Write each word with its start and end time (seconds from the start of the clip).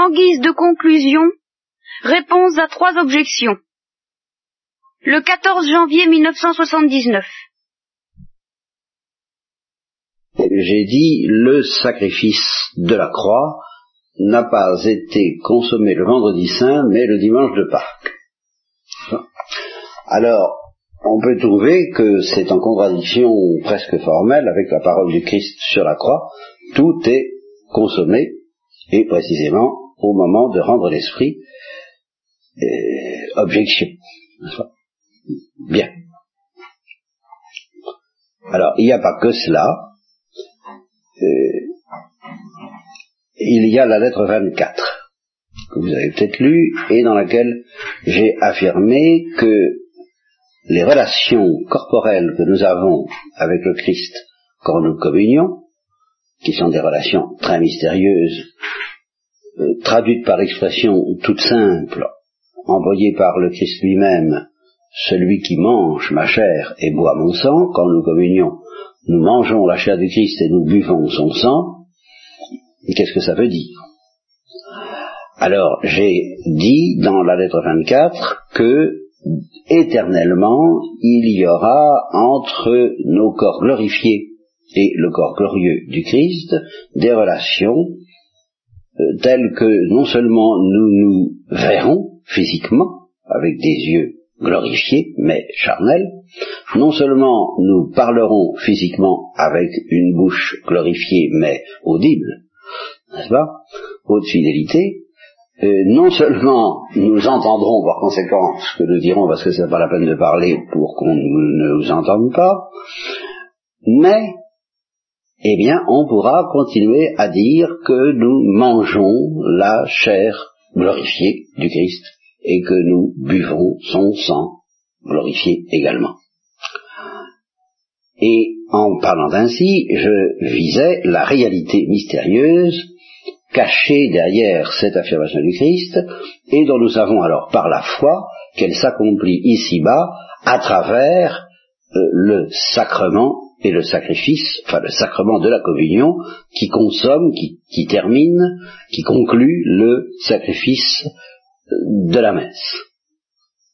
En 0.00 0.08
guise 0.08 0.40
de 0.40 0.52
conclusion, 0.52 1.20
réponse 2.04 2.58
à 2.58 2.68
trois 2.68 2.96
objections. 2.96 3.56
Le 5.02 5.20
14 5.20 5.68
janvier 5.68 6.06
1979. 6.06 7.22
J'ai 10.38 10.84
dit 10.86 11.26
le 11.28 11.62
sacrifice 11.62 12.70
de 12.78 12.94
la 12.94 13.10
croix 13.10 13.60
n'a 14.18 14.44
pas 14.44 14.82
été 14.86 15.36
consommé 15.44 15.94
le 15.94 16.06
vendredi 16.06 16.48
saint, 16.48 16.88
mais 16.88 17.04
le 17.04 17.18
dimanche 17.18 17.54
de 17.58 17.68
Pâques. 17.70 18.14
Alors, 20.06 20.72
on 21.04 21.20
peut 21.20 21.38
trouver 21.38 21.90
que 21.90 22.22
c'est 22.22 22.50
en 22.50 22.58
contradiction 22.58 23.30
presque 23.64 23.98
formelle 23.98 24.48
avec 24.48 24.70
la 24.70 24.80
parole 24.80 25.12
du 25.12 25.20
Christ 25.20 25.58
sur 25.60 25.84
la 25.84 25.94
croix. 25.94 26.30
Tout 26.74 27.02
est 27.04 27.26
consommé, 27.70 28.30
et 28.92 29.04
précisément 29.04 29.89
au 30.00 30.12
moment 30.14 30.48
de 30.48 30.60
rendre 30.60 30.90
l'esprit 30.90 31.38
euh, 32.62 33.42
objection. 33.42 33.86
Bien. 35.68 35.88
Alors, 38.52 38.74
il 38.78 38.86
n'y 38.86 38.92
a 38.92 38.98
pas 38.98 39.18
que 39.20 39.32
cela. 39.32 39.66
Euh, 41.22 41.60
il 43.36 43.72
y 43.72 43.78
a 43.78 43.86
la 43.86 43.98
lettre 43.98 44.24
24, 44.24 45.10
que 45.72 45.78
vous 45.78 45.88
avez 45.88 46.10
peut-être 46.10 46.38
lue, 46.38 46.72
et 46.90 47.02
dans 47.02 47.14
laquelle 47.14 47.64
j'ai 48.04 48.34
affirmé 48.40 49.24
que 49.38 49.80
les 50.68 50.84
relations 50.84 51.48
corporelles 51.68 52.34
que 52.36 52.42
nous 52.42 52.62
avons 52.62 53.06
avec 53.36 53.60
le 53.64 53.74
Christ 53.74 54.14
quand 54.62 54.80
nous 54.80 54.98
communions, 54.98 55.64
qui 56.44 56.52
sont 56.52 56.68
des 56.68 56.80
relations 56.80 57.36
très 57.40 57.60
mystérieuses, 57.60 58.54
euh, 59.58 59.74
traduites 59.82 60.24
par 60.24 60.38
l'expression 60.38 61.02
toute 61.22 61.40
simple, 61.40 62.06
envoyée 62.66 63.14
par 63.16 63.38
le 63.38 63.50
Christ 63.50 63.82
lui-même, 63.82 64.46
celui 65.08 65.40
qui 65.40 65.56
mange 65.56 66.10
ma 66.10 66.26
chair 66.26 66.74
et 66.78 66.92
boit 66.92 67.14
mon 67.16 67.32
sang, 67.32 67.70
quand 67.74 67.88
nous 67.88 68.02
communions, 68.02 68.58
nous 69.06 69.22
mangeons 69.22 69.66
la 69.66 69.76
chair 69.76 69.96
du 69.96 70.08
Christ 70.08 70.40
et 70.42 70.48
nous 70.50 70.64
buvons 70.64 71.08
son 71.08 71.30
sang, 71.30 71.86
qu'est-ce 72.94 73.14
que 73.14 73.20
ça 73.20 73.34
veut 73.34 73.48
dire? 73.48 73.78
Alors, 75.38 75.78
j'ai 75.82 76.36
dit 76.46 76.98
dans 77.02 77.22
la 77.22 77.36
lettre 77.36 77.62
24 77.64 78.48
que 78.54 78.90
éternellement, 79.68 80.80
il 81.00 81.38
y 81.38 81.46
aura 81.46 82.08
entre 82.12 82.92
nos 83.06 83.32
corps 83.32 83.60
glorifiés 83.62 84.28
et 84.76 84.92
le 84.96 85.10
corps 85.10 85.34
glorieux 85.36 85.86
du 85.88 86.02
Christ 86.02 86.54
des 86.94 87.12
relations 87.12 87.86
euh, 88.98 89.16
telles 89.22 89.52
que 89.56 89.88
non 89.92 90.04
seulement 90.04 90.58
nous 90.62 90.88
nous 90.90 91.30
verrons 91.50 92.20
physiquement 92.24 93.08
avec 93.24 93.58
des 93.58 93.76
yeux 93.86 94.14
glorifiés 94.40 95.14
mais 95.18 95.46
charnels, 95.54 96.10
non 96.76 96.90
seulement 96.90 97.56
nous 97.60 97.90
parlerons 97.94 98.54
physiquement 98.56 99.32
avec 99.36 99.70
une 99.90 100.14
bouche 100.16 100.56
glorifiée 100.66 101.28
mais 101.32 101.62
audible, 101.84 102.44
n'est-ce 103.14 103.28
pas, 103.28 103.46
haute 104.06 104.26
fidélité, 104.26 105.02
euh, 105.62 105.84
non 105.88 106.10
seulement 106.10 106.84
nous 106.96 107.26
entendrons 107.26 107.84
par 107.84 108.00
conséquent 108.00 108.58
ce 108.58 108.78
que 108.78 108.84
nous 108.84 108.98
dirons 108.98 109.28
parce 109.28 109.44
que 109.44 109.50
ce 109.50 109.62
n'est 109.62 109.68
pas 109.70 109.78
la 109.78 109.88
peine 109.88 110.06
de 110.06 110.14
parler 110.14 110.56
pour 110.72 110.96
qu'on 110.96 111.14
ne 111.14 111.76
nous 111.76 111.90
entende 111.90 112.32
pas, 112.32 112.70
mais 113.86 114.32
eh 115.42 115.56
bien 115.56 115.80
on 115.88 116.06
pourra 116.06 116.48
continuer 116.52 117.14
à 117.16 117.28
dire 117.28 117.68
que 117.86 118.12
nous 118.12 118.52
mangeons 118.52 119.40
la 119.56 119.84
chair 119.86 120.36
glorifiée 120.74 121.46
du 121.56 121.68
Christ 121.68 122.04
et 122.42 122.60
que 122.62 122.74
nous 122.74 123.14
buvons 123.18 123.76
son 123.90 124.12
sang 124.12 124.60
glorifié 125.04 125.64
également. 125.72 126.14
Et 128.20 128.56
en 128.70 128.98
parlant 129.00 129.32
ainsi, 129.32 129.86
je 129.90 130.46
visais 130.54 131.00
la 131.04 131.24
réalité 131.24 131.86
mystérieuse 131.88 132.90
cachée 133.52 134.10
derrière 134.12 134.72
cette 134.72 134.96
affirmation 134.96 135.40
du 135.40 135.56
Christ, 135.56 135.98
et 136.52 136.64
dont 136.66 136.78
nous 136.78 136.90
savons 136.90 137.20
alors 137.22 137.48
par 137.50 137.68
la 137.68 137.82
foi 137.82 138.28
qu'elle 138.56 138.74
s'accomplit 138.74 139.40
ici-bas 139.42 140.08
à 140.44 140.58
travers 140.58 141.46
euh, 141.96 141.98
le 142.12 142.48
sacrement 142.74 143.49
et 143.62 143.70
le 143.70 143.82
sacrifice, 143.82 144.62
enfin 144.66 144.80
le 144.80 144.88
sacrement 144.88 145.38
de 145.40 145.48
la 145.48 145.60
communion, 145.60 146.14
qui 146.54 146.68
consomme, 146.68 147.32
qui, 147.32 147.86
termine, 147.86 148.40
qui 148.90 149.02
conclut 149.02 149.62
le 149.66 150.08
sacrifice 150.26 151.06
de 151.68 152.18
la 152.18 152.32
messe 152.32 152.90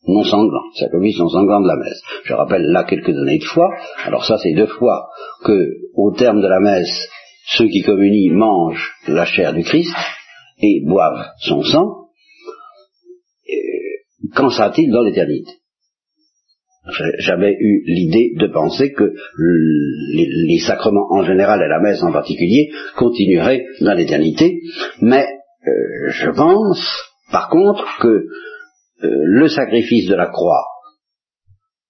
non 0.08 0.22
sanglant, 0.22 0.62
sacrifice 0.74 1.18
non 1.18 1.28
sanglant 1.28 1.60
de 1.60 1.68
la 1.68 1.76
messe. 1.76 2.00
Je 2.24 2.34
rappelle 2.34 2.62
là 2.62 2.84
quelques 2.84 3.10
données 3.10 3.38
de 3.38 3.44
foi. 3.44 3.68
Alors 4.04 4.24
ça, 4.24 4.38
c'est 4.38 4.54
deux 4.54 4.68
fois 4.68 5.08
que, 5.44 5.52
au 5.94 6.12
terme 6.12 6.40
de 6.40 6.46
la 6.46 6.60
messe, 6.60 7.08
ceux 7.48 7.66
qui 7.68 7.82
communient 7.82 8.32
mangent 8.32 8.92
la 9.08 9.24
chair 9.24 9.52
du 9.52 9.62
Christ 9.62 9.94
et 10.58 10.82
boivent 10.86 11.26
son 11.40 11.62
sang, 11.62 12.08
qu'en 14.34 14.50
sera-t-il 14.50 14.90
dans 14.90 15.02
l'éternité? 15.02 15.52
J'avais 17.18 17.52
eu 17.58 17.82
l'idée 17.86 18.32
de 18.36 18.46
penser 18.46 18.92
que 18.92 19.12
les, 20.12 20.58
sacrements 20.60 21.06
en 21.10 21.24
général 21.24 21.60
et 21.60 21.68
la 21.68 21.80
messe 21.80 22.02
en 22.02 22.12
particulier 22.12 22.70
continueraient 22.96 23.64
dans 23.80 23.94
l'éternité, 23.94 24.60
mais 25.00 25.26
euh, 25.66 26.10
je 26.10 26.30
pense 26.30 26.80
par 27.32 27.48
contre 27.48 27.84
que 28.00 28.08
euh, 28.08 28.26
le 29.02 29.48
sacrifice 29.48 30.08
de 30.08 30.14
la 30.14 30.26
croix 30.26 30.64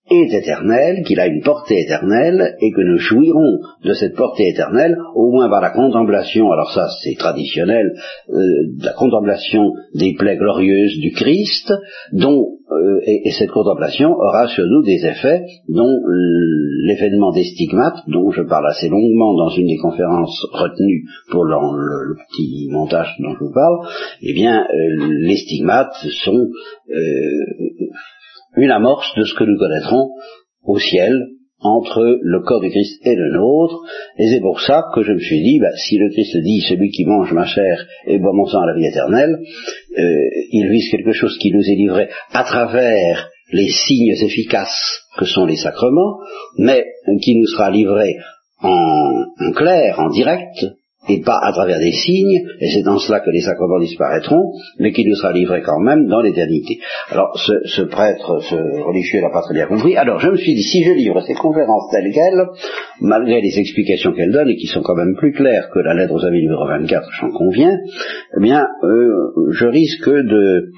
est 0.08 0.32
éternel, 0.32 1.02
qu'il 1.04 1.18
a 1.18 1.26
une 1.26 1.42
portée 1.42 1.80
éternelle, 1.80 2.54
et 2.60 2.70
que 2.70 2.80
nous 2.80 2.98
jouirons 2.98 3.58
de 3.84 3.92
cette 3.92 4.14
portée 4.14 4.48
éternelle, 4.48 4.96
au 5.14 5.30
moins 5.32 5.48
par 5.48 5.60
la 5.60 5.70
contemplation, 5.70 6.50
alors 6.52 6.70
ça 6.72 6.88
c'est 7.02 7.16
traditionnel, 7.18 7.92
euh, 8.30 8.36
la 8.82 8.92
contemplation 8.92 9.72
des 9.94 10.14
plaies 10.16 10.36
glorieuses 10.36 10.98
du 11.00 11.12
Christ, 11.12 11.72
dont, 12.12 12.46
euh, 12.70 13.00
et, 13.04 13.30
cette 13.32 13.50
contemplation 13.50 14.10
aura 14.12 14.46
sur 14.48 14.64
nous 14.64 14.82
des 14.82 15.04
effets 15.06 15.42
dont 15.68 15.98
l'événement 16.86 17.32
des 17.32 17.44
stigmates, 17.44 17.98
dont 18.08 18.30
je 18.30 18.42
parle 18.42 18.66
assez 18.68 18.88
longuement 18.88 19.34
dans 19.34 19.50
une 19.50 19.66
des 19.66 19.76
conférences 19.76 20.46
retenues 20.52 21.04
pour 21.30 21.44
le, 21.44 21.56
petit 22.30 22.68
montage 22.70 23.14
dont 23.20 23.34
je 23.34 23.44
vous 23.44 23.52
parle, 23.52 23.76
eh 24.22 24.32
bien 24.32 24.62
euh, 24.62 25.08
les 25.20 25.36
stigmates 25.36 25.94
sont 26.24 26.48
une 28.56 28.70
amorce 28.70 29.14
de 29.16 29.24
ce 29.24 29.34
que 29.34 29.44
nous 29.44 29.58
connaîtrons 29.58 30.10
au 30.64 30.78
ciel 30.78 31.12
entre 31.60 32.18
le 32.20 32.40
corps 32.42 32.60
du 32.60 32.70
Christ 32.70 33.00
et 33.06 33.14
le 33.14 33.32
nôtre, 33.32 33.80
et 34.18 34.28
c'est 34.28 34.40
pour 34.40 34.60
ça 34.60 34.84
que 34.94 35.02
je 35.02 35.12
me 35.12 35.18
suis 35.18 35.42
dit, 35.42 35.58
bah, 35.58 35.74
si 35.76 35.96
le 35.96 36.10
Christ 36.10 36.36
dit 36.42 36.60
celui 36.68 36.90
qui 36.90 37.06
mange 37.06 37.32
ma 37.32 37.46
chair 37.46 37.86
et 38.06 38.18
boit 38.18 38.34
mon 38.34 38.46
sang 38.46 38.60
à 38.60 38.66
la 38.66 38.74
vie 38.74 38.86
éternelle, 38.86 39.38
euh, 39.98 40.02
il 40.52 40.68
vise 40.68 40.90
quelque 40.90 41.12
chose 41.12 41.38
qui 41.38 41.50
nous 41.52 41.62
est 41.62 41.76
livré 41.76 42.08
à 42.32 42.44
travers 42.44 43.30
les 43.52 43.68
signes 43.68 44.14
efficaces 44.22 45.00
que 45.18 45.24
sont 45.24 45.46
les 45.46 45.56
sacrements, 45.56 46.18
mais 46.58 46.84
qui 47.22 47.36
nous 47.38 47.46
sera 47.46 47.70
livré 47.70 48.16
en 48.62 49.52
clair, 49.54 49.98
en 49.98 50.10
direct, 50.10 50.66
et 51.08 51.20
pas 51.20 51.38
à 51.42 51.52
travers 51.52 51.78
des 51.78 51.92
signes, 51.92 52.42
et 52.60 52.68
c'est 52.68 52.82
dans 52.82 52.98
cela 52.98 53.20
que 53.20 53.30
les 53.30 53.40
sacrements 53.40 53.78
disparaîtront, 53.78 54.52
mais 54.78 54.92
qui 54.92 55.04
nous 55.04 55.14
sera 55.14 55.32
livré 55.32 55.62
quand 55.62 55.80
même 55.80 56.06
dans 56.06 56.20
l'éternité. 56.20 56.78
Alors, 57.10 57.38
ce, 57.38 57.82
prêtre, 57.82 58.40
ce 58.42 58.56
religieux 58.82 59.20
n'a 59.20 59.30
pas 59.30 59.42
très 59.42 59.54
bien 59.54 59.66
compris. 59.66 59.96
Alors, 59.96 60.18
je 60.20 60.30
me 60.30 60.36
suis 60.36 60.54
dit, 60.54 60.62
si 60.62 60.82
je 60.82 60.92
livre 60.92 61.20
ces 61.20 61.34
conférences 61.34 61.90
telles 61.90 62.12
quelles, 62.12 62.46
malgré 63.00 63.40
les 63.40 63.58
explications 63.58 64.12
qu'elles 64.12 64.32
donnent, 64.32 64.50
et 64.50 64.56
qui 64.56 64.66
sont 64.66 64.82
quand 64.82 64.96
même 64.96 65.14
plus 65.16 65.32
claires 65.32 65.68
que 65.72 65.78
la 65.78 65.94
lettre 65.94 66.14
aux 66.14 66.24
amis 66.24 66.42
numéro 66.42 66.66
24, 66.66 67.08
j'en 67.20 67.30
conviens, 67.30 67.78
eh 68.36 68.42
bien, 68.42 68.66
euh, 68.82 69.50
je 69.50 69.66
risque 69.66 70.08
de 70.08 70.70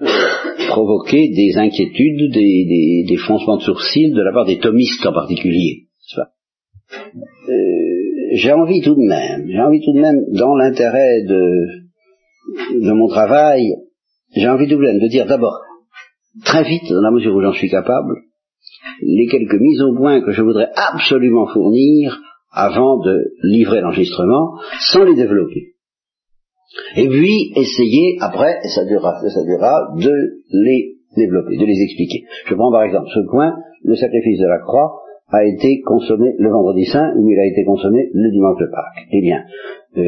provoquer 0.68 1.28
des 1.28 1.58
inquiétudes, 1.58 2.32
des, 2.32 3.04
des, 3.06 3.16
froncements 3.16 3.58
de 3.58 3.62
sourcils 3.62 4.10
de 4.10 4.22
la 4.22 4.32
part 4.32 4.46
des 4.46 4.58
thomistes 4.58 5.06
en 5.06 5.12
particulier. 5.12 5.86
J'ai 8.34 8.52
envie 8.52 8.80
tout 8.80 8.94
de 8.94 9.08
même, 9.08 9.46
j'ai 9.46 9.60
envie 9.60 9.80
tout 9.80 9.92
de 9.92 10.00
même, 10.00 10.24
dans 10.32 10.54
l'intérêt 10.56 11.22
de, 11.22 12.92
mon 12.92 13.08
travail, 13.08 13.74
j'ai 14.34 14.48
envie 14.48 14.68
tout 14.68 14.76
de 14.76 14.82
même 14.82 14.98
de 14.98 15.08
dire 15.08 15.26
d'abord, 15.26 15.60
très 16.44 16.64
vite, 16.64 16.90
dans 16.90 17.02
la 17.02 17.10
mesure 17.10 17.34
où 17.34 17.42
j'en 17.42 17.52
suis 17.52 17.70
capable, 17.70 18.14
les 19.02 19.26
quelques 19.26 19.60
mises 19.60 19.82
au 19.82 19.94
point 19.96 20.20
que 20.20 20.32
je 20.32 20.42
voudrais 20.42 20.68
absolument 20.74 21.46
fournir 21.46 22.20
avant 22.52 22.98
de 22.98 23.32
livrer 23.42 23.80
l'enregistrement, 23.80 24.58
sans 24.92 25.04
les 25.04 25.14
développer. 25.14 25.72
Et 26.96 27.08
puis, 27.08 27.52
essayer, 27.56 28.16
après, 28.20 28.58
et 28.64 28.68
ça 28.68 28.84
durera, 28.84 29.20
ça 29.20 29.44
durera, 29.44 29.94
de 29.96 30.12
les 30.52 30.96
développer, 31.16 31.56
de 31.56 31.64
les 31.64 31.82
expliquer. 31.82 32.24
Je 32.46 32.54
prends 32.54 32.70
par 32.70 32.84
exemple 32.84 33.08
ce 33.12 33.20
point, 33.30 33.54
le 33.84 33.94
sacrifice 33.94 34.38
de 34.38 34.46
la 34.46 34.58
croix 34.60 35.01
a 35.32 35.44
été 35.44 35.80
consommé 35.80 36.34
le 36.38 36.50
vendredi 36.50 36.84
saint 36.84 37.14
ou 37.16 37.28
il 37.28 37.38
a 37.38 37.46
été 37.46 37.64
consommé 37.64 38.10
le 38.12 38.30
dimanche 38.30 38.58
de 38.60 38.66
Pâques 38.66 39.08
Eh 39.10 39.20
bien, 39.20 39.42
euh, 39.96 40.02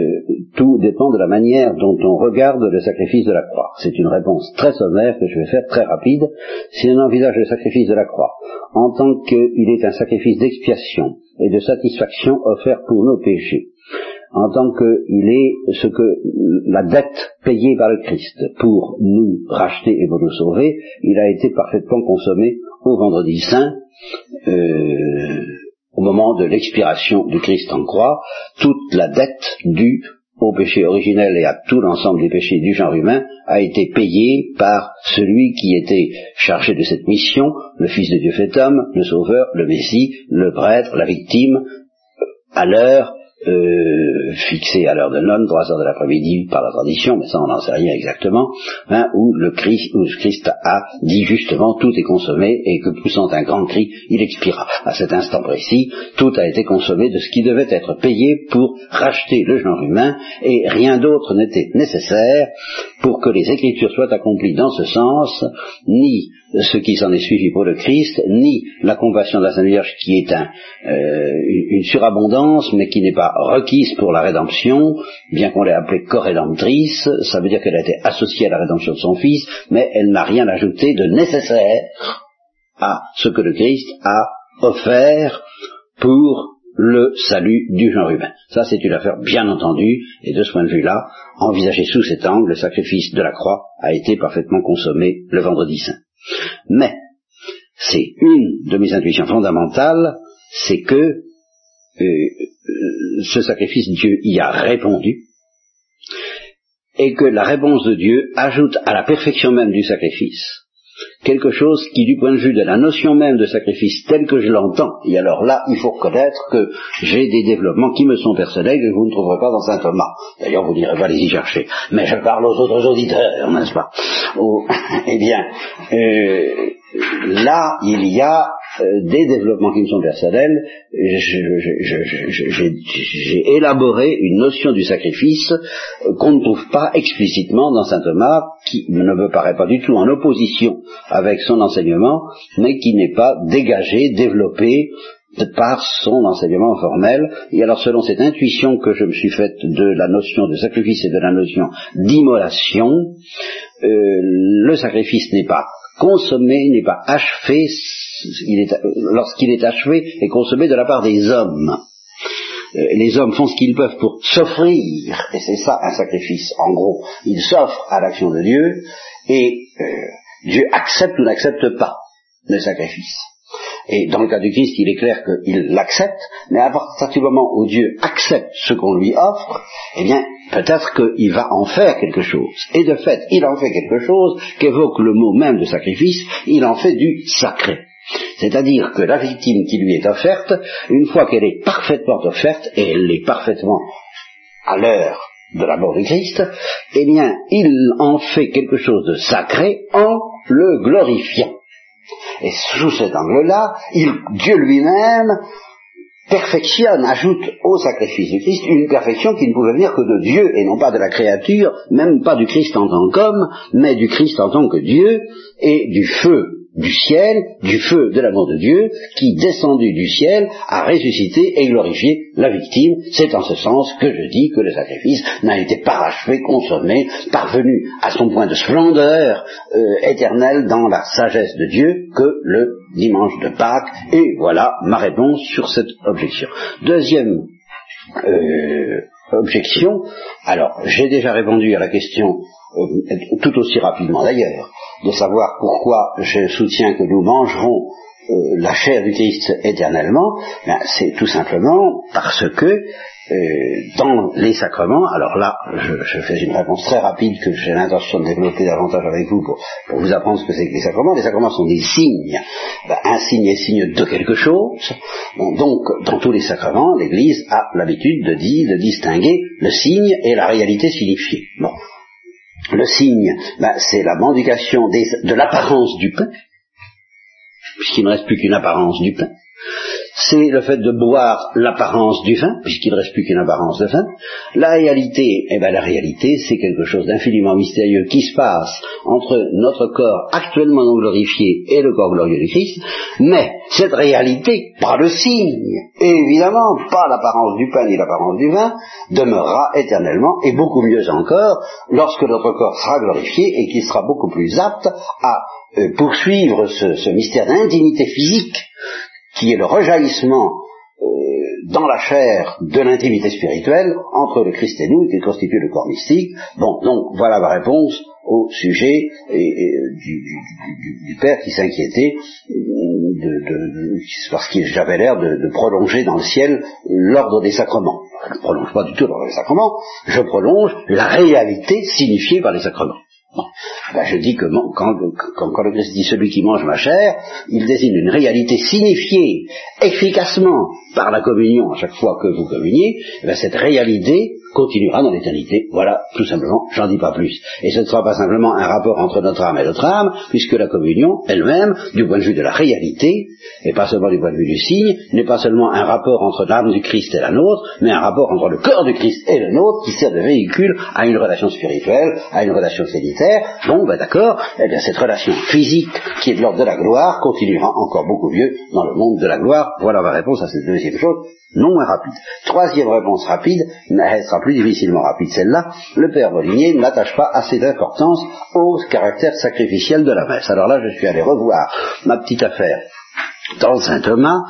tout 0.54 0.78
dépend 0.78 1.10
de 1.10 1.18
la 1.18 1.26
manière 1.26 1.74
dont 1.74 1.96
on 2.04 2.16
regarde 2.16 2.62
le 2.62 2.80
sacrifice 2.80 3.24
de 3.26 3.32
la 3.32 3.42
croix. 3.42 3.70
C'est 3.78 3.98
une 3.98 4.06
réponse 4.06 4.52
très 4.56 4.72
sommaire 4.72 5.18
que 5.18 5.26
je 5.26 5.38
vais 5.38 5.46
faire 5.46 5.66
très 5.68 5.84
rapide. 5.84 6.30
Si 6.70 6.90
on 6.90 6.98
envisage 6.98 7.36
le 7.36 7.44
sacrifice 7.46 7.88
de 7.88 7.94
la 7.94 8.04
croix 8.04 8.32
en 8.74 8.92
tant 8.92 9.20
qu'il 9.22 9.70
est 9.70 9.84
un 9.84 9.92
sacrifice 9.92 10.38
d'expiation 10.38 11.16
et 11.40 11.50
de 11.50 11.58
satisfaction 11.58 12.38
offert 12.44 12.82
pour 12.86 13.04
nos 13.04 13.18
péchés, 13.18 13.68
en 14.34 14.50
tant 14.50 14.72
qu'il 14.72 15.28
est 15.28 15.72
ce 15.74 15.86
que 15.86 16.02
la 16.66 16.82
dette 16.82 17.36
payée 17.44 17.76
par 17.78 17.88
le 17.88 18.02
Christ 18.02 18.36
pour 18.58 18.98
nous 19.00 19.38
racheter 19.48 19.92
et 19.92 20.08
pour 20.08 20.20
nous 20.20 20.32
sauver, 20.32 20.76
il 21.02 21.18
a 21.18 21.30
été 21.30 21.50
parfaitement 21.50 22.02
consommé 22.02 22.56
au 22.84 22.98
vendredi 22.98 23.38
saint, 23.38 23.74
euh, 24.48 25.44
au 25.92 26.02
moment 26.02 26.34
de 26.36 26.46
l'expiration 26.46 27.26
du 27.26 27.38
Christ 27.38 27.72
en 27.72 27.84
croix, 27.84 28.20
toute 28.60 28.94
la 28.94 29.08
dette 29.08 29.58
due 29.64 30.02
au 30.40 30.52
péché 30.52 30.84
originel 30.84 31.36
et 31.36 31.44
à 31.44 31.56
tout 31.68 31.80
l'ensemble 31.80 32.20
des 32.20 32.28
péchés 32.28 32.58
du 32.58 32.74
genre 32.74 32.92
humain 32.92 33.24
a 33.46 33.60
été 33.60 33.92
payée 33.94 34.48
par 34.58 34.90
celui 35.14 35.52
qui 35.52 35.76
était 35.76 36.08
chargé 36.34 36.74
de 36.74 36.82
cette 36.82 37.06
mission, 37.06 37.52
le 37.78 37.86
Fils 37.86 38.10
de 38.10 38.18
Dieu 38.18 38.32
fait 38.32 38.56
homme, 38.56 38.82
le 38.94 39.04
Sauveur, 39.04 39.46
le 39.54 39.66
Messie, 39.66 40.16
le 40.28 40.52
prêtre, 40.52 40.96
la 40.96 41.04
victime, 41.04 41.62
à 42.52 42.66
l'heure 42.66 43.14
euh, 43.48 44.32
fixé 44.48 44.86
à 44.86 44.94
l'heure 44.94 45.10
de 45.10 45.20
nonne, 45.20 45.46
trois 45.46 45.70
heures 45.70 45.78
de 45.78 45.84
l'après-midi 45.84 46.46
par 46.50 46.62
la 46.62 46.70
tradition, 46.70 47.16
mais 47.16 47.26
ça 47.26 47.38
on 47.42 47.48
n'en 47.48 47.60
sait 47.60 47.72
rien 47.72 47.92
exactement, 47.94 48.48
hein, 48.88 49.08
où 49.14 49.34
le 49.34 49.52
Christ, 49.52 49.94
où 49.94 50.04
Christ 50.18 50.48
a 50.48 50.82
dit 51.02 51.24
justement 51.24 51.74
tout 51.80 51.92
est 51.96 52.02
consommé 52.02 52.60
et 52.64 52.80
que 52.80 53.00
poussant 53.00 53.28
un 53.28 53.42
grand 53.42 53.66
cri, 53.66 53.90
il 54.10 54.22
expira. 54.22 54.66
À 54.84 54.94
cet 54.94 55.12
instant 55.12 55.42
précis, 55.42 55.90
tout 56.16 56.32
a 56.36 56.46
été 56.46 56.64
consommé 56.64 57.10
de 57.10 57.18
ce 57.18 57.30
qui 57.30 57.42
devait 57.42 57.68
être 57.70 57.94
payé 57.94 58.46
pour 58.50 58.76
racheter 58.90 59.44
le 59.46 59.58
genre 59.58 59.82
humain 59.82 60.16
et 60.42 60.68
rien 60.68 60.98
d'autre 60.98 61.34
n'était 61.34 61.70
nécessaire 61.74 62.48
pour 63.02 63.20
que 63.20 63.30
les 63.30 63.50
Écritures 63.50 63.90
soient 63.90 64.12
accomplies 64.12 64.54
dans 64.54 64.70
ce 64.70 64.84
sens, 64.84 65.44
ni 65.86 66.30
ce 66.60 66.78
qui 66.78 66.96
s'en 66.96 67.12
est 67.12 67.18
suivi 67.18 67.50
pour 67.50 67.64
le 67.64 67.74
Christ, 67.74 68.22
ni 68.28 68.64
la 68.82 68.96
compassion 68.96 69.40
de 69.40 69.44
la 69.44 69.52
Sainte 69.52 69.66
Vierge 69.66 69.94
qui 70.00 70.18
est 70.18 70.32
un, 70.32 70.48
euh, 70.86 71.30
une 71.70 71.82
surabondance, 71.84 72.72
mais 72.72 72.88
qui 72.88 73.00
n'est 73.00 73.12
pas 73.12 73.32
requise 73.36 73.94
pour 73.96 74.12
la 74.12 74.22
rédemption, 74.22 74.94
bien 75.32 75.50
qu'on 75.50 75.62
l'ait 75.62 75.72
appelée 75.72 76.04
co-rédemptrice, 76.04 77.08
ça 77.22 77.40
veut 77.40 77.48
dire 77.48 77.60
qu'elle 77.60 77.76
a 77.76 77.80
été 77.80 77.96
associée 78.04 78.46
à 78.46 78.50
la 78.50 78.58
rédemption 78.58 78.92
de 78.92 78.98
son 78.98 79.14
Fils, 79.14 79.46
mais 79.70 79.90
elle 79.94 80.10
n'a 80.10 80.24
rien 80.24 80.46
ajouté 80.48 80.94
de 80.94 81.04
nécessaire 81.04 82.22
à 82.78 83.02
ce 83.16 83.28
que 83.28 83.40
le 83.40 83.52
Christ 83.52 83.88
a 84.02 84.28
offert 84.62 85.42
pour 86.00 86.54
le 86.76 87.12
salut 87.28 87.68
du 87.70 87.92
genre 87.92 88.10
humain. 88.10 88.32
Ça, 88.48 88.64
c'est 88.64 88.82
une 88.82 88.92
affaire 88.92 89.18
bien 89.20 89.48
entendue, 89.48 90.02
et 90.24 90.34
de 90.34 90.42
ce 90.42 90.52
point 90.52 90.64
de 90.64 90.70
vue-là, 90.70 91.06
envisagé 91.38 91.84
sous 91.84 92.02
cet 92.02 92.26
angle, 92.26 92.48
le 92.48 92.56
sacrifice 92.56 93.12
de 93.14 93.22
la 93.22 93.32
croix 93.32 93.62
a 93.80 93.92
été 93.92 94.16
parfaitement 94.16 94.60
consommé 94.62 95.22
le 95.30 95.40
vendredi 95.40 95.78
saint. 95.78 96.03
Mais, 96.68 96.94
c'est 97.76 98.14
une 98.20 98.64
de 98.64 98.78
mes 98.78 98.92
intuitions 98.92 99.26
fondamentales, 99.26 100.16
c'est 100.66 100.82
que 100.82 100.94
euh, 102.00 102.28
ce 103.22 103.40
sacrifice, 103.42 103.88
Dieu 103.90 104.18
y 104.22 104.40
a 104.40 104.50
répondu, 104.50 105.24
et 106.96 107.14
que 107.14 107.24
la 107.24 107.44
réponse 107.44 107.84
de 107.84 107.94
Dieu 107.94 108.30
ajoute 108.36 108.76
à 108.84 108.94
la 108.94 109.02
perfection 109.02 109.52
même 109.52 109.72
du 109.72 109.82
sacrifice 109.82 110.63
quelque 111.24 111.50
chose 111.50 111.82
qui, 111.94 112.04
du 112.04 112.16
point 112.18 112.32
de 112.32 112.38
vue 112.38 112.54
de 112.54 112.62
la 112.62 112.76
notion 112.76 113.14
même 113.14 113.36
de 113.36 113.46
sacrifice 113.46 114.04
tel 114.06 114.26
que 114.26 114.40
je 114.40 114.48
l'entends, 114.48 115.00
et 115.04 115.18
alors 115.18 115.44
là, 115.44 115.62
il 115.68 115.78
faut 115.78 115.90
reconnaître 115.90 116.48
que 116.50 116.70
j'ai 117.02 117.28
des 117.28 117.44
développements 117.44 117.92
qui 117.92 118.06
me 118.06 118.16
sont 118.16 118.34
personnels 118.34 118.78
que 118.78 118.94
vous 118.94 119.06
ne 119.06 119.10
trouverez 119.10 119.38
pas 119.40 119.50
dans 119.50 119.60
saint 119.60 119.78
Thomas. 119.78 120.14
D'ailleurs, 120.40 120.64
vous 120.64 120.74
n'irez 120.74 120.96
pas 120.96 121.08
les 121.08 121.16
y 121.16 121.28
chercher. 121.28 121.66
Mais 121.90 122.06
je 122.06 122.16
parle 122.16 122.44
aux 122.46 122.58
autres 122.58 122.86
auditeurs, 122.86 123.50
n'est-ce 123.50 123.74
pas? 123.74 123.90
Eh 125.06 125.18
bien, 125.18 125.44
euh, 125.92 126.70
là, 127.26 127.78
il 127.82 128.06
y 128.06 128.20
a 128.20 128.46
euh, 128.80 129.02
des 129.04 129.26
développements 129.26 129.72
qui 129.72 129.82
me 129.82 129.86
sont 129.86 130.00
personnels. 130.00 130.64
J'ai 133.20 133.42
élaboré 133.56 134.16
une 134.20 134.38
notion 134.38 134.72
du 134.72 134.82
sacrifice 134.82 135.52
euh, 135.52 136.14
qu'on 136.18 136.32
ne 136.32 136.42
trouve 136.42 136.68
pas 136.72 136.90
explicitement 136.94 137.72
dans 137.72 137.84
saint 137.84 138.00
Thomas, 138.00 138.42
qui 138.66 138.86
ne 138.88 139.14
me 139.14 139.30
paraît 139.30 139.56
pas 139.56 139.66
du 139.66 139.80
tout 139.80 139.94
en 139.94 140.08
opposition 140.08 140.78
avec 141.08 141.40
son 141.40 141.60
enseignement, 141.60 142.22
mais 142.58 142.78
qui 142.78 142.94
n'est 142.94 143.12
pas 143.12 143.36
dégagé, 143.48 144.12
développé 144.16 144.90
par 145.56 145.80
son 146.02 146.24
enseignement 146.24 146.76
formel. 146.76 147.20
Et 147.52 147.62
alors 147.62 147.80
selon 147.80 148.02
cette 148.02 148.20
intuition 148.20 148.78
que 148.78 148.92
je 148.92 149.04
me 149.04 149.12
suis 149.12 149.30
faite 149.30 149.56
de 149.62 149.84
la 149.96 150.08
notion 150.08 150.48
de 150.48 150.56
sacrifice 150.56 151.04
et 151.04 151.10
de 151.10 151.18
la 151.18 151.32
notion 151.32 151.66
d'immolation, 151.96 152.88
euh, 152.88 153.86
le 153.86 154.76
sacrifice 154.76 155.32
n'est 155.32 155.46
pas 155.46 155.64
consommé, 155.98 156.70
n'est 156.70 156.84
pas 156.84 157.00
achevé, 157.06 157.66
lorsqu'il 159.12 159.50
est 159.50 159.64
achevé 159.64 160.04
et 160.20 160.28
consommé 160.28 160.68
de 160.68 160.74
la 160.74 160.84
part 160.84 161.02
des 161.02 161.28
hommes. 161.30 161.78
Euh, 162.76 162.80
les 162.96 163.16
hommes 163.18 163.32
font 163.32 163.46
ce 163.46 163.56
qu'ils 163.56 163.76
peuvent 163.76 163.98
pour 163.98 164.18
s'offrir, 164.22 165.28
et 165.32 165.40
c'est 165.40 165.56
ça 165.56 165.78
un 165.80 165.92
sacrifice, 165.92 166.52
en 166.58 166.72
gros, 166.72 167.04
ils 167.24 167.40
s'offrent 167.40 167.86
à 167.88 168.00
l'action 168.00 168.30
de 168.30 168.42
Dieu, 168.42 168.82
et 169.28 169.68
euh, 169.80 169.84
Dieu 170.50 170.64
accepte 170.72 171.18
ou 171.18 171.22
n'accepte 171.22 171.78
pas 171.78 171.94
le 172.48 172.58
sacrifice. 172.58 173.16
Et 173.88 174.08
dans 174.08 174.22
le 174.22 174.28
cas 174.28 174.40
du 174.40 174.50
Christ, 174.50 174.74
il 174.78 174.88
est 174.88 174.98
clair 174.98 175.22
qu'il 175.24 175.66
l'accepte, 175.68 176.20
mais 176.50 176.60
à 176.60 176.70
partir 176.70 177.08
du 177.10 177.20
moment 177.20 177.50
où 177.54 177.66
Dieu 177.66 177.96
accepte 178.00 178.50
ce 178.54 178.74
qu'on 178.74 178.94
lui 178.94 179.14
offre, 179.14 179.62
eh 179.96 180.04
bien, 180.04 180.24
peut-être 180.52 180.94
qu'il 180.94 181.32
va 181.32 181.52
en 181.52 181.64
faire 181.66 182.00
quelque 182.00 182.22
chose. 182.22 182.54
Et 182.74 182.84
de 182.84 182.96
fait, 182.96 183.26
il 183.30 183.44
en 183.44 183.56
fait 183.56 183.70
quelque 183.70 184.06
chose 184.06 184.42
qu'évoque 184.58 184.98
le 184.98 185.12
mot 185.12 185.34
même 185.34 185.58
de 185.58 185.64
sacrifice, 185.64 186.22
il 186.46 186.64
en 186.64 186.74
fait 186.74 186.94
du 186.94 187.26
sacré. 187.26 187.83
C'est-à-dire 188.38 188.92
que 188.94 189.02
la 189.02 189.18
victime 189.18 189.64
qui 189.66 189.78
lui 189.78 189.94
est 189.94 190.06
offerte, 190.06 190.52
une 190.90 191.06
fois 191.06 191.26
qu'elle 191.26 191.44
est 191.44 191.64
parfaitement 191.64 192.18
offerte, 192.24 192.68
et 192.76 192.90
elle 192.90 193.10
est 193.10 193.24
parfaitement 193.24 193.80
à 194.66 194.76
l'heure 194.76 195.20
de 195.54 195.64
la 195.64 195.76
mort 195.76 195.94
du 195.94 196.04
Christ, 196.04 196.42
eh 196.94 197.06
bien, 197.06 197.32
il 197.50 197.70
en 197.98 198.18
fait 198.18 198.50
quelque 198.50 198.76
chose 198.76 199.06
de 199.06 199.14
sacré 199.16 199.82
en 199.92 200.18
le 200.48 200.82
glorifiant. 200.82 201.54
Et 202.42 202.50
sous 202.72 202.90
cet 202.90 203.14
angle-là, 203.14 203.74
Dieu 204.32 204.56
lui-même 204.56 205.30
perfectionne, 206.28 207.04
ajoute 207.04 207.50
au 207.62 207.78
sacrifice 207.78 208.30
du 208.30 208.40
Christ 208.40 208.64
une 208.66 208.88
perfection 208.88 209.34
qui 209.34 209.48
ne 209.48 209.54
pouvait 209.54 209.72
venir 209.72 209.94
que 209.94 210.00
de 210.00 210.22
Dieu 210.22 210.56
et 210.56 210.64
non 210.64 210.78
pas 210.78 210.90
de 210.90 210.98
la 210.98 211.10
créature, 211.10 211.72
même 211.90 212.22
pas 212.22 212.36
du 212.36 212.46
Christ 212.46 212.76
en 212.76 212.88
tant 212.88 213.10
qu'homme, 213.12 213.48
mais 213.72 213.94
du 213.94 214.08
Christ 214.08 214.40
en 214.40 214.50
tant 214.50 214.68
que 214.68 214.78
Dieu 214.78 215.20
et 215.60 215.88
du 215.90 216.06
feu 216.06 216.53
du 216.76 216.90
ciel, 216.90 217.36
du 217.62 217.78
feu 217.78 218.10
de 218.12 218.20
l'amour 218.20 218.48
de 218.48 218.56
Dieu, 218.56 218.90
qui, 219.16 219.34
descendu 219.36 219.92
du 219.92 220.08
ciel, 220.08 220.48
a 220.68 220.84
ressuscité 220.84 221.60
et 221.60 221.68
glorifié 221.68 222.30
la 222.36 222.50
victime. 222.50 222.96
C'est 223.12 223.34
en 223.34 223.42
ce 223.42 223.54
sens 223.54 223.92
que 224.00 224.12
je 224.12 224.28
dis 224.30 224.50
que 224.54 224.60
le 224.60 224.72
sacrifice 224.72 225.22
n'a 225.42 225.58
été 225.58 225.82
parachevé, 225.84 226.40
consommé, 226.42 227.06
parvenu 227.30 227.88
à 228.02 228.10
son 228.10 228.28
point 228.28 228.46
de 228.46 228.54
splendeur 228.54 229.44
euh, 229.74 230.08
éternelle 230.08 230.66
dans 230.66 230.88
la 230.88 231.04
sagesse 231.04 231.54
de 231.56 231.66
Dieu 231.70 232.06
que 232.14 232.40
le 232.42 232.78
dimanche 232.96 233.38
de 233.42 233.50
Pâques. 233.56 233.92
Et 234.12 234.36
voilà 234.38 234.74
ma 234.84 234.98
réponse 234.98 235.40
sur 235.54 235.68
cette 235.68 235.90
objection. 236.06 236.48
Deuxième 236.82 237.46
euh, 238.24 239.00
objection, 239.32 240.02
alors 240.44 240.80
j'ai 240.84 241.08
déjà 241.08 241.32
répondu 241.32 241.74
à 241.74 241.78
la 241.78 241.88
question 241.88 242.40
euh, 242.76 243.38
tout 243.40 243.56
aussi 243.58 243.78
rapidement 243.78 244.24
d'ailleurs, 244.24 244.70
de 245.04 245.12
savoir 245.12 245.56
pourquoi 245.60 246.12
je 246.18 246.48
soutiens 246.48 246.94
que 246.94 247.04
nous 247.04 247.22
mangerons 247.22 247.90
euh, 248.30 248.56
la 248.56 248.72
chair 248.72 249.02
du 249.02 249.12
Christ 249.12 249.52
éternellement, 249.64 250.38
ben, 250.66 250.78
c'est 250.98 251.12
tout 251.12 251.26
simplement 251.26 252.02
parce 252.14 252.48
que 252.56 252.66
euh, 252.66 253.34
dans 253.98 254.32
les 254.34 254.54
sacrements, 254.54 255.06
alors 255.14 255.36
là, 255.36 255.56
je, 255.76 256.20
fais 256.20 256.42
une 256.42 256.56
réponse 256.56 256.84
très 256.84 257.00
rapide 257.00 257.38
que 257.42 257.52
j'ai 257.52 257.72
l'intention 257.72 258.20
de 258.20 258.24
développer 258.24 258.64
davantage 258.64 259.04
avec 259.04 259.28
vous 259.28 259.42
pour, 259.42 259.58
vous 259.98 260.12
apprendre 260.12 260.38
ce 260.38 260.46
que 260.46 260.54
c'est 260.54 260.66
que 260.66 260.72
les 260.72 260.80
sacrements. 260.80 261.14
Les 261.14 261.22
sacrements 261.22 261.50
sont 261.50 261.66
des 261.66 261.80
signes. 261.80 262.38
Ben, 262.88 262.96
un 263.04 263.18
signe 263.18 263.46
est 263.46 263.56
signe 263.56 263.92
de 263.92 264.04
quelque 264.04 264.34
chose. 264.34 264.94
donc, 265.36 265.82
dans 266.06 266.18
tous 266.18 266.32
les 266.32 266.40
sacrements, 266.40 266.96
l'Église 266.96 267.44
a 267.50 267.64
l'habitude 267.74 268.24
de 268.24 268.34
dire, 268.34 268.70
de 268.70 268.80
distinguer 268.80 269.38
le 269.60 269.70
signe 269.70 270.16
et 270.22 270.34
la 270.34 270.46
réalité 270.46 270.88
signifiée. 270.90 271.42
Bon, 271.60 271.72
le 272.72 272.86
signe, 272.86 273.30
ben, 273.60 273.74
c'est 273.78 274.02
la 274.02 274.16
mendication 274.16 274.88
de 274.88 275.34
l'apparence 275.34 275.96
du 275.98 276.12
pain, 276.12 276.28
puisqu'il 277.78 278.04
ne 278.04 278.10
reste 278.10 278.26
plus 278.26 278.36
qu'une 278.36 278.54
apparence 278.54 279.00
du 279.00 279.12
pain. 279.12 279.30
C'est 280.16 280.48
le 280.48 280.60
fait 280.60 280.76
de 280.76 280.92
boire 280.92 281.50
l'apparence 281.56 282.22
du 282.22 282.36
vin, 282.36 282.60
puisqu'il 282.62 282.92
ne 282.92 282.96
reste 282.96 283.12
plus 283.12 283.24
qu'une 283.24 283.38
apparence 283.38 283.80
de 283.80 283.86
vin. 283.86 284.04
La 284.54 284.70
réalité, 284.70 285.46
eh 285.50 285.58
bien 285.58 285.72
la 285.72 285.80
réalité, 285.80 286.36
c'est 286.48 286.56
quelque 286.56 286.84
chose 286.84 287.04
d'infiniment 287.06 287.56
mystérieux 287.56 288.04
qui 288.08 288.22
se 288.22 288.36
passe 288.36 288.80
entre 289.04 289.36
notre 289.52 289.88
corps 289.92 290.28
actuellement 290.32 290.84
non 290.84 290.98
glorifié 290.98 291.64
et 291.68 291.82
le 291.82 291.92
corps 291.94 292.12
glorieux 292.12 292.38
du 292.38 292.46
Christ, 292.46 292.80
mais 293.18 293.54
cette 293.70 293.92
réalité, 293.92 294.74
pas 294.80 294.96
le 294.96 295.08
signe, 295.08 295.90
et 296.00 296.10
évidemment 296.10 296.76
pas 296.90 297.08
l'apparence 297.08 297.56
du 297.56 297.68
pain 297.72 297.86
ni 297.86 297.96
l'apparence 297.96 298.38
du 298.38 298.50
vin, 298.50 298.72
demeurera 299.10 299.70
éternellement, 299.74 300.36
et 300.44 300.52
beaucoup 300.52 300.82
mieux 300.82 301.08
encore, 301.10 301.58
lorsque 301.90 302.22
notre 302.22 302.52
corps 302.52 302.76
sera 302.76 303.00
glorifié 303.00 303.46
et 303.48 303.66
qu'il 303.66 303.82
sera 303.82 304.02
beaucoup 304.02 304.28
plus 304.28 304.58
apte 304.60 304.86
à 305.22 305.38
euh, 305.76 305.88
poursuivre 305.96 306.66
ce 306.66 307.10
mystère 307.10 307.46
d'intimité 307.46 308.06
physique 308.06 308.56
qui 309.36 309.52
est 309.52 309.56
le 309.56 309.66
rejaillissement 309.66 310.52
euh, 311.02 311.06
dans 311.70 311.86
la 311.86 311.98
chair 311.98 312.58
de 312.60 312.80
l'intimité 312.80 313.30
spirituelle 313.30 313.94
entre 314.12 314.44
le 314.44 314.52
Christ 314.52 314.80
et 314.80 314.88
nous, 314.88 315.08
qui 315.08 315.18
constitue 315.18 315.60
le 315.60 315.72
corps 315.72 315.88
mystique. 315.88 316.30
Bon, 316.58 316.80
donc 316.82 317.16
voilà 317.16 317.40
ma 317.40 317.58
réponse 317.58 318.02
au 318.26 318.48
sujet 318.50 319.10
du, 319.30 321.16
Père 321.20 321.40
qui 321.40 321.50
s'inquiétait 321.50 322.14
de, 322.48 324.30
parce 324.30 324.48
que 324.48 324.62
j'avais 324.64 324.98
l'air 324.98 325.16
de, 325.16 325.50
prolonger 325.52 326.04
dans 326.04 326.16
le 326.16 326.22
ciel 326.22 326.64
l'ordre 326.88 327.42
des 327.42 327.52
sacrements. 327.52 328.02
Je 328.28 328.34
ne 328.34 328.40
prolonge 328.40 328.72
pas 328.72 328.84
du 328.84 328.94
tout 328.94 329.06
l'ordre 329.06 329.26
des 329.26 329.32
sacrements, 329.32 329.72
je 330.06 330.20
prolonge 330.22 330.74
la 330.88 331.08
réalité 331.08 331.82
signifiée 331.84 332.40
par 332.40 332.52
les 332.52 332.60
sacrements. 332.60 333.03
Ben, 333.92 334.04
je 334.04 334.16
dis 334.16 334.36
que 334.36 334.46
quand, 334.74 334.94
quand, 335.36 335.62
le 335.62 335.72
Christ 335.72 335.92
dit 335.92 336.04
celui 336.04 336.30
qui 336.30 336.42
mange 336.42 336.64
ma 336.64 336.76
chair, 336.76 337.16
il 337.48 337.66
désigne 337.66 337.94
une 337.94 338.10
réalité 338.10 338.58
signifiée 338.58 339.46
efficacement 339.80 340.68
par 340.94 341.10
la 341.10 341.20
communion 341.20 341.72
à 341.72 341.76
chaque 341.76 341.94
fois 341.94 342.18
que 342.20 342.28
vous 342.28 342.46
communiez, 342.46 342.96
ben, 343.24 343.34
cette 343.34 343.54
réalité 343.54 344.36
continuera 344.54 345.02
dans 345.02 345.10
l'éternité. 345.10 345.66
Voilà, 345.72 346.02
tout 346.16 346.24
simplement, 346.24 346.66
j'en 346.72 346.86
dis 346.86 346.98
pas 346.98 347.12
plus. 347.12 347.42
Et 347.62 347.70
ce 347.70 347.80
ne 347.80 347.84
sera 347.84 348.02
pas 348.02 348.14
simplement 348.14 348.54
un 348.54 348.66
rapport 348.66 348.98
entre 348.98 349.20
notre 349.20 349.42
âme 349.42 349.58
et 349.58 349.64
notre 349.64 349.84
âme, 349.84 350.12
puisque 350.30 350.52
la 350.52 350.68
communion 350.68 351.22
elle-même, 351.28 351.74
du 351.94 352.06
point 352.06 352.18
de 352.18 352.22
vue 352.24 352.34
de 352.34 352.42
la 352.42 352.52
réalité, 352.52 353.26
et 353.64 353.72
pas 353.72 353.86
seulement 353.88 354.10
du 354.10 354.20
point 354.20 354.32
de 354.32 354.36
vue 354.36 354.46
du 354.46 354.56
signe, 354.56 354.96
n'est 355.12 355.24
pas 355.24 355.38
seulement 355.38 355.72
un 355.72 355.84
rapport 355.84 356.22
entre 356.22 356.46
l'âme 356.48 356.70
du 356.70 356.80
Christ 356.80 357.14
et 357.14 357.20
la 357.20 357.30
nôtre, 357.30 357.62
mais 357.80 357.90
un 357.90 358.00
rapport 358.00 358.30
entre 358.30 358.48
le 358.48 358.58
corps 358.58 358.84
du 358.84 358.94
Christ 358.94 359.28
et 359.28 359.38
le 359.38 359.52
nôtre, 359.52 359.84
qui 359.84 359.92
sert 359.92 360.12
de 360.12 360.20
véhicule 360.20 360.76
à 360.94 361.06
une 361.06 361.18
relation 361.18 361.48
spirituelle, 361.50 362.20
à 362.30 362.44
une 362.44 362.52
relation 362.52 362.86
sanitaire. 362.86 363.44
Bon, 363.66 363.84
ben 363.86 363.98
d'accord, 363.98 364.40
eh 364.58 364.78
cette 364.78 364.96
relation 364.96 365.32
physique, 365.32 365.88
qui 366.22 366.30
est 366.30 366.34
de 366.34 366.42
l'ordre 366.42 366.58
de 366.58 366.64
la 366.64 366.76
gloire, 366.76 367.20
continuera 367.20 367.68
encore 367.68 368.06
beaucoup 368.06 368.30
mieux 368.30 368.50
dans 368.72 368.84
le 368.84 368.94
monde 368.94 369.18
de 369.20 369.26
la 369.26 369.38
gloire. 369.38 369.72
Voilà 369.80 370.02
ma 370.02 370.12
réponse 370.12 370.42
à 370.42 370.46
cette 370.46 370.66
deuxième 370.66 370.83
chose 370.92 371.26
non 371.54 371.72
moins 371.72 371.84
rapide. 371.84 372.12
Troisième 372.46 372.88
réponse 372.88 373.26
rapide, 373.26 373.60
elle 373.88 374.24
sera 374.24 374.40
plus 374.40 374.54
difficilement 374.54 375.02
rapide 375.02 375.28
celle-là, 375.30 375.70
le 375.96 376.10
père 376.10 376.32
Molinier 376.32 376.74
n'attache 376.74 377.14
pas 377.16 377.30
assez 377.32 377.58
d'importance 377.58 378.20
au 378.54 378.78
caractère 378.90 379.34
sacrificiel 379.34 380.04
de 380.04 380.12
la 380.12 380.26
messe. 380.26 380.50
Alors 380.50 380.66
là, 380.66 380.80
je 380.82 380.96
suis 380.96 381.06
allé 381.06 381.22
revoir 381.22 381.72
ma 382.06 382.18
petite 382.18 382.42
affaire 382.42 382.78
dans 383.60 383.76
Saint 383.76 384.00
Thomas, 384.00 384.40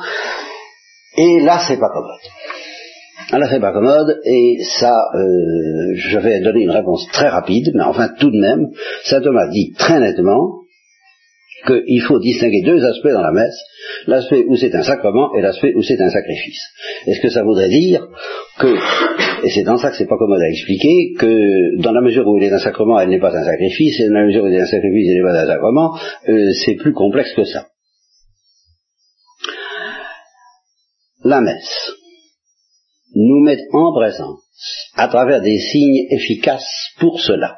et 1.17 1.41
là, 1.41 1.59
c'est 1.67 1.79
pas 1.79 1.89
commode. 1.89 2.19
Là, 3.31 3.47
c'est 3.49 3.59
pas 3.59 3.71
commode, 3.71 4.19
et 4.25 4.57
ça, 4.79 4.95
euh, 5.15 5.93
je 5.95 6.19
vais 6.19 6.41
donner 6.41 6.63
une 6.63 6.71
réponse 6.71 7.07
très 7.11 7.29
rapide, 7.29 7.71
mais 7.73 7.83
enfin, 7.83 8.09
tout 8.19 8.29
de 8.29 8.39
même, 8.39 8.69
Saint 9.03 9.21
Thomas 9.21 9.47
dit 9.47 9.73
très 9.77 9.99
nettement, 9.99 10.64
qu'il 11.65 12.01
faut 12.01 12.19
distinguer 12.19 12.61
deux 12.63 12.83
aspects 12.83 13.11
dans 13.11 13.21
la 13.21 13.31
messe, 13.31 13.57
l'aspect 14.07 14.45
où 14.47 14.55
c'est 14.55 14.73
un 14.75 14.83
sacrement 14.83 15.35
et 15.35 15.41
l'aspect 15.41 15.73
où 15.75 15.81
c'est 15.81 15.99
un 15.99 16.09
sacrifice. 16.09 16.61
Est-ce 17.07 17.21
que 17.21 17.29
ça 17.29 17.43
voudrait 17.43 17.69
dire 17.69 18.07
que, 18.59 18.67
et 19.45 19.49
c'est 19.49 19.63
dans 19.63 19.77
ça 19.77 19.91
que 19.91 19.97
c'est 19.97 20.07
pas 20.07 20.17
commode 20.17 20.41
à 20.41 20.49
expliquer, 20.49 21.13
que 21.17 21.81
dans 21.81 21.91
la 21.91 22.01
mesure 22.01 22.27
où 22.27 22.37
il 22.37 22.43
est 22.43 22.53
un 22.53 22.59
sacrement, 22.59 22.99
elle 22.99 23.09
n'est 23.09 23.19
pas 23.19 23.35
un 23.35 23.43
sacrifice, 23.43 23.99
et 23.99 24.07
dans 24.07 24.19
la 24.19 24.25
mesure 24.25 24.43
où 24.43 24.47
il 24.47 24.53
est 24.53 24.61
un 24.61 24.65
sacrifice, 24.65 25.09
elle 25.09 25.17
n'est 25.17 25.33
pas 25.33 25.41
un 25.41 25.47
sacrement, 25.47 25.97
euh, 26.29 26.51
c'est 26.65 26.75
plus 26.75 26.93
complexe 26.93 27.33
que 27.33 27.43
ça. 27.43 27.67
La 31.23 31.41
messe 31.41 31.91
nous 33.15 33.43
met 33.43 33.57
en 33.71 33.93
présence, 33.93 34.41
à 34.95 35.07
travers 35.07 35.41
des 35.41 35.57
signes 35.57 36.07
efficaces 36.11 36.91
pour 36.99 37.19
cela, 37.19 37.57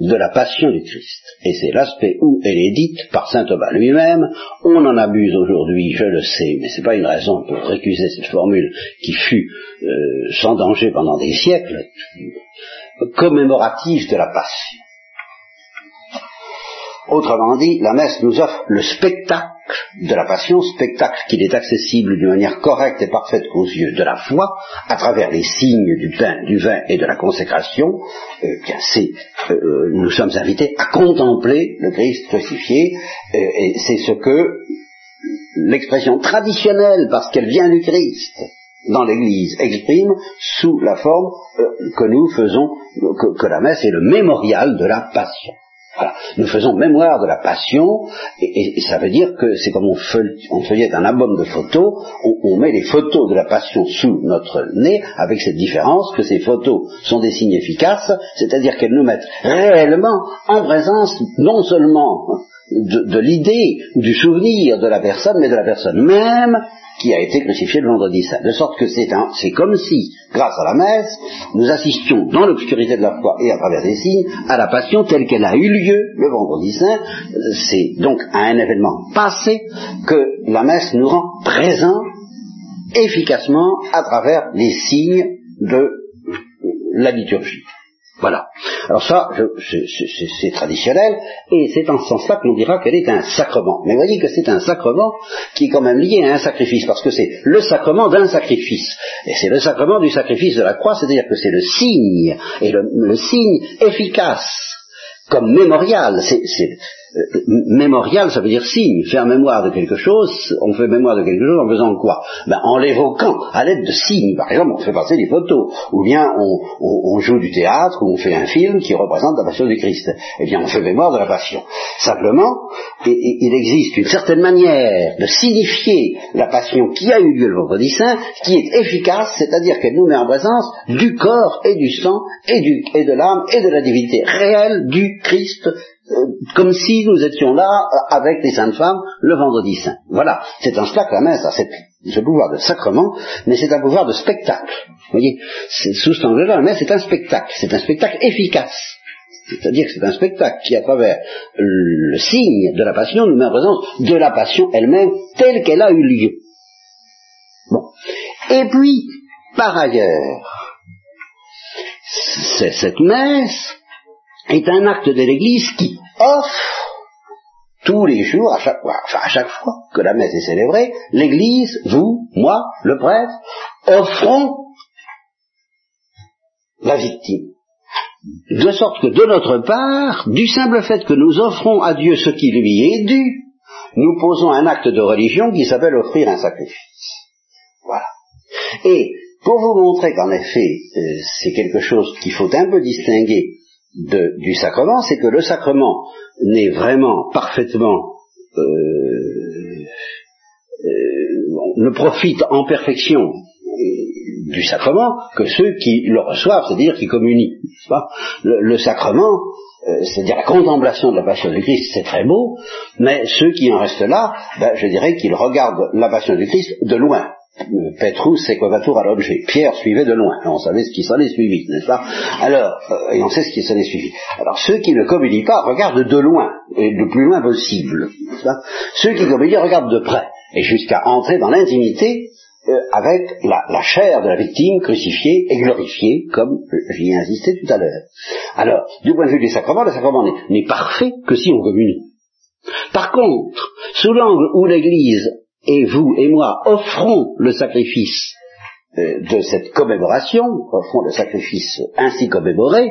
de 0.00 0.16
la 0.16 0.30
passion 0.30 0.70
du 0.70 0.82
Christ. 0.82 1.22
Et 1.44 1.52
c'est 1.54 1.72
l'aspect 1.72 2.16
où 2.20 2.40
elle 2.42 2.58
est 2.58 2.72
dite 2.72 3.10
par 3.12 3.30
saint 3.30 3.44
Thomas 3.44 3.70
lui-même. 3.72 4.26
On 4.64 4.84
en 4.84 4.96
abuse 4.96 5.34
aujourd'hui, 5.36 5.92
je 5.92 6.04
le 6.04 6.22
sais, 6.22 6.58
mais 6.60 6.68
ce 6.68 6.78
n'est 6.78 6.84
pas 6.84 6.94
une 6.94 7.06
raison 7.06 7.44
pour 7.46 7.58
récuser 7.58 8.08
cette 8.08 8.30
formule 8.30 8.72
qui 9.02 9.12
fut 9.12 9.46
euh, 9.82 10.32
sans 10.40 10.54
danger 10.54 10.90
pendant 10.90 11.18
des 11.18 11.32
siècles, 11.32 11.84
commémorative 13.16 14.10
de 14.10 14.16
la 14.16 14.26
passion. 14.26 14.78
Autrement 17.08 17.56
dit, 17.56 17.80
la 17.80 17.92
messe 17.92 18.22
nous 18.22 18.40
offre 18.40 18.64
le 18.68 18.82
spectacle 18.82 19.48
de 20.00 20.14
la 20.14 20.24
passion, 20.24 20.60
spectacle 20.60 21.18
qu'il 21.28 21.42
est 21.42 21.54
accessible 21.54 22.16
d'une 22.16 22.28
manière 22.28 22.60
correcte 22.60 23.02
et 23.02 23.08
parfaite 23.08 23.44
aux 23.54 23.66
yeux 23.66 23.92
de 23.92 24.02
la 24.02 24.16
foi, 24.16 24.56
à 24.88 24.96
travers 24.96 25.30
les 25.30 25.42
signes 25.42 25.96
du 25.98 26.16
pain, 26.16 26.44
du 26.46 26.58
vin 26.58 26.80
et 26.88 26.98
de 26.98 27.06
la 27.06 27.16
consécration, 27.16 28.00
euh, 28.44 28.46
euh, 29.50 29.90
nous 29.92 30.10
sommes 30.10 30.30
invités 30.34 30.74
à 30.78 30.86
contempler 30.86 31.76
le 31.80 31.90
Christ 31.90 32.28
crucifié, 32.28 32.96
euh, 33.34 33.38
et 33.38 33.74
c'est 33.86 33.98
ce 33.98 34.12
que 34.12 34.60
l'expression 35.66 36.18
traditionnelle, 36.18 37.08
parce 37.10 37.30
qu'elle 37.30 37.48
vient 37.48 37.68
du 37.68 37.80
Christ, 37.80 38.34
dans 38.88 39.04
l'Église 39.04 39.56
exprime 39.60 40.14
sous 40.60 40.80
la 40.80 40.96
forme 40.96 41.32
que 41.96 42.04
nous 42.04 42.28
faisons, 42.30 42.76
que 43.38 43.46
la 43.46 43.60
messe 43.60 43.84
est 43.84 43.90
le 43.90 44.00
mémorial 44.00 44.78
de 44.78 44.86
la 44.86 45.10
passion. 45.12 45.52
Nous 46.36 46.46
faisons 46.46 46.74
mémoire 46.74 47.20
de 47.20 47.26
la 47.26 47.38
passion, 47.38 48.06
et, 48.40 48.80
ça 48.88 48.98
veut 48.98 49.10
dire 49.10 49.34
que 49.38 49.56
c'est 49.56 49.70
comme 49.70 49.88
on, 49.88 49.94
feuillette 50.62 50.94
un 50.94 51.04
album 51.04 51.36
de 51.36 51.44
photos, 51.44 52.06
on, 52.44 52.56
met 52.56 52.72
les 52.72 52.82
photos 52.82 53.28
de 53.28 53.34
la 53.34 53.44
passion 53.44 53.84
sous 53.84 54.20
notre 54.22 54.68
nez, 54.74 55.02
avec 55.16 55.40
cette 55.40 55.56
différence 55.56 56.12
que 56.16 56.22
ces 56.22 56.38
photos 56.40 56.82
sont 57.02 57.20
des 57.20 57.32
signes 57.32 57.54
efficaces, 57.54 58.12
c'est-à-dire 58.36 58.76
qu'elles 58.76 58.94
nous 58.94 59.04
mettent 59.04 59.26
réellement 59.42 60.20
en 60.48 60.62
présence 60.62 61.20
non 61.38 61.62
seulement 61.62 62.26
de, 62.70 63.10
de 63.10 63.18
l'idée 63.18 63.78
ou 63.94 64.02
du 64.02 64.14
souvenir 64.14 64.78
de 64.78 64.86
la 64.86 65.00
personne, 65.00 65.36
mais 65.40 65.48
de 65.48 65.56
la 65.56 65.64
personne 65.64 66.02
même 66.02 66.56
qui 67.00 67.14
a 67.14 67.20
été 67.20 67.40
crucifié 67.40 67.80
le 67.80 67.88
vendredi 67.88 68.22
saint. 68.22 68.42
De 68.44 68.52
sorte 68.52 68.78
que 68.78 68.86
c'est 68.86 69.50
comme 69.52 69.76
si, 69.76 70.12
grâce 70.32 70.54
à 70.58 70.64
la 70.64 70.74
messe, 70.74 71.18
nous 71.54 71.70
assistions 71.70 72.26
dans 72.26 72.46
l'obscurité 72.46 72.96
de 72.96 73.02
la 73.02 73.18
foi 73.20 73.36
et 73.42 73.50
à 73.50 73.56
travers 73.56 73.82
des 73.82 73.96
signes 73.96 74.26
à 74.48 74.56
la 74.56 74.68
passion 74.68 75.04
telle 75.04 75.26
qu'elle 75.26 75.44
a 75.44 75.56
eu 75.56 75.68
lieu 75.68 76.12
le 76.16 76.30
vendredi 76.30 76.72
saint. 76.72 77.00
C'est 77.54 77.94
donc 77.98 78.20
à 78.32 78.40
un 78.40 78.58
événement 78.58 79.10
passé 79.14 79.62
que 80.06 80.50
la 80.50 80.62
messe 80.62 80.92
nous 80.94 81.08
rend 81.08 81.40
présents 81.44 82.02
efficacement 82.94 83.78
à 83.92 84.02
travers 84.02 84.50
les 84.54 84.72
signes 84.72 85.24
de 85.60 85.90
la 86.94 87.12
liturgie. 87.12 87.62
Voilà. 88.20 88.48
Alors 88.88 89.02
ça, 89.02 89.30
c'est 90.40 90.50
traditionnel, 90.52 91.16
et 91.50 91.70
c'est 91.72 91.88
en 91.88 91.98
ce 91.98 92.08
sens-là 92.08 92.36
que 92.36 92.46
l'on 92.46 92.54
dira 92.54 92.78
qu'elle 92.82 92.94
est 92.94 93.08
un 93.08 93.22
sacrement. 93.22 93.82
Mais 93.86 93.94
voyez 93.94 94.18
que 94.18 94.28
c'est 94.28 94.48
un 94.48 94.60
sacrement 94.60 95.12
qui 95.54 95.66
est 95.66 95.68
quand 95.68 95.80
même 95.80 95.98
lié 95.98 96.22
à 96.24 96.34
un 96.34 96.38
sacrifice, 96.38 96.86
parce 96.86 97.02
que 97.02 97.10
c'est 97.10 97.28
le 97.44 97.60
sacrement 97.62 98.08
d'un 98.08 98.26
sacrifice. 98.26 98.96
Et 99.26 99.34
c'est 99.34 99.48
le 99.48 99.58
sacrement 99.58 100.00
du 100.00 100.10
sacrifice 100.10 100.56
de 100.56 100.62
la 100.62 100.74
croix, 100.74 100.94
c'est-à-dire 100.94 101.24
que 101.28 101.34
c'est 101.34 101.50
le 101.50 101.60
signe, 101.60 102.36
et 102.60 102.72
le 102.72 103.16
signe 103.16 103.60
efficace, 103.80 104.76
comme 105.30 105.52
mémorial. 105.52 106.20
Euh, 107.16 107.40
mémorial, 107.76 108.30
ça 108.30 108.40
veut 108.40 108.48
dire 108.48 108.64
signe. 108.64 109.04
Faire 109.10 109.26
mémoire 109.26 109.64
de 109.64 109.70
quelque 109.70 109.96
chose, 109.96 110.56
on 110.62 110.72
fait 110.74 110.86
mémoire 110.86 111.16
de 111.16 111.22
quelque 111.22 111.44
chose 111.44 111.58
en 111.64 111.68
faisant 111.68 111.96
quoi? 111.96 112.20
Ben, 112.46 112.58
En 112.62 112.78
l'évoquant 112.78 113.36
à 113.52 113.64
l'aide 113.64 113.84
de 113.84 113.92
signes. 113.92 114.36
Par 114.36 114.50
exemple, 114.50 114.72
on 114.76 114.78
fait 114.78 114.92
passer 114.92 115.16
des 115.16 115.26
photos, 115.26 115.72
ou 115.92 116.04
bien 116.04 116.26
on, 116.38 117.18
joue 117.20 117.38
du 117.38 117.50
théâtre, 117.50 117.98
ou 118.02 118.14
on 118.14 118.16
fait 118.16 118.34
un 118.34 118.46
film 118.46 118.78
qui 118.78 118.94
représente 118.94 119.36
la 119.38 119.44
passion 119.44 119.66
du 119.66 119.76
Christ. 119.76 120.08
Eh 120.38 120.44
bien, 120.44 120.60
on 120.62 120.66
fait 120.66 120.80
mémoire 120.80 121.12
de 121.12 121.18
la 121.18 121.26
passion. 121.26 121.62
Simplement, 121.98 122.54
il 123.04 123.54
existe 123.54 123.96
une 123.96 124.04
certaine 124.04 124.40
manière 124.40 125.16
de 125.18 125.26
signifier 125.26 126.16
la 126.34 126.46
passion 126.46 126.88
qui 126.90 127.12
a 127.12 127.18
eu 127.18 127.34
lieu 127.34 127.48
le 127.48 127.56
vendredi 127.56 127.90
saint, 127.90 128.18
qui 128.44 128.54
est 128.54 128.80
efficace, 128.80 129.34
c'est-à-dire 129.36 129.80
qu'elle 129.80 129.94
nous 129.94 130.06
met 130.06 130.16
en 130.16 130.26
présence 130.26 130.70
du 130.88 131.14
corps 131.16 131.60
et 131.64 131.74
du 131.74 131.90
sang, 131.90 132.20
et, 132.48 133.04
de 133.04 133.12
l'âme, 133.12 133.44
et 133.52 133.60
de 133.60 133.68
la 133.68 133.82
divinité 133.82 134.22
réelle 134.24 134.86
du 134.88 135.20
Christ 135.22 135.68
comme 136.54 136.72
si 136.72 137.04
nous 137.06 137.22
étions 137.22 137.54
là 137.54 137.68
euh, 137.68 138.16
avec 138.16 138.42
les 138.42 138.50
saintes 138.50 138.74
femmes 138.74 139.00
le 139.20 139.36
vendredi 139.36 139.76
saint. 139.76 139.96
Voilà, 140.08 140.42
c'est 140.60 140.76
un 140.76 140.86
cela 140.86 141.04
que 141.04 141.14
la 141.14 141.20
messe 141.20 141.44
a 141.44 141.50
ce 141.50 142.20
pouvoir 142.20 142.50
de 142.52 142.58
sacrement, 142.58 143.16
mais 143.46 143.56
c'est 143.56 143.72
un 143.72 143.80
pouvoir 143.80 144.06
de 144.06 144.12
spectacle. 144.12 144.72
Vous 144.88 145.18
voyez, 145.18 145.38
sous 145.68 146.14
cet 146.14 146.24
angle-là, 146.24 146.56
la 146.56 146.62
messe 146.62 146.80
est 146.82 146.90
un 146.90 146.98
spectacle, 146.98 147.52
c'est 147.56 147.72
un 147.72 147.78
spectacle 147.78 148.18
efficace. 148.20 148.96
C'est-à-dire 149.48 149.86
que 149.86 149.92
c'est 149.92 150.04
un 150.04 150.12
spectacle 150.12 150.58
qui, 150.64 150.76
à 150.76 150.82
travers 150.82 151.18
le 151.56 152.18
signe 152.18 152.72
de 152.74 152.84
la 152.84 152.92
passion, 152.92 153.26
nous 153.26 153.36
met 153.36 153.44
en 153.44 153.50
présence 153.50 153.84
de 154.00 154.14
la 154.14 154.30
passion 154.30 154.70
elle-même 154.72 155.10
telle 155.36 155.62
qu'elle 155.64 155.82
a 155.82 155.90
eu 155.90 156.02
lieu. 156.02 156.30
Bon. 157.70 157.82
Et 158.50 158.64
puis, 158.68 159.06
par 159.56 159.76
ailleurs, 159.76 160.60
cette 162.70 163.00
messe 163.00 163.79
est 164.50 164.68
un 164.68 164.86
acte 164.86 165.08
de 165.08 165.12
l'Église 165.12 165.70
qui 165.78 165.98
offre 166.18 166.80
tous 167.84 168.06
les 168.06 168.22
jours, 168.24 168.52
à 168.52 168.58
chaque 168.58 168.80
fois, 168.82 168.94
enfin 169.04 169.20
à 169.22 169.28
chaque 169.28 169.48
fois 169.48 169.72
que 169.94 170.02
la 170.02 170.14
messe 170.14 170.34
est 170.34 170.46
célébrée, 170.46 170.92
l'Église, 171.12 171.80
vous, 171.86 172.28
moi, 172.34 172.62
le 172.84 172.98
prêtre, 172.98 173.32
offrons 173.86 174.56
la 176.82 176.96
victime. 176.96 177.48
De 178.50 178.70
sorte 178.72 179.00
que 179.00 179.06
de 179.06 179.24
notre 179.24 179.58
part, 179.66 180.28
du 180.28 180.46
simple 180.46 180.82
fait 180.82 181.04
que 181.04 181.14
nous 181.14 181.38
offrons 181.38 181.80
à 181.80 181.94
Dieu 181.94 182.16
ce 182.16 182.30
qui 182.30 182.50
lui 182.50 182.92
est 182.92 183.04
dû, 183.04 183.22
nous 183.96 184.20
posons 184.20 184.50
un 184.50 184.66
acte 184.66 184.88
de 184.88 185.00
religion 185.00 185.50
qui 185.52 185.64
s'appelle 185.64 185.96
offrir 185.96 186.28
un 186.28 186.36
sacrifice. 186.36 186.76
Voilà. 187.84 188.06
Et 188.84 189.10
pour 189.42 189.58
vous 189.58 189.80
montrer 189.80 190.12
qu'en 190.14 190.30
effet, 190.30 190.68
euh, 190.96 191.00
c'est 191.40 191.52
quelque 191.52 191.80
chose 191.80 192.14
qu'il 192.20 192.32
faut 192.32 192.54
un 192.54 192.70
peu 192.70 192.80
distinguer 192.80 193.59
du 193.94 194.54
sacrement, 194.54 195.02
c'est 195.02 195.18
que 195.18 195.26
le 195.26 195.40
sacrement 195.40 196.06
n'est 196.44 196.70
vraiment 196.70 197.30
parfaitement 197.32 198.14
euh, 198.56 198.62
euh, 200.84 201.72
ne 201.76 201.90
profite 201.90 202.42
en 202.50 202.64
perfection 202.64 203.32
du 204.50 204.62
sacrement 204.62 205.16
que 205.36 205.44
ceux 205.46 205.74
qui 205.76 206.02
le 206.06 206.20
reçoivent, 206.20 206.64
c'est-à-dire 206.66 206.94
qui 206.94 207.06
communient. 207.06 207.58
Le, 208.42 208.60
le, 208.60 208.78
sacrement, 208.78 209.38
euh, 209.88 210.02
c'est-à-dire 210.02 210.36
la 210.36 210.42
contemplation 210.42 211.12
de 211.12 211.16
la 211.16 211.24
passion 211.24 211.50
du 211.50 211.60
Christ, 211.60 211.92
c'est 211.94 212.02
très 212.02 212.24
beau, 212.24 212.56
mais 212.98 213.22
ceux 213.26 213.52
qui 213.52 213.72
en 213.72 213.78
restent 213.78 214.00
là, 214.00 214.34
ben, 214.58 214.74
je 214.74 214.86
dirais 214.88 215.16
qu'ils 215.16 215.34
regardent 215.34 215.90
la 215.94 216.08
passion 216.08 216.34
du 216.36 216.46
Christ 216.46 216.72
de 216.82 216.96
loin. 216.96 217.32
Petrus 217.98 218.46
sequavatur 218.46 218.96
à 218.98 219.04
l'objet. 219.04 219.40
Pierre 219.46 219.74
suivait 219.74 220.04
de 220.04 220.12
loin. 220.12 220.36
On 220.44 220.58
savait 220.58 220.84
ce 220.84 220.92
qui 220.92 221.02
s'en 221.02 221.18
est 221.18 221.28
suivi, 221.28 221.66
n'est-ce 221.68 221.86
pas? 221.86 222.02
Alors, 222.40 222.78
euh, 222.90 223.12
et 223.12 223.22
on 223.22 223.28
sait 223.28 223.42
ce 223.42 223.52
qui 223.52 223.62
s'en 223.62 223.76
est 223.76 223.84
suivi. 223.84 224.12
Alors, 224.38 224.58
ceux 224.58 224.78
qui 224.78 224.92
ne 224.92 225.04
communient 225.04 225.44
pas 225.44 225.62
regardent 225.62 226.08
de 226.08 226.18
loin, 226.18 226.50
et 226.76 226.90
le 226.90 227.08
plus 227.08 227.26
loin 227.26 227.42
possible. 227.42 228.08
Ceux 228.94 229.14
qui 229.14 229.26
communient 229.26 229.62
regardent 229.62 229.92
de 229.92 230.00
près, 230.00 230.26
et 230.54 230.62
jusqu'à 230.62 231.02
entrer 231.06 231.38
dans 231.38 231.50
l'intimité 231.50 232.30
euh, 232.68 232.72
avec 232.92 233.22
la, 233.44 233.62
la, 233.70 233.82
chair 233.82 234.22
de 234.22 234.28
la 234.28 234.36
victime 234.36 234.80
crucifiée 234.80 235.46
et 235.50 235.56
glorifiée, 235.62 236.26
comme 236.32 236.58
j'y 236.94 237.10
ai 237.10 237.16
insisté 237.16 237.58
tout 237.60 237.72
à 237.72 237.78
l'heure. 237.78 238.02
Alors, 238.56 238.86
du 239.04 239.14
point 239.14 239.26
de 239.26 239.32
vue 239.32 239.40
des 239.40 239.48
sacrements, 239.48 239.84
le 239.84 239.92
sacrement 239.92 240.24
n'est 240.50 240.66
parfait 240.66 241.12
que 241.26 241.34
si 241.36 241.52
on 241.52 241.62
communie. 241.62 242.10
Par 242.92 243.12
contre, 243.12 243.72
sous 243.94 244.12
l'angle 244.12 244.50
où 244.54 244.66
l'Église 244.66 245.26
et 245.66 245.84
vous 245.84 246.14
et 246.16 246.28
moi 246.28 246.60
offrons 246.66 247.34
le 247.38 247.52
sacrifice 247.52 248.34
euh, 248.98 249.20
de 249.20 249.40
cette 249.40 249.72
commémoration, 249.72 250.42
offrons 250.72 251.02
le 251.04 251.12
sacrifice 251.12 251.80
ainsi 251.96 252.28
commémoré, 252.28 252.88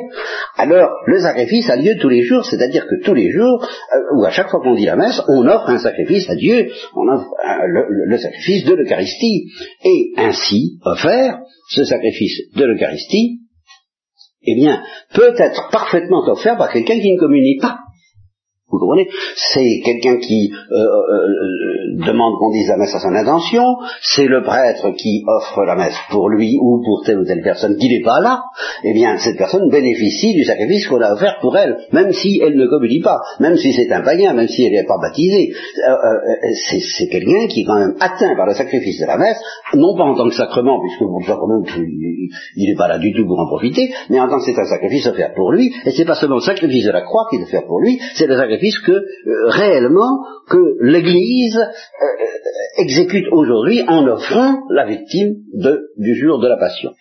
alors 0.56 0.88
le 1.06 1.18
sacrifice 1.18 1.68
a 1.68 1.76
lieu 1.76 1.98
tous 2.00 2.08
les 2.08 2.22
jours, 2.22 2.42
c'est-à-dire 2.44 2.86
que 2.86 3.04
tous 3.04 3.12
les 3.12 3.30
jours, 3.30 3.62
euh, 3.62 4.16
ou 4.16 4.24
à 4.24 4.30
chaque 4.30 4.48
fois 4.48 4.60
qu'on 4.60 4.74
dit 4.74 4.86
la 4.86 4.96
messe, 4.96 5.20
on 5.28 5.46
offre 5.46 5.68
un 5.68 5.78
sacrifice 5.78 6.30
à 6.30 6.36
Dieu, 6.36 6.70
on 6.96 7.06
offre 7.06 7.28
euh, 7.38 7.66
le, 7.66 8.06
le, 8.06 8.16
sacrifice 8.16 8.64
de 8.64 8.74
l'Eucharistie, 8.76 9.50
et 9.84 10.12
ainsi 10.16 10.78
offert, 10.86 11.40
ce 11.68 11.84
sacrifice 11.84 12.50
de 12.56 12.64
l'Eucharistie, 12.64 13.40
eh 14.42 14.54
bien, 14.54 14.82
peut 15.12 15.34
être 15.36 15.68
parfaitement 15.70 16.22
offert 16.28 16.56
par 16.56 16.72
quelqu'un 16.72 16.98
qui 16.98 17.12
ne 17.12 17.18
communie 17.18 17.58
pas. 17.60 17.78
Vous 18.70 18.78
comprenez? 18.78 19.08
C'est 19.34 19.80
quelqu'un 19.84 20.18
qui 20.18 20.52
euh, 20.70 20.76
euh, 20.76 22.06
demande 22.06 22.38
qu'on 22.38 22.50
dise 22.50 22.68
la 22.68 22.76
messe 22.76 22.94
à 22.94 23.00
son 23.00 23.14
intention, 23.14 23.64
c'est 24.00 24.26
le 24.26 24.42
prêtre 24.42 24.90
qui 24.96 25.24
offre 25.26 25.64
la 25.64 25.74
messe 25.74 25.96
pour 26.10 26.28
lui 26.28 26.56
ou 26.60 26.80
pour 26.84 27.02
telle 27.04 27.18
ou 27.18 27.24
telle 27.24 27.42
personne 27.42 27.76
qui 27.76 27.88
n'est 27.88 28.04
pas 28.04 28.20
là, 28.20 28.42
eh 28.84 28.92
bien 28.92 29.18
cette 29.18 29.36
personne 29.36 29.68
bénéficie 29.70 30.34
du 30.34 30.44
sacrifice 30.44 30.86
qu'on 30.86 31.00
a 31.00 31.12
offert 31.12 31.38
pour 31.40 31.56
elle, 31.56 31.78
même 31.92 32.12
si 32.12 32.40
elle 32.40 32.56
ne 32.56 32.66
communie 32.66 33.00
pas, 33.00 33.18
même 33.40 33.56
si 33.56 33.72
c'est 33.72 33.90
un 33.92 34.02
païen, 34.02 34.34
même 34.34 34.46
si 34.46 34.64
elle 34.64 34.72
n'est 34.72 34.86
pas 34.86 34.98
baptisée. 35.02 35.50
Euh, 35.88 35.94
c'est 36.68 37.08
quelqu'un 37.08 37.48
qui 37.48 37.62
est 37.62 37.64
quand 37.64 37.78
même 37.78 37.96
atteint 37.98 38.36
par 38.36 38.46
le 38.46 38.54
sacrifice 38.54 39.00
de 39.00 39.06
la 39.06 39.18
messe, 39.18 39.38
non 39.74 39.96
pas 39.96 40.04
en 40.04 40.14
tant 40.14 40.28
que 40.28 40.34
sacrement, 40.34 40.80
puisque 40.80 41.00
le 41.00 41.26
sacrement, 41.26 41.62
il 42.56 42.68
n'est 42.70 42.76
pas 42.76 42.86
là 42.86 42.98
du 42.98 43.12
tout 43.12 43.26
pour 43.26 43.40
en 43.40 43.46
profiter, 43.46 43.90
mais 44.10 44.20
en 44.20 44.28
tant 44.28 44.38
que 44.38 44.44
c'est 44.44 44.58
un 44.58 44.64
sacrifice 44.64 45.08
offert 45.08 45.32
pour 45.34 45.50
lui, 45.50 45.72
et 45.84 45.90
c'est 45.90 46.04
pas 46.04 46.14
seulement 46.14 46.36
le 46.36 46.42
sacrifice 46.42 46.86
de 46.86 46.92
la 46.92 47.02
croix 47.02 47.26
qui 47.30 47.36
est 47.36 47.42
offert 47.42 47.66
pour 47.66 47.80
lui, 47.80 47.98
c'est 48.14 48.26
le 48.26 48.36
sacrifice 48.36 48.59
que 48.84 48.92
euh, 48.92 49.48
réellement 49.48 50.24
que 50.48 50.58
l'Église 50.80 51.58
euh, 51.58 52.82
exécute 52.82 53.26
aujourd'hui 53.32 53.82
en 53.88 54.06
offrant 54.06 54.62
la 54.70 54.86
victime 54.86 55.36
du 55.96 56.14
jour 56.14 56.40
de 56.40 56.48
la 56.48 56.56
Passion. 56.56 56.92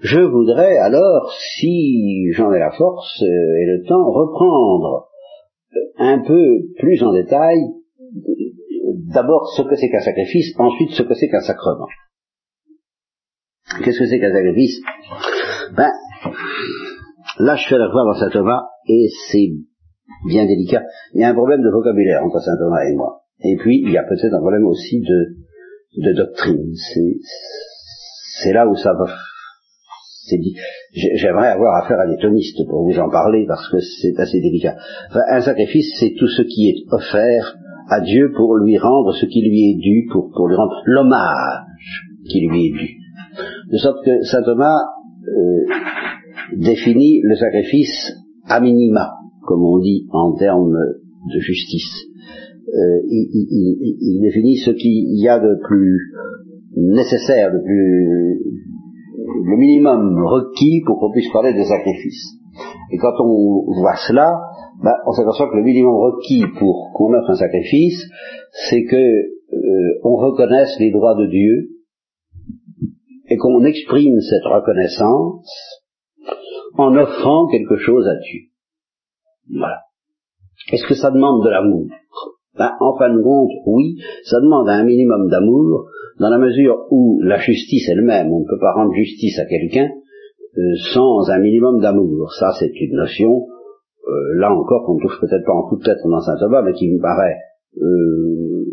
Je 0.00 0.20
voudrais 0.20 0.76
alors, 0.78 1.32
si 1.58 2.30
j'en 2.32 2.52
ai 2.52 2.58
la 2.58 2.70
force 2.70 3.20
et 3.20 3.66
le 3.66 3.84
temps, 3.86 4.10
reprendre 4.12 5.08
un 5.98 6.20
peu 6.20 6.60
plus 6.78 7.02
en 7.02 7.12
détail 7.12 7.58
d'abord 9.12 9.52
ce 9.56 9.62
que 9.62 9.76
c'est 9.76 9.88
qu'un 9.90 10.00
sacrifice, 10.00 10.54
ensuite 10.58 10.90
ce 10.92 11.02
que 11.02 11.14
c'est 11.14 11.28
qu'un 11.28 11.40
sacrement. 11.40 11.88
Qu'est-ce 13.84 13.98
que 13.98 14.06
c'est 14.06 14.20
qu'un 14.20 14.32
sacrifice? 14.32 14.80
Ben, 15.76 15.92
là 17.40 17.56
je 17.56 17.68
fais 17.68 17.78
la 17.78 17.88
croix 17.88 18.04
dans 18.04 18.14
saint 18.14 18.30
Thomas, 18.30 18.62
et 18.86 19.08
c'est 19.30 19.50
bien 20.26 20.46
délicat. 20.46 20.82
Il 21.14 21.20
y 21.20 21.24
a 21.24 21.30
un 21.30 21.34
problème 21.34 21.62
de 21.62 21.70
vocabulaire 21.70 22.22
entre 22.24 22.40
saint 22.40 22.56
Thomas 22.58 22.84
et 22.84 22.94
moi. 22.94 23.22
Et 23.40 23.56
puis, 23.56 23.82
il 23.84 23.92
y 23.92 23.98
a 23.98 24.02
peut-être 24.02 24.34
un 24.34 24.40
problème 24.40 24.66
aussi 24.66 25.00
de, 25.00 25.36
de 26.02 26.12
doctrine. 26.12 26.72
C'est 28.42 28.52
là 28.52 28.66
où 28.66 28.74
ça 28.74 28.92
va. 28.92 29.06
J'aimerais 30.92 31.48
avoir 31.48 31.84
affaire 31.84 32.00
à 32.00 32.06
des 32.06 32.20
tonistes 32.20 32.66
pour 32.68 32.84
vous 32.84 32.98
en 32.98 33.08
parler 33.08 33.46
parce 33.46 33.70
que 33.70 33.78
c'est 33.78 34.18
assez 34.18 34.40
délicat. 34.40 34.76
Enfin, 35.08 35.20
un 35.30 35.40
sacrifice, 35.40 35.96
c'est 35.98 36.14
tout 36.18 36.26
ce 36.26 36.42
qui 36.42 36.68
est 36.68 36.92
offert 36.92 37.56
à 37.88 38.00
Dieu 38.00 38.32
pour 38.36 38.56
lui 38.56 38.76
rendre 38.76 39.14
ce 39.14 39.24
qui 39.24 39.40
lui 39.40 39.70
est 39.70 39.78
dû, 39.80 40.06
pour, 40.12 40.30
pour 40.34 40.48
lui 40.48 40.56
rendre 40.56 40.82
l'hommage 40.84 42.02
qui 42.28 42.40
lui 42.46 42.66
est 42.66 42.72
dû. 42.72 42.96
De 43.72 43.78
sorte 43.78 44.04
que 44.04 44.22
saint 44.24 44.42
Thomas 44.42 44.76
euh, 45.26 45.74
définit 46.56 47.20
le 47.22 47.34
sacrifice 47.36 48.12
a 48.46 48.60
minima, 48.60 49.10
comme 49.46 49.62
on 49.62 49.78
dit 49.78 50.06
en 50.10 50.34
termes 50.34 50.76
de 51.32 51.40
justice. 51.40 52.06
Euh, 52.68 53.00
il, 53.08 53.28
il, 53.32 53.96
il, 54.00 54.20
définit 54.22 54.58
ce 54.58 54.70
qu'il 54.70 55.20
y 55.20 55.28
a 55.28 55.38
de 55.38 55.58
plus 55.66 56.12
nécessaire, 56.76 57.52
de 57.52 57.58
plus 57.64 58.38
le 59.44 59.56
minimum 59.56 60.22
requis 60.24 60.82
pour 60.86 61.00
qu'on 61.00 61.10
puisse 61.10 61.32
parler 61.32 61.54
de 61.54 61.62
sacrifice. 61.62 62.34
Et 62.92 62.98
quand 62.98 63.14
on 63.20 63.64
voit 63.80 63.96
cela, 64.06 64.38
ben, 64.82 64.92
on 65.06 65.12
s'aperçoit 65.12 65.50
que 65.50 65.56
le 65.56 65.64
minimum 65.64 65.94
requis 65.94 66.44
pour 66.58 66.92
qu'on 66.94 67.12
offre 67.14 67.30
un 67.30 67.36
sacrifice, 67.36 68.04
c'est 68.68 68.84
que 68.84 68.96
euh, 68.96 70.00
on 70.04 70.16
reconnaisse 70.16 70.76
les 70.78 70.90
droits 70.90 71.14
de 71.14 71.26
Dieu 71.26 71.68
et 73.30 73.36
qu'on 73.36 73.64
exprime 73.64 74.20
cette 74.20 74.44
reconnaissance 74.44 75.77
en 76.76 76.94
offrant 76.96 77.48
quelque 77.48 77.76
chose 77.76 78.06
à 78.06 78.14
Dieu. 78.16 78.40
Voilà. 79.50 79.80
Est-ce 80.72 80.86
que 80.86 80.94
ça 80.94 81.10
demande 81.10 81.44
de 81.44 81.50
l'amour? 81.50 81.86
Ben, 82.56 82.72
En 82.80 82.96
fin 82.98 83.14
de 83.14 83.22
compte, 83.22 83.50
oui, 83.66 83.96
ça 84.24 84.40
demande 84.40 84.68
un 84.68 84.84
minimum 84.84 85.28
d'amour, 85.28 85.88
dans 86.18 86.28
la 86.28 86.38
mesure 86.38 86.86
où 86.90 87.20
la 87.22 87.38
justice 87.38 87.88
elle-même, 87.88 88.32
on 88.32 88.40
ne 88.40 88.44
peut 88.44 88.58
pas 88.60 88.72
rendre 88.72 88.92
justice 88.92 89.38
à 89.38 89.46
quelqu'un 89.46 89.88
euh, 90.58 90.74
sans 90.92 91.30
un 91.30 91.38
minimum 91.38 91.80
d'amour. 91.80 92.32
Ça, 92.32 92.50
c'est 92.58 92.72
une 92.80 92.96
notion, 92.96 93.46
euh, 94.08 94.38
là 94.40 94.52
encore, 94.52 94.84
qu'on 94.84 94.96
ne 94.96 95.00
touche 95.00 95.20
peut-être 95.20 95.44
pas 95.46 95.52
en 95.52 95.68
toute 95.68 95.84
tête 95.84 95.98
dans 96.04 96.20
Saint 96.20 96.36
Thomas, 96.38 96.62
mais 96.62 96.72
qui 96.72 96.90
me 96.90 97.00
paraît 97.00 97.36
euh, 97.80 98.64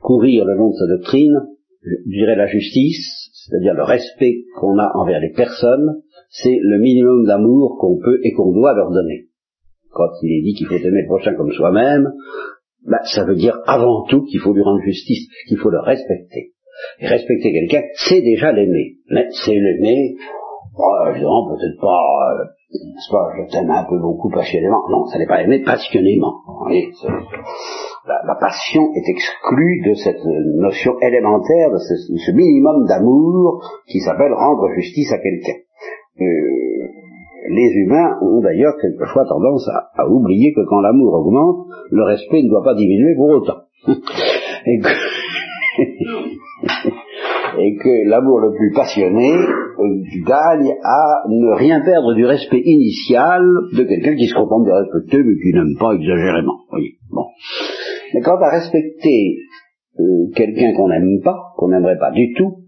courir 0.00 0.44
le 0.44 0.54
long 0.56 0.70
de 0.70 0.74
sa 0.74 0.86
doctrine, 0.88 1.40
je 1.82 2.10
dirais 2.10 2.36
la 2.36 2.46
justice, 2.46 3.30
c'est-à-dire 3.32 3.74
le 3.74 3.84
respect 3.84 4.44
qu'on 4.58 4.78
a 4.78 4.90
envers 4.96 5.20
les 5.20 5.32
personnes, 5.32 6.02
c'est 6.30 6.56
le 6.62 6.78
minimum 6.78 7.26
d'amour 7.26 7.76
qu'on 7.80 7.98
peut 7.98 8.20
et 8.22 8.32
qu'on 8.32 8.52
doit 8.52 8.74
leur 8.74 8.90
donner. 8.90 9.26
Quand 9.92 10.10
il 10.22 10.38
est 10.38 10.42
dit 10.42 10.54
qu'il 10.54 10.68
faut 10.68 10.74
aimer 10.74 11.02
le 11.02 11.08
prochain 11.08 11.34
comme 11.34 11.50
soi-même, 11.50 12.12
ben, 12.86 13.00
ça 13.04 13.24
veut 13.24 13.34
dire 13.34 13.58
avant 13.66 14.06
tout 14.08 14.22
qu'il 14.22 14.38
faut 14.40 14.54
lui 14.54 14.62
rendre 14.62 14.80
justice, 14.82 15.28
qu'il 15.48 15.58
faut 15.58 15.70
le 15.70 15.80
respecter. 15.80 16.52
Et 17.00 17.06
respecter 17.06 17.52
quelqu'un, 17.52 17.82
c'est 17.94 18.22
déjà 18.22 18.52
l'aimer. 18.52 18.94
Mais 19.10 19.26
c'est 19.44 19.54
l'aimer, 19.54 20.14
oh, 20.78 21.48
peut-être 21.50 21.80
pas, 21.80 22.38
euh, 22.38 22.44
pas, 23.10 23.28
je 23.36 23.52
t'aime 23.52 23.70
un 23.70 23.84
peu 23.84 23.98
beaucoup 23.98 24.30
passionnément. 24.30 24.82
Non, 24.88 25.06
ça 25.06 25.18
n'est 25.18 25.26
pas 25.26 25.42
aimer 25.42 25.62
passionnément. 25.64 26.42
la, 28.06 28.36
passion 28.40 28.82
est 28.94 29.08
exclue 29.10 29.82
de 29.84 29.94
cette 29.94 30.24
notion 30.24 30.92
élémentaire, 31.00 31.70
de 31.72 31.78
ce 31.78 32.32
minimum 32.32 32.86
d'amour 32.86 33.62
qui 33.88 33.98
s'appelle 33.98 34.32
rendre 34.32 34.68
justice 34.76 35.12
à 35.12 35.18
quelqu'un. 35.18 35.60
Euh, 36.20 36.26
les 37.48 37.70
humains 37.82 38.18
ont 38.22 38.40
d'ailleurs 38.40 38.74
quelquefois 38.80 39.24
tendance 39.24 39.68
à, 39.96 40.06
oublier 40.08 40.52
que 40.52 40.60
quand 40.68 40.80
l'amour 40.80 41.14
augmente, 41.14 41.66
le 41.90 42.02
respect 42.04 42.42
ne 42.42 42.48
doit 42.48 42.62
pas 42.62 42.74
diminuer 42.74 43.14
pour 43.16 43.30
autant. 43.30 43.62
et 47.58 47.76
que 47.76 48.08
l'amour 48.08 48.40
le 48.40 48.52
plus 48.52 48.72
passionné 48.72 49.32
euh, 49.32 50.02
gagne 50.26 50.72
à 50.84 51.22
ne 51.28 51.58
rien 51.58 51.80
perdre 51.84 52.14
du 52.14 52.24
respect 52.24 52.62
initial 52.64 53.42
de 53.76 53.84
quelqu'un 53.84 54.14
qui 54.16 54.26
se 54.26 54.34
contente 54.34 54.66
de 54.66 54.72
respecter 54.72 55.18
mais 55.18 55.34
qui 55.34 55.52
n'aime 55.54 55.76
pas 55.78 55.94
exagérément. 55.94 56.60
Voyez. 56.70 56.94
Bon. 57.10 57.26
Mais 58.14 58.20
quant 58.20 58.36
à 58.36 58.50
respecter 58.50 59.36
euh, 59.98 60.30
quelqu'un 60.34 60.72
qu'on 60.76 60.88
n'aime 60.88 61.20
pas, 61.24 61.36
qu'on 61.56 61.68
n'aimerait 61.68 61.98
pas 61.98 62.10
du 62.12 62.34
tout, 62.34 62.59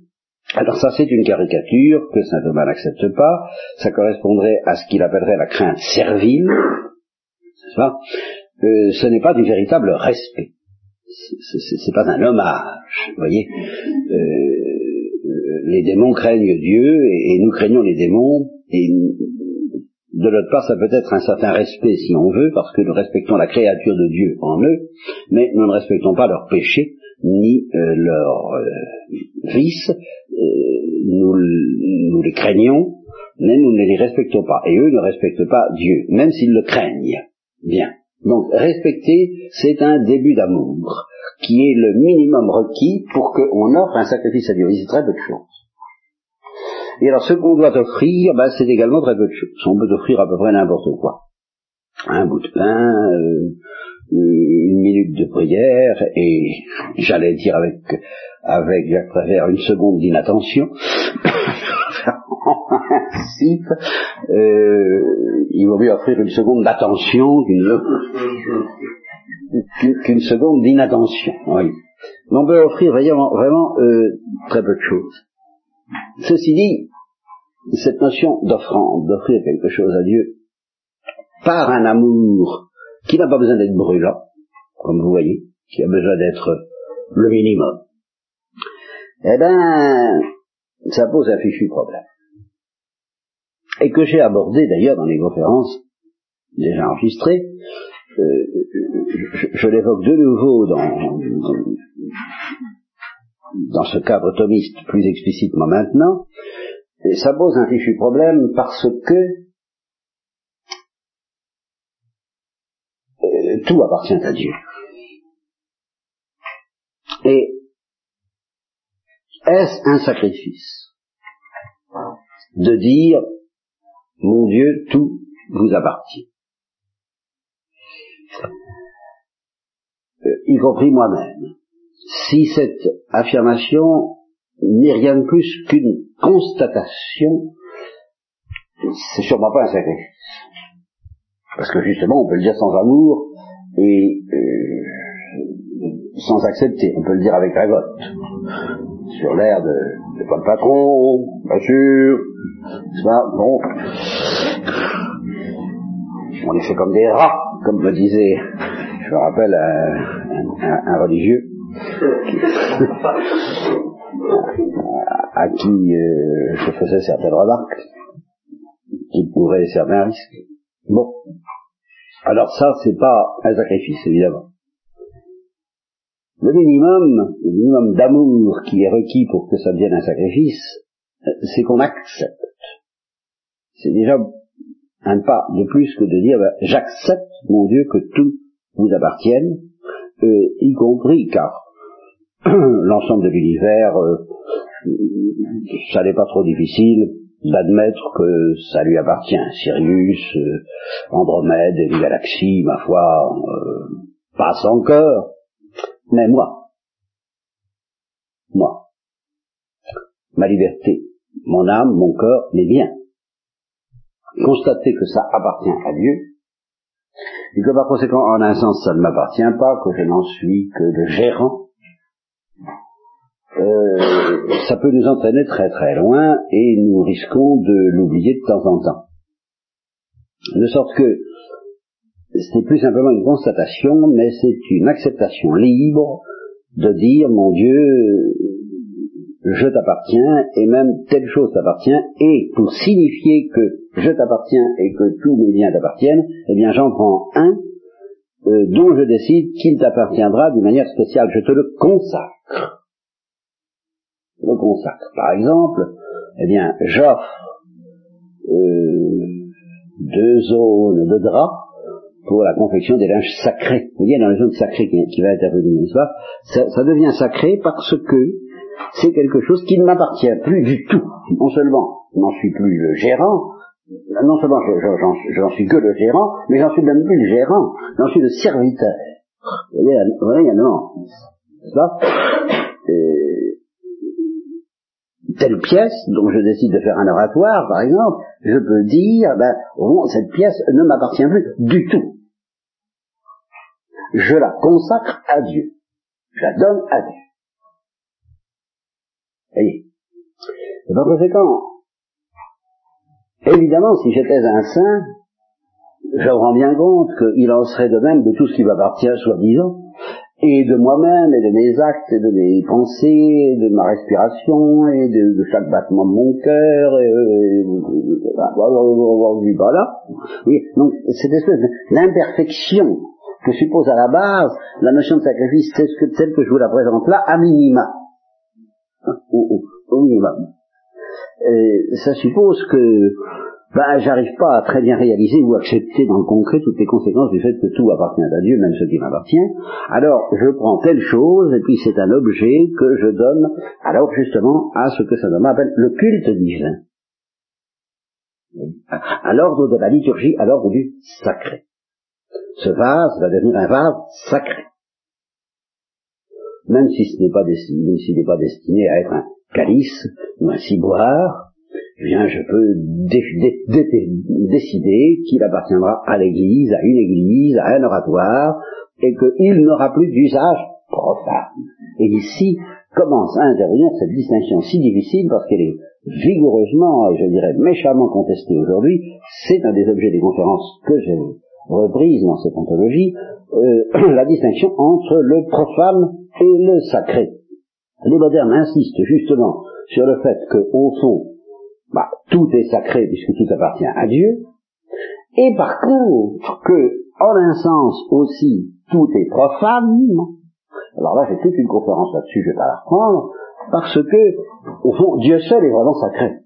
alors 0.54 0.76
ça 0.76 0.90
c'est 0.96 1.10
une 1.10 1.24
caricature 1.24 2.08
que 2.12 2.22
saint 2.22 2.42
Thomas 2.42 2.66
n'accepte 2.66 3.14
pas, 3.14 3.48
ça 3.78 3.90
correspondrait 3.90 4.60
à 4.66 4.74
ce 4.74 4.86
qu'il 4.88 5.02
appellerait 5.02 5.36
la 5.36 5.46
crainte 5.46 5.78
servile, 5.78 6.46
pas? 7.76 7.98
Euh, 8.62 8.92
ce 8.92 9.06
n'est 9.06 9.20
pas 9.20 9.34
du 9.34 9.42
véritable 9.42 9.90
respect. 9.90 10.52
C'est 11.06 11.94
pas 11.94 12.08
un 12.08 12.22
hommage, 12.22 13.10
vous 13.10 13.16
voyez. 13.18 13.46
Euh, 14.10 14.62
les 15.64 15.82
démons 15.82 16.12
craignent 16.12 16.58
Dieu 16.58 17.04
et, 17.04 17.38
nous 17.40 17.50
craignons 17.50 17.82
les 17.82 17.94
démons 17.94 18.48
et 18.70 18.88
de 20.14 20.28
l'autre 20.28 20.50
part, 20.50 20.64
ça 20.64 20.76
peut 20.76 20.94
être 20.94 21.12
un 21.12 21.20
certain 21.20 21.52
respect 21.52 21.96
si 21.96 22.14
on 22.14 22.30
veut, 22.30 22.50
parce 22.54 22.72
que 22.72 22.82
nous 22.82 22.92
respectons 22.92 23.36
la 23.36 23.46
créature 23.46 23.94
de 23.94 24.08
Dieu 24.08 24.36
en 24.40 24.62
eux, 24.62 24.90
mais 25.30 25.50
nous 25.54 25.66
ne 25.66 25.72
respectons 25.72 26.14
pas 26.14 26.28
leurs 26.28 26.46
péchés 26.48 26.96
ni 27.24 27.66
euh, 27.74 27.94
leurs 27.96 28.52
euh, 28.52 29.16
vices. 29.44 29.92
nous, 31.06 31.34
nous 32.10 32.22
les 32.22 32.32
craignons, 32.32 32.94
mais 33.38 33.56
nous 33.58 33.72
ne 33.72 33.84
les 33.84 33.96
respectons 33.96 34.44
pas. 34.44 34.62
Et 34.66 34.76
eux 34.76 34.90
ne 34.90 35.00
respectent 35.00 35.48
pas 35.48 35.68
Dieu, 35.74 36.06
même 36.08 36.30
s'ils 36.30 36.52
le 36.52 36.62
craignent. 36.62 37.22
Bien. 37.64 37.90
Donc 38.24 38.52
respecter, 38.52 39.50
c'est 39.50 39.82
un 39.82 40.02
début 40.04 40.34
d'amour, 40.34 41.06
qui 41.40 41.54
est 41.54 41.74
le 41.74 41.98
minimum 41.98 42.50
requis 42.50 43.04
pour 43.12 43.32
qu'on 43.32 43.74
offre 43.74 43.96
un 43.96 44.04
sacrifice 44.04 44.48
à 44.50 44.54
Dieu. 44.54 44.66
c'est 44.70 44.86
très 44.86 45.04
peu 45.04 45.12
de 45.12 45.26
choses. 45.26 45.62
Et 47.00 47.08
alors 47.08 47.22
ce 47.22 47.34
qu'on 47.34 47.56
doit 47.56 47.76
offrir, 47.76 48.34
ben, 48.34 48.48
c'est 48.56 48.68
également 48.68 49.02
très 49.02 49.16
peu 49.16 49.26
de 49.26 49.32
choses. 49.32 49.66
On 49.66 49.76
peut 49.76 49.92
offrir 49.92 50.20
à 50.20 50.28
peu 50.28 50.36
près 50.38 50.52
n'importe 50.52 50.88
quoi. 51.00 51.22
Un 52.06 52.26
bout 52.26 52.40
de 52.40 52.48
pain, 52.48 52.92
euh, 53.12 53.56
une 54.10 54.80
minute 54.80 55.16
de 55.16 55.24
prière, 55.30 56.04
et 56.16 56.64
j'allais 56.96 57.34
dire 57.34 57.56
avec, 57.56 57.80
avec 58.42 58.88
Jacques 58.88 59.08
Prévert, 59.10 59.48
une 59.48 59.58
seconde 59.58 59.98
d'inattention. 59.98 60.68
en 62.44 62.62
euh, 64.30 65.46
il 65.50 65.66
vaut 65.66 65.78
mieux 65.78 65.92
offrir 65.92 66.18
une 66.20 66.28
seconde 66.28 66.64
d'attention 66.64 67.44
qu'une 70.04 70.20
seconde 70.20 70.62
d'inattention. 70.62 71.32
Oui. 71.46 71.70
On 72.30 72.46
peut 72.46 72.62
offrir 72.64 72.92
vraiment, 72.92 73.30
vraiment 73.30 73.78
euh, 73.78 74.20
très 74.48 74.62
peu 74.62 74.74
de 74.74 74.80
choses. 74.80 75.26
Ceci 76.20 76.54
dit, 76.54 76.88
cette 77.74 78.00
notion 78.00 78.40
d'offrande, 78.42 79.06
d'offrir 79.06 79.42
quelque 79.44 79.68
chose 79.68 79.92
à 79.94 80.02
Dieu, 80.02 80.36
par 81.44 81.70
un 81.70 81.84
amour 81.84 82.71
qui 83.12 83.18
n'a 83.18 83.28
pas 83.28 83.36
besoin 83.36 83.58
d'être 83.58 83.74
brûlant, 83.74 84.22
comme 84.80 85.02
vous 85.02 85.10
voyez, 85.10 85.42
qui 85.68 85.84
a 85.84 85.86
besoin 85.86 86.16
d'être 86.16 86.48
le 87.14 87.28
minimum, 87.28 87.80
eh 89.24 89.36
ben, 89.38 90.22
ça 90.88 91.08
pose 91.12 91.28
un 91.28 91.36
fichu 91.36 91.68
problème 91.68 92.04
et 93.82 93.90
que 93.90 94.04
j'ai 94.06 94.20
abordé 94.20 94.66
d'ailleurs 94.66 94.96
dans 94.96 95.04
les 95.04 95.18
conférences 95.18 95.78
déjà 96.56 96.88
enregistrées. 96.88 97.42
Euh, 98.18 98.46
je, 99.52 99.68
l'évoque 99.68 100.04
de 100.04 100.16
nouveau 100.16 100.66
dans, 100.66 101.18
dans, 103.72 103.84
ce 103.84 103.98
cadre 103.98 104.32
thomiste 104.38 104.78
plus 104.86 105.06
explicitement 105.06 105.66
maintenant, 105.66 106.26
et 107.04 107.14
ça 107.16 107.34
pose 107.34 107.58
un 107.58 107.68
fichu 107.68 107.94
problème 107.96 108.52
parce 108.54 108.86
que 109.06 109.14
euh, 113.22 113.51
tout 113.62 113.82
appartient 113.82 114.14
à 114.14 114.32
Dieu. 114.32 114.52
Et 117.24 117.52
est-ce 119.46 119.88
un 119.88 119.98
sacrifice 119.98 120.92
de 122.54 122.76
dire 122.76 123.22
mon 124.18 124.46
Dieu, 124.46 124.86
tout 124.90 125.20
vous 125.50 125.74
appartient? 125.74 126.30
Euh, 130.24 130.28
y 130.46 130.58
compris 130.58 130.90
moi-même. 130.90 131.54
Si 132.28 132.46
cette 132.46 132.82
affirmation 133.10 134.16
n'est 134.60 134.92
rien 134.92 135.16
de 135.16 135.26
plus 135.26 135.64
qu'une 135.68 136.06
constatation, 136.20 137.54
c'est 139.14 139.22
sûrement 139.22 139.52
pas 139.52 139.62
un 139.62 139.72
sacrifice. 139.72 140.12
Parce 141.56 141.70
que 141.70 141.82
justement, 141.82 142.24
on 142.24 142.28
peut 142.28 142.36
le 142.36 142.42
dire 142.42 142.54
sans 142.54 142.74
amour 142.76 143.21
et 143.78 144.22
euh, 144.32 144.82
sans 146.16 146.44
accepter. 146.44 146.94
On 146.96 147.02
peut 147.02 147.14
le 147.14 147.20
dire 147.20 147.34
avec 147.34 147.54
révolte. 147.54 147.86
Sur 149.20 149.34
l'air 149.34 149.62
de, 149.62 150.18
de 150.18 150.28
pas 150.28 150.36
le 150.36 150.44
patron, 150.44 151.26
bien 151.44 151.58
sûr, 151.60 152.18
ça, 153.02 153.22
bon. 153.36 153.58
On 156.44 156.54
est 156.54 156.62
fait 156.66 156.74
comme 156.74 156.92
des 156.92 157.08
rats, 157.08 157.34
comme 157.64 157.82
me 157.82 157.92
disait, 157.92 158.36
je 159.04 159.10
me 159.10 159.18
rappelle, 159.18 159.54
un, 159.54 161.02
religieux 161.02 161.42
à 165.34 165.48
qui 165.48 165.94
euh, 165.94 166.54
je 166.54 166.70
faisais 166.72 167.00
certaines 167.00 167.32
remarques 167.32 167.80
qui 169.12 169.30
pourraient 169.32 169.66
certains 169.66 170.04
risques. 170.04 170.36
Bon. 170.88 171.12
Alors 172.24 172.50
ça, 172.50 172.72
c'est 172.84 172.96
pas 172.96 173.36
un 173.44 173.54
sacrifice, 173.54 174.06
évidemment. 174.06 174.46
Le 176.40 176.52
minimum, 176.52 177.34
le 177.42 177.50
minimum 177.50 177.94
d'amour 177.94 178.60
qui 178.66 178.82
est 178.82 178.88
requis 178.88 179.26
pour 179.30 179.48
que 179.48 179.56
ça 179.56 179.72
devienne 179.72 179.94
un 179.94 180.00
sacrifice, 180.00 180.80
c'est 181.54 181.62
qu'on 181.62 181.78
accepte 181.78 182.42
c'est 183.82 183.92
déjà 183.92 184.16
un 185.04 185.20
pas 185.20 185.46
de 185.50 185.64
plus 185.64 185.94
que 185.96 186.04
de 186.04 186.20
dire 186.22 186.38
ben, 186.38 186.52
j'accepte, 186.62 187.30
mon 187.48 187.66
Dieu, 187.66 187.84
que 187.90 187.98
tout 188.14 188.34
vous 188.74 188.88
appartienne, 188.94 189.58
euh, 190.22 190.48
y 190.60 190.72
compris 190.74 191.26
car 191.28 191.52
l'ensemble 192.44 193.24
de 193.24 193.30
l'univers, 193.30 193.96
euh, 193.96 194.16
ça 195.92 196.02
n'est 196.04 196.14
pas 196.14 196.26
trop 196.26 196.44
difficile 196.44 197.21
d'admettre 197.44 198.12
que 198.16 198.54
ça 198.72 198.84
lui 198.84 198.96
appartient. 198.98 199.36
Sirius, 199.62 200.36
euh, 200.36 200.64
Andromède, 201.10 201.74
les 201.76 202.00
galaxies, 202.00 202.62
ma 202.64 202.78
foi, 202.78 203.34
passe 204.36 204.64
encore. 204.64 205.30
Mais 206.10 206.28
moi, 206.28 206.68
moi, 208.54 208.88
ma 210.36 210.46
liberté, 210.46 211.02
mon 211.46 211.66
âme, 211.68 211.94
mon 211.94 212.12
corps, 212.12 212.50
mes 212.52 212.66
biens, 212.66 212.92
constater 214.44 214.94
que 214.94 215.06
ça 215.06 215.22
appartient 215.32 215.70
à 215.70 215.92
Dieu, 215.92 216.32
et 217.54 217.62
que 217.62 217.74
par 217.74 217.86
conséquent, 217.88 218.20
en 218.20 218.40
un 218.40 218.54
sens, 218.54 218.84
ça 218.84 218.94
ne 218.94 219.00
m'appartient 219.00 219.42
pas, 219.58 219.80
que 219.84 219.96
je 219.96 220.02
n'en 220.02 220.22
suis 220.22 220.70
que 220.74 220.84
le 220.84 221.06
gérant, 221.06 221.61
euh, 223.60 223.98
ça 224.68 224.76
peut 224.76 224.90
nous 224.90 225.06
entraîner 225.06 225.44
très 225.44 225.68
très 225.68 225.94
loin 225.96 226.38
et 226.50 226.76
nous 226.78 227.02
risquons 227.02 227.56
de 227.56 227.90
l'oublier 227.96 228.34
de 228.34 228.46
temps 228.46 228.64
en 228.66 228.80
temps. 228.80 229.04
De 230.54 230.66
sorte 230.66 230.94
que 230.96 231.18
c'est 232.34 232.64
plus 232.64 232.78
simplement 232.78 233.10
une 233.10 233.24
constatation, 233.24 234.06
mais 234.08 234.30
c'est 234.40 234.70
une 234.70 234.88
acceptation 234.88 235.54
libre 235.54 236.22
de 236.76 236.92
dire, 236.94 237.28
mon 237.28 237.52
Dieu, 237.52 238.34
je 239.44 239.66
t'appartiens, 239.66 240.44
et 240.56 240.66
même 240.66 241.04
telle 241.10 241.26
chose 241.26 241.52
t'appartient, 241.52 242.00
et 242.20 242.50
pour 242.54 242.72
signifier 242.72 243.48
que 243.54 244.00
je 244.00 244.10
t'appartiens 244.10 244.64
et 244.78 244.94
que 244.94 245.20
tous 245.22 245.36
mes 245.36 245.52
biens 245.52 245.70
t'appartiennent, 245.72 246.24
eh 246.48 246.54
bien 246.54 246.72
j'en 246.72 246.90
prends 246.90 247.28
un 247.34 247.58
euh, 248.46 248.66
dont 248.70 248.96
je 248.96 249.02
décide 249.02 249.52
qu'il 249.54 249.78
t'appartiendra 249.78 250.50
d'une 250.52 250.64
manière 250.64 250.88
spéciale. 250.88 251.28
Je 251.34 251.40
te 251.40 251.52
le 251.52 251.74
consacre. 251.78 252.81
Le 254.42 254.56
consacre. 254.56 255.10
Par 255.14 255.32
exemple, 255.32 255.80
eh 256.38 256.46
bien 256.46 256.72
j'offre 256.80 257.30
euh, 258.48 259.42
deux 260.00 260.40
zones 260.40 261.06
de 261.06 261.18
drap 261.18 261.50
pour 262.26 262.42
la 262.42 262.54
confection 262.54 262.96
des 262.96 263.08
linges 263.08 263.34
sacrés. 263.42 263.90
Vous 263.98 264.04
voyez, 264.04 264.18
dans 264.18 264.28
les 264.28 264.38
zones 264.38 264.52
sacrées 264.52 264.88
qui, 264.88 265.06
qui 265.06 265.22
va 265.22 265.30
intervenir, 265.30 265.80
n'est-ce 265.80 265.94
pas 265.94 266.10
ça, 266.44 266.68
ça 266.68 266.84
devient 266.84 267.12
sacré 267.18 267.60
parce 267.62 267.94
que 267.96 268.26
c'est 268.94 269.12
quelque 269.12 269.40
chose 269.40 269.64
qui 269.64 269.78
ne 269.78 269.84
m'appartient 269.84 270.30
plus 270.42 270.62
du 270.62 270.84
tout. 270.86 271.02
Non 271.38 271.48
seulement 271.50 272.02
je 272.14 272.20
n'en 272.20 272.30
suis 272.32 272.52
plus 272.52 272.78
le 272.78 272.94
gérant, 272.94 273.52
non 274.24 274.38
seulement 274.40 274.60
je 274.60 275.40
n'en 275.40 275.50
suis 275.50 275.66
que 275.66 275.76
le 275.76 275.94
gérant, 275.94 276.32
mais 276.48 276.58
j'en 276.58 276.70
suis 276.70 276.82
même 276.82 277.02
plus 277.04 277.18
le 277.18 277.28
gérant, 277.36 277.72
j'en 277.98 278.08
suis 278.08 278.20
le 278.20 278.28
serviteur. 278.28 278.94
Vous 279.72 279.82
voyez, 279.82 280.42
il 280.42 280.46
y 280.46 280.50
a 280.50 280.54
non. 280.54 280.90
euh, 282.88 282.92
telle 285.38 285.58
pièce 285.58 285.94
dont 286.08 286.30
je 286.30 286.38
décide 286.38 286.72
de 286.72 286.80
faire 286.80 286.98
un 286.98 287.06
oratoire, 287.06 287.68
par 287.68 287.80
exemple, 287.80 288.24
je 288.42 288.58
peux 288.58 288.84
dire, 288.84 289.30
ben, 289.38 289.54
cette 290.08 290.30
pièce 290.30 290.60
ne 290.72 290.84
m'appartient 290.84 291.26
plus 291.26 291.54
du 291.58 291.88
tout. 291.88 292.18
Je 294.14 294.36
la 294.36 294.50
consacre 294.60 295.22
à 295.28 295.40
Dieu. 295.40 295.72
Je 296.32 296.42
la 296.42 296.52
donne 296.54 296.82
à 296.90 297.00
Dieu. 297.02 297.20
Voyez? 299.52 299.86
Et 300.88 300.94
par 300.94 301.04
conséquent, 301.04 301.62
évidemment, 303.46 303.94
si 304.02 304.12
j'étais 304.12 304.38
un 304.38 304.62
saint, 304.62 305.02
je 306.18 306.26
me 306.26 306.32
rends 306.32 306.54
bien 306.54 306.74
compte 306.74 307.10
qu'il 307.16 307.50
en 307.50 307.64
serait 307.64 307.88
de 307.88 307.98
même 307.98 308.22
de 308.22 308.32
tout 308.36 308.46
ce 308.46 308.54
qui 308.54 308.64
m'appartient, 308.64 309.08
soi-disant, 309.22 309.76
et 310.42 310.64
de 310.64 310.76
moi-même, 310.76 311.32
et 311.32 311.40
de 311.40 311.52
mes 311.54 311.78
actes, 311.80 312.12
et 312.12 312.18
de 312.18 312.30
mes 312.34 312.64
pensées, 312.66 313.54
et 313.54 313.56
de 313.62 313.68
ma 313.72 313.84
respiration, 313.84 314.88
et 314.88 315.08
de, 315.08 315.44
chaque 315.52 315.70
battement 315.70 316.04
de 316.04 316.10
mon 316.10 316.34
cœur, 316.42 316.98
et, 316.98 317.06
et, 317.06 317.62
voilà. 319.56 320.02
Et 320.48 320.64
donc, 320.76 320.92
cette 321.06 321.32
espèce 321.32 321.60
d'imperfection 321.92 322.98
que 323.44 323.52
suppose 323.52 323.88
à 323.88 323.94
la 323.94 324.08
base 324.08 324.52
la 324.82 324.92
notion 324.92 325.16
de 325.18 325.22
sacrifice, 325.22 325.72
c'est 325.76 325.86
ce 325.86 326.16
celle 326.16 326.32
que 326.32 326.42
je 326.42 326.50
vous 326.50 326.58
la 326.58 326.68
présente 326.68 327.06
là, 327.06 327.22
à 327.26 327.38
minima. 327.38 327.86
Au, 329.32 329.62
au 329.90 330.02
minimum. 330.02 330.48
Ça 332.04 332.14
suppose 332.14 332.64
que 332.70 333.10
ben, 333.74 333.98
j'arrive 333.98 334.34
pas 334.38 334.58
à 334.58 334.62
très 334.62 334.82
bien 334.82 334.96
réaliser 334.96 335.40
ou 335.42 335.54
accepter 335.54 336.06
dans 336.06 336.18
le 336.18 336.24
concret 336.24 336.60
toutes 336.62 336.78
les 336.78 336.84
conséquences 336.84 337.30
du 337.30 337.40
fait 337.40 337.54
que 337.58 337.74
tout 337.74 337.90
appartient 337.90 338.22
à 338.22 338.40
Dieu, 338.42 338.58
même 338.58 338.74
ce 338.78 338.84
qui 338.84 338.98
m'appartient. 338.98 339.48
Alors, 339.88 340.28
je 340.32 340.50
prends 340.56 340.78
telle 340.78 341.00
chose, 341.00 341.54
et 341.54 341.60
puis 341.60 341.78
c'est 341.82 341.98
un 341.98 342.10
objet 342.10 342.70
que 342.78 342.96
je 342.96 343.06
donne, 343.08 343.48
alors 343.82 344.12
justement, 344.12 344.70
à 344.74 344.90
ce 344.90 345.02
que 345.02 345.16
ça 345.16 345.28
appelle 345.28 345.72
le 345.76 345.90
culte 345.90 346.38
divin. 346.38 346.74
À 348.90 349.32
l'ordre 349.32 349.68
de 349.68 349.78
la 349.78 349.88
liturgie, 349.88 350.36
à 350.38 350.44
l'ordre 350.44 350.70
du 350.70 350.92
sacré. 351.22 351.64
Ce 352.56 352.68
vase 352.68 353.20
va 353.20 353.30
devenir 353.30 353.56
un 353.56 353.68
vase 353.68 353.94
sacré. 354.28 354.64
Même 356.68 356.88
si 356.88 357.06
ce 357.06 357.22
n'est 357.22 357.30
pas 357.30 357.44
destiné, 357.44 357.96
s'il 357.96 358.16
n'est 358.16 358.24
pas 358.24 358.36
destiné 358.36 358.86
à 358.88 359.00
être 359.00 359.12
un 359.12 359.24
calice 359.54 360.08
ou 360.40 360.50
un 360.50 360.58
ciboire, 360.58 361.51
eh 361.98 362.04
bien, 362.04 362.26
je 362.26 362.40
peux 362.42 362.74
décider 364.48 365.20
qu'il 365.28 365.42
appartiendra 365.42 366.02
à 366.06 366.18
l'Église, 366.18 366.72
à 366.72 366.82
une 366.82 366.96
Église, 366.96 367.56
à 367.58 367.76
un 367.76 367.84
oratoire, 367.84 368.60
et 369.02 369.14
qu'il 369.14 369.62
n'aura 369.62 369.92
plus 369.92 370.10
d'usage 370.10 370.58
profane. 370.88 371.64
Et 371.98 372.06
ici 372.06 372.58
commence 372.94 373.36
à 373.38 373.44
intervenir 373.44 373.88
cette 373.98 374.14
distinction 374.14 374.60
si 374.60 374.80
difficile 374.80 375.26
parce 375.30 375.46
qu'elle 375.46 375.60
est 375.60 375.76
vigoureusement, 376.06 377.10
et 377.10 377.16
je 377.16 377.26
dirais 377.30 377.54
méchamment 377.58 378.08
contestée 378.08 378.58
aujourd'hui. 378.58 379.00
C'est 379.46 379.64
un 379.64 379.72
des 379.72 379.88
objets 379.88 380.10
des 380.10 380.20
conférences 380.20 380.80
que 380.86 380.98
j'ai 380.98 381.16
reprises 381.68 382.24
dans 382.24 382.36
cette 382.38 382.56
ontologie, 382.56 383.14
euh, 383.52 384.12
la 384.14 384.24
distinction 384.24 384.72
entre 384.76 385.16
le 385.22 385.46
profane 385.48 386.18
et 386.40 386.64
le 386.64 386.80
sacré. 386.80 387.30
Les 388.04 388.18
modernes 388.18 388.52
insistent 388.52 389.02
justement 389.04 389.62
sur 389.88 390.06
le 390.06 390.20
fait 390.22 390.38
qu'au 390.50 390.92
fond, 391.00 391.31
bah, 391.92 392.10
tout 392.30 392.48
est 392.52 392.68
sacré 392.70 393.06
puisque 393.06 393.32
tout 393.36 393.54
appartient 393.54 393.86
à 393.86 394.06
Dieu, 394.06 394.44
et 395.36 395.54
par 395.56 395.80
contre 395.80 396.60
que, 396.64 397.02
en 397.20 397.36
un 397.36 397.54
sens 397.54 398.06
aussi, 398.10 398.72
tout 398.90 399.08
est 399.14 399.28
profane. 399.30 399.98
Alors 400.98 401.14
là, 401.16 401.26
j'ai 401.28 401.38
toute 401.38 401.56
une 401.56 401.68
conférence 401.68 402.12
là-dessus, 402.14 402.42
je 402.44 402.50
vais 402.50 402.56
pas 402.56 402.66
la 402.66 402.80
reprendre, 402.84 403.30
parce 403.70 403.94
que, 403.94 404.36
au 404.84 404.92
fond, 404.92 405.16
Dieu 405.16 405.38
seul 405.38 405.64
est 405.64 405.70
vraiment 405.70 405.94
sacré. 405.94 406.38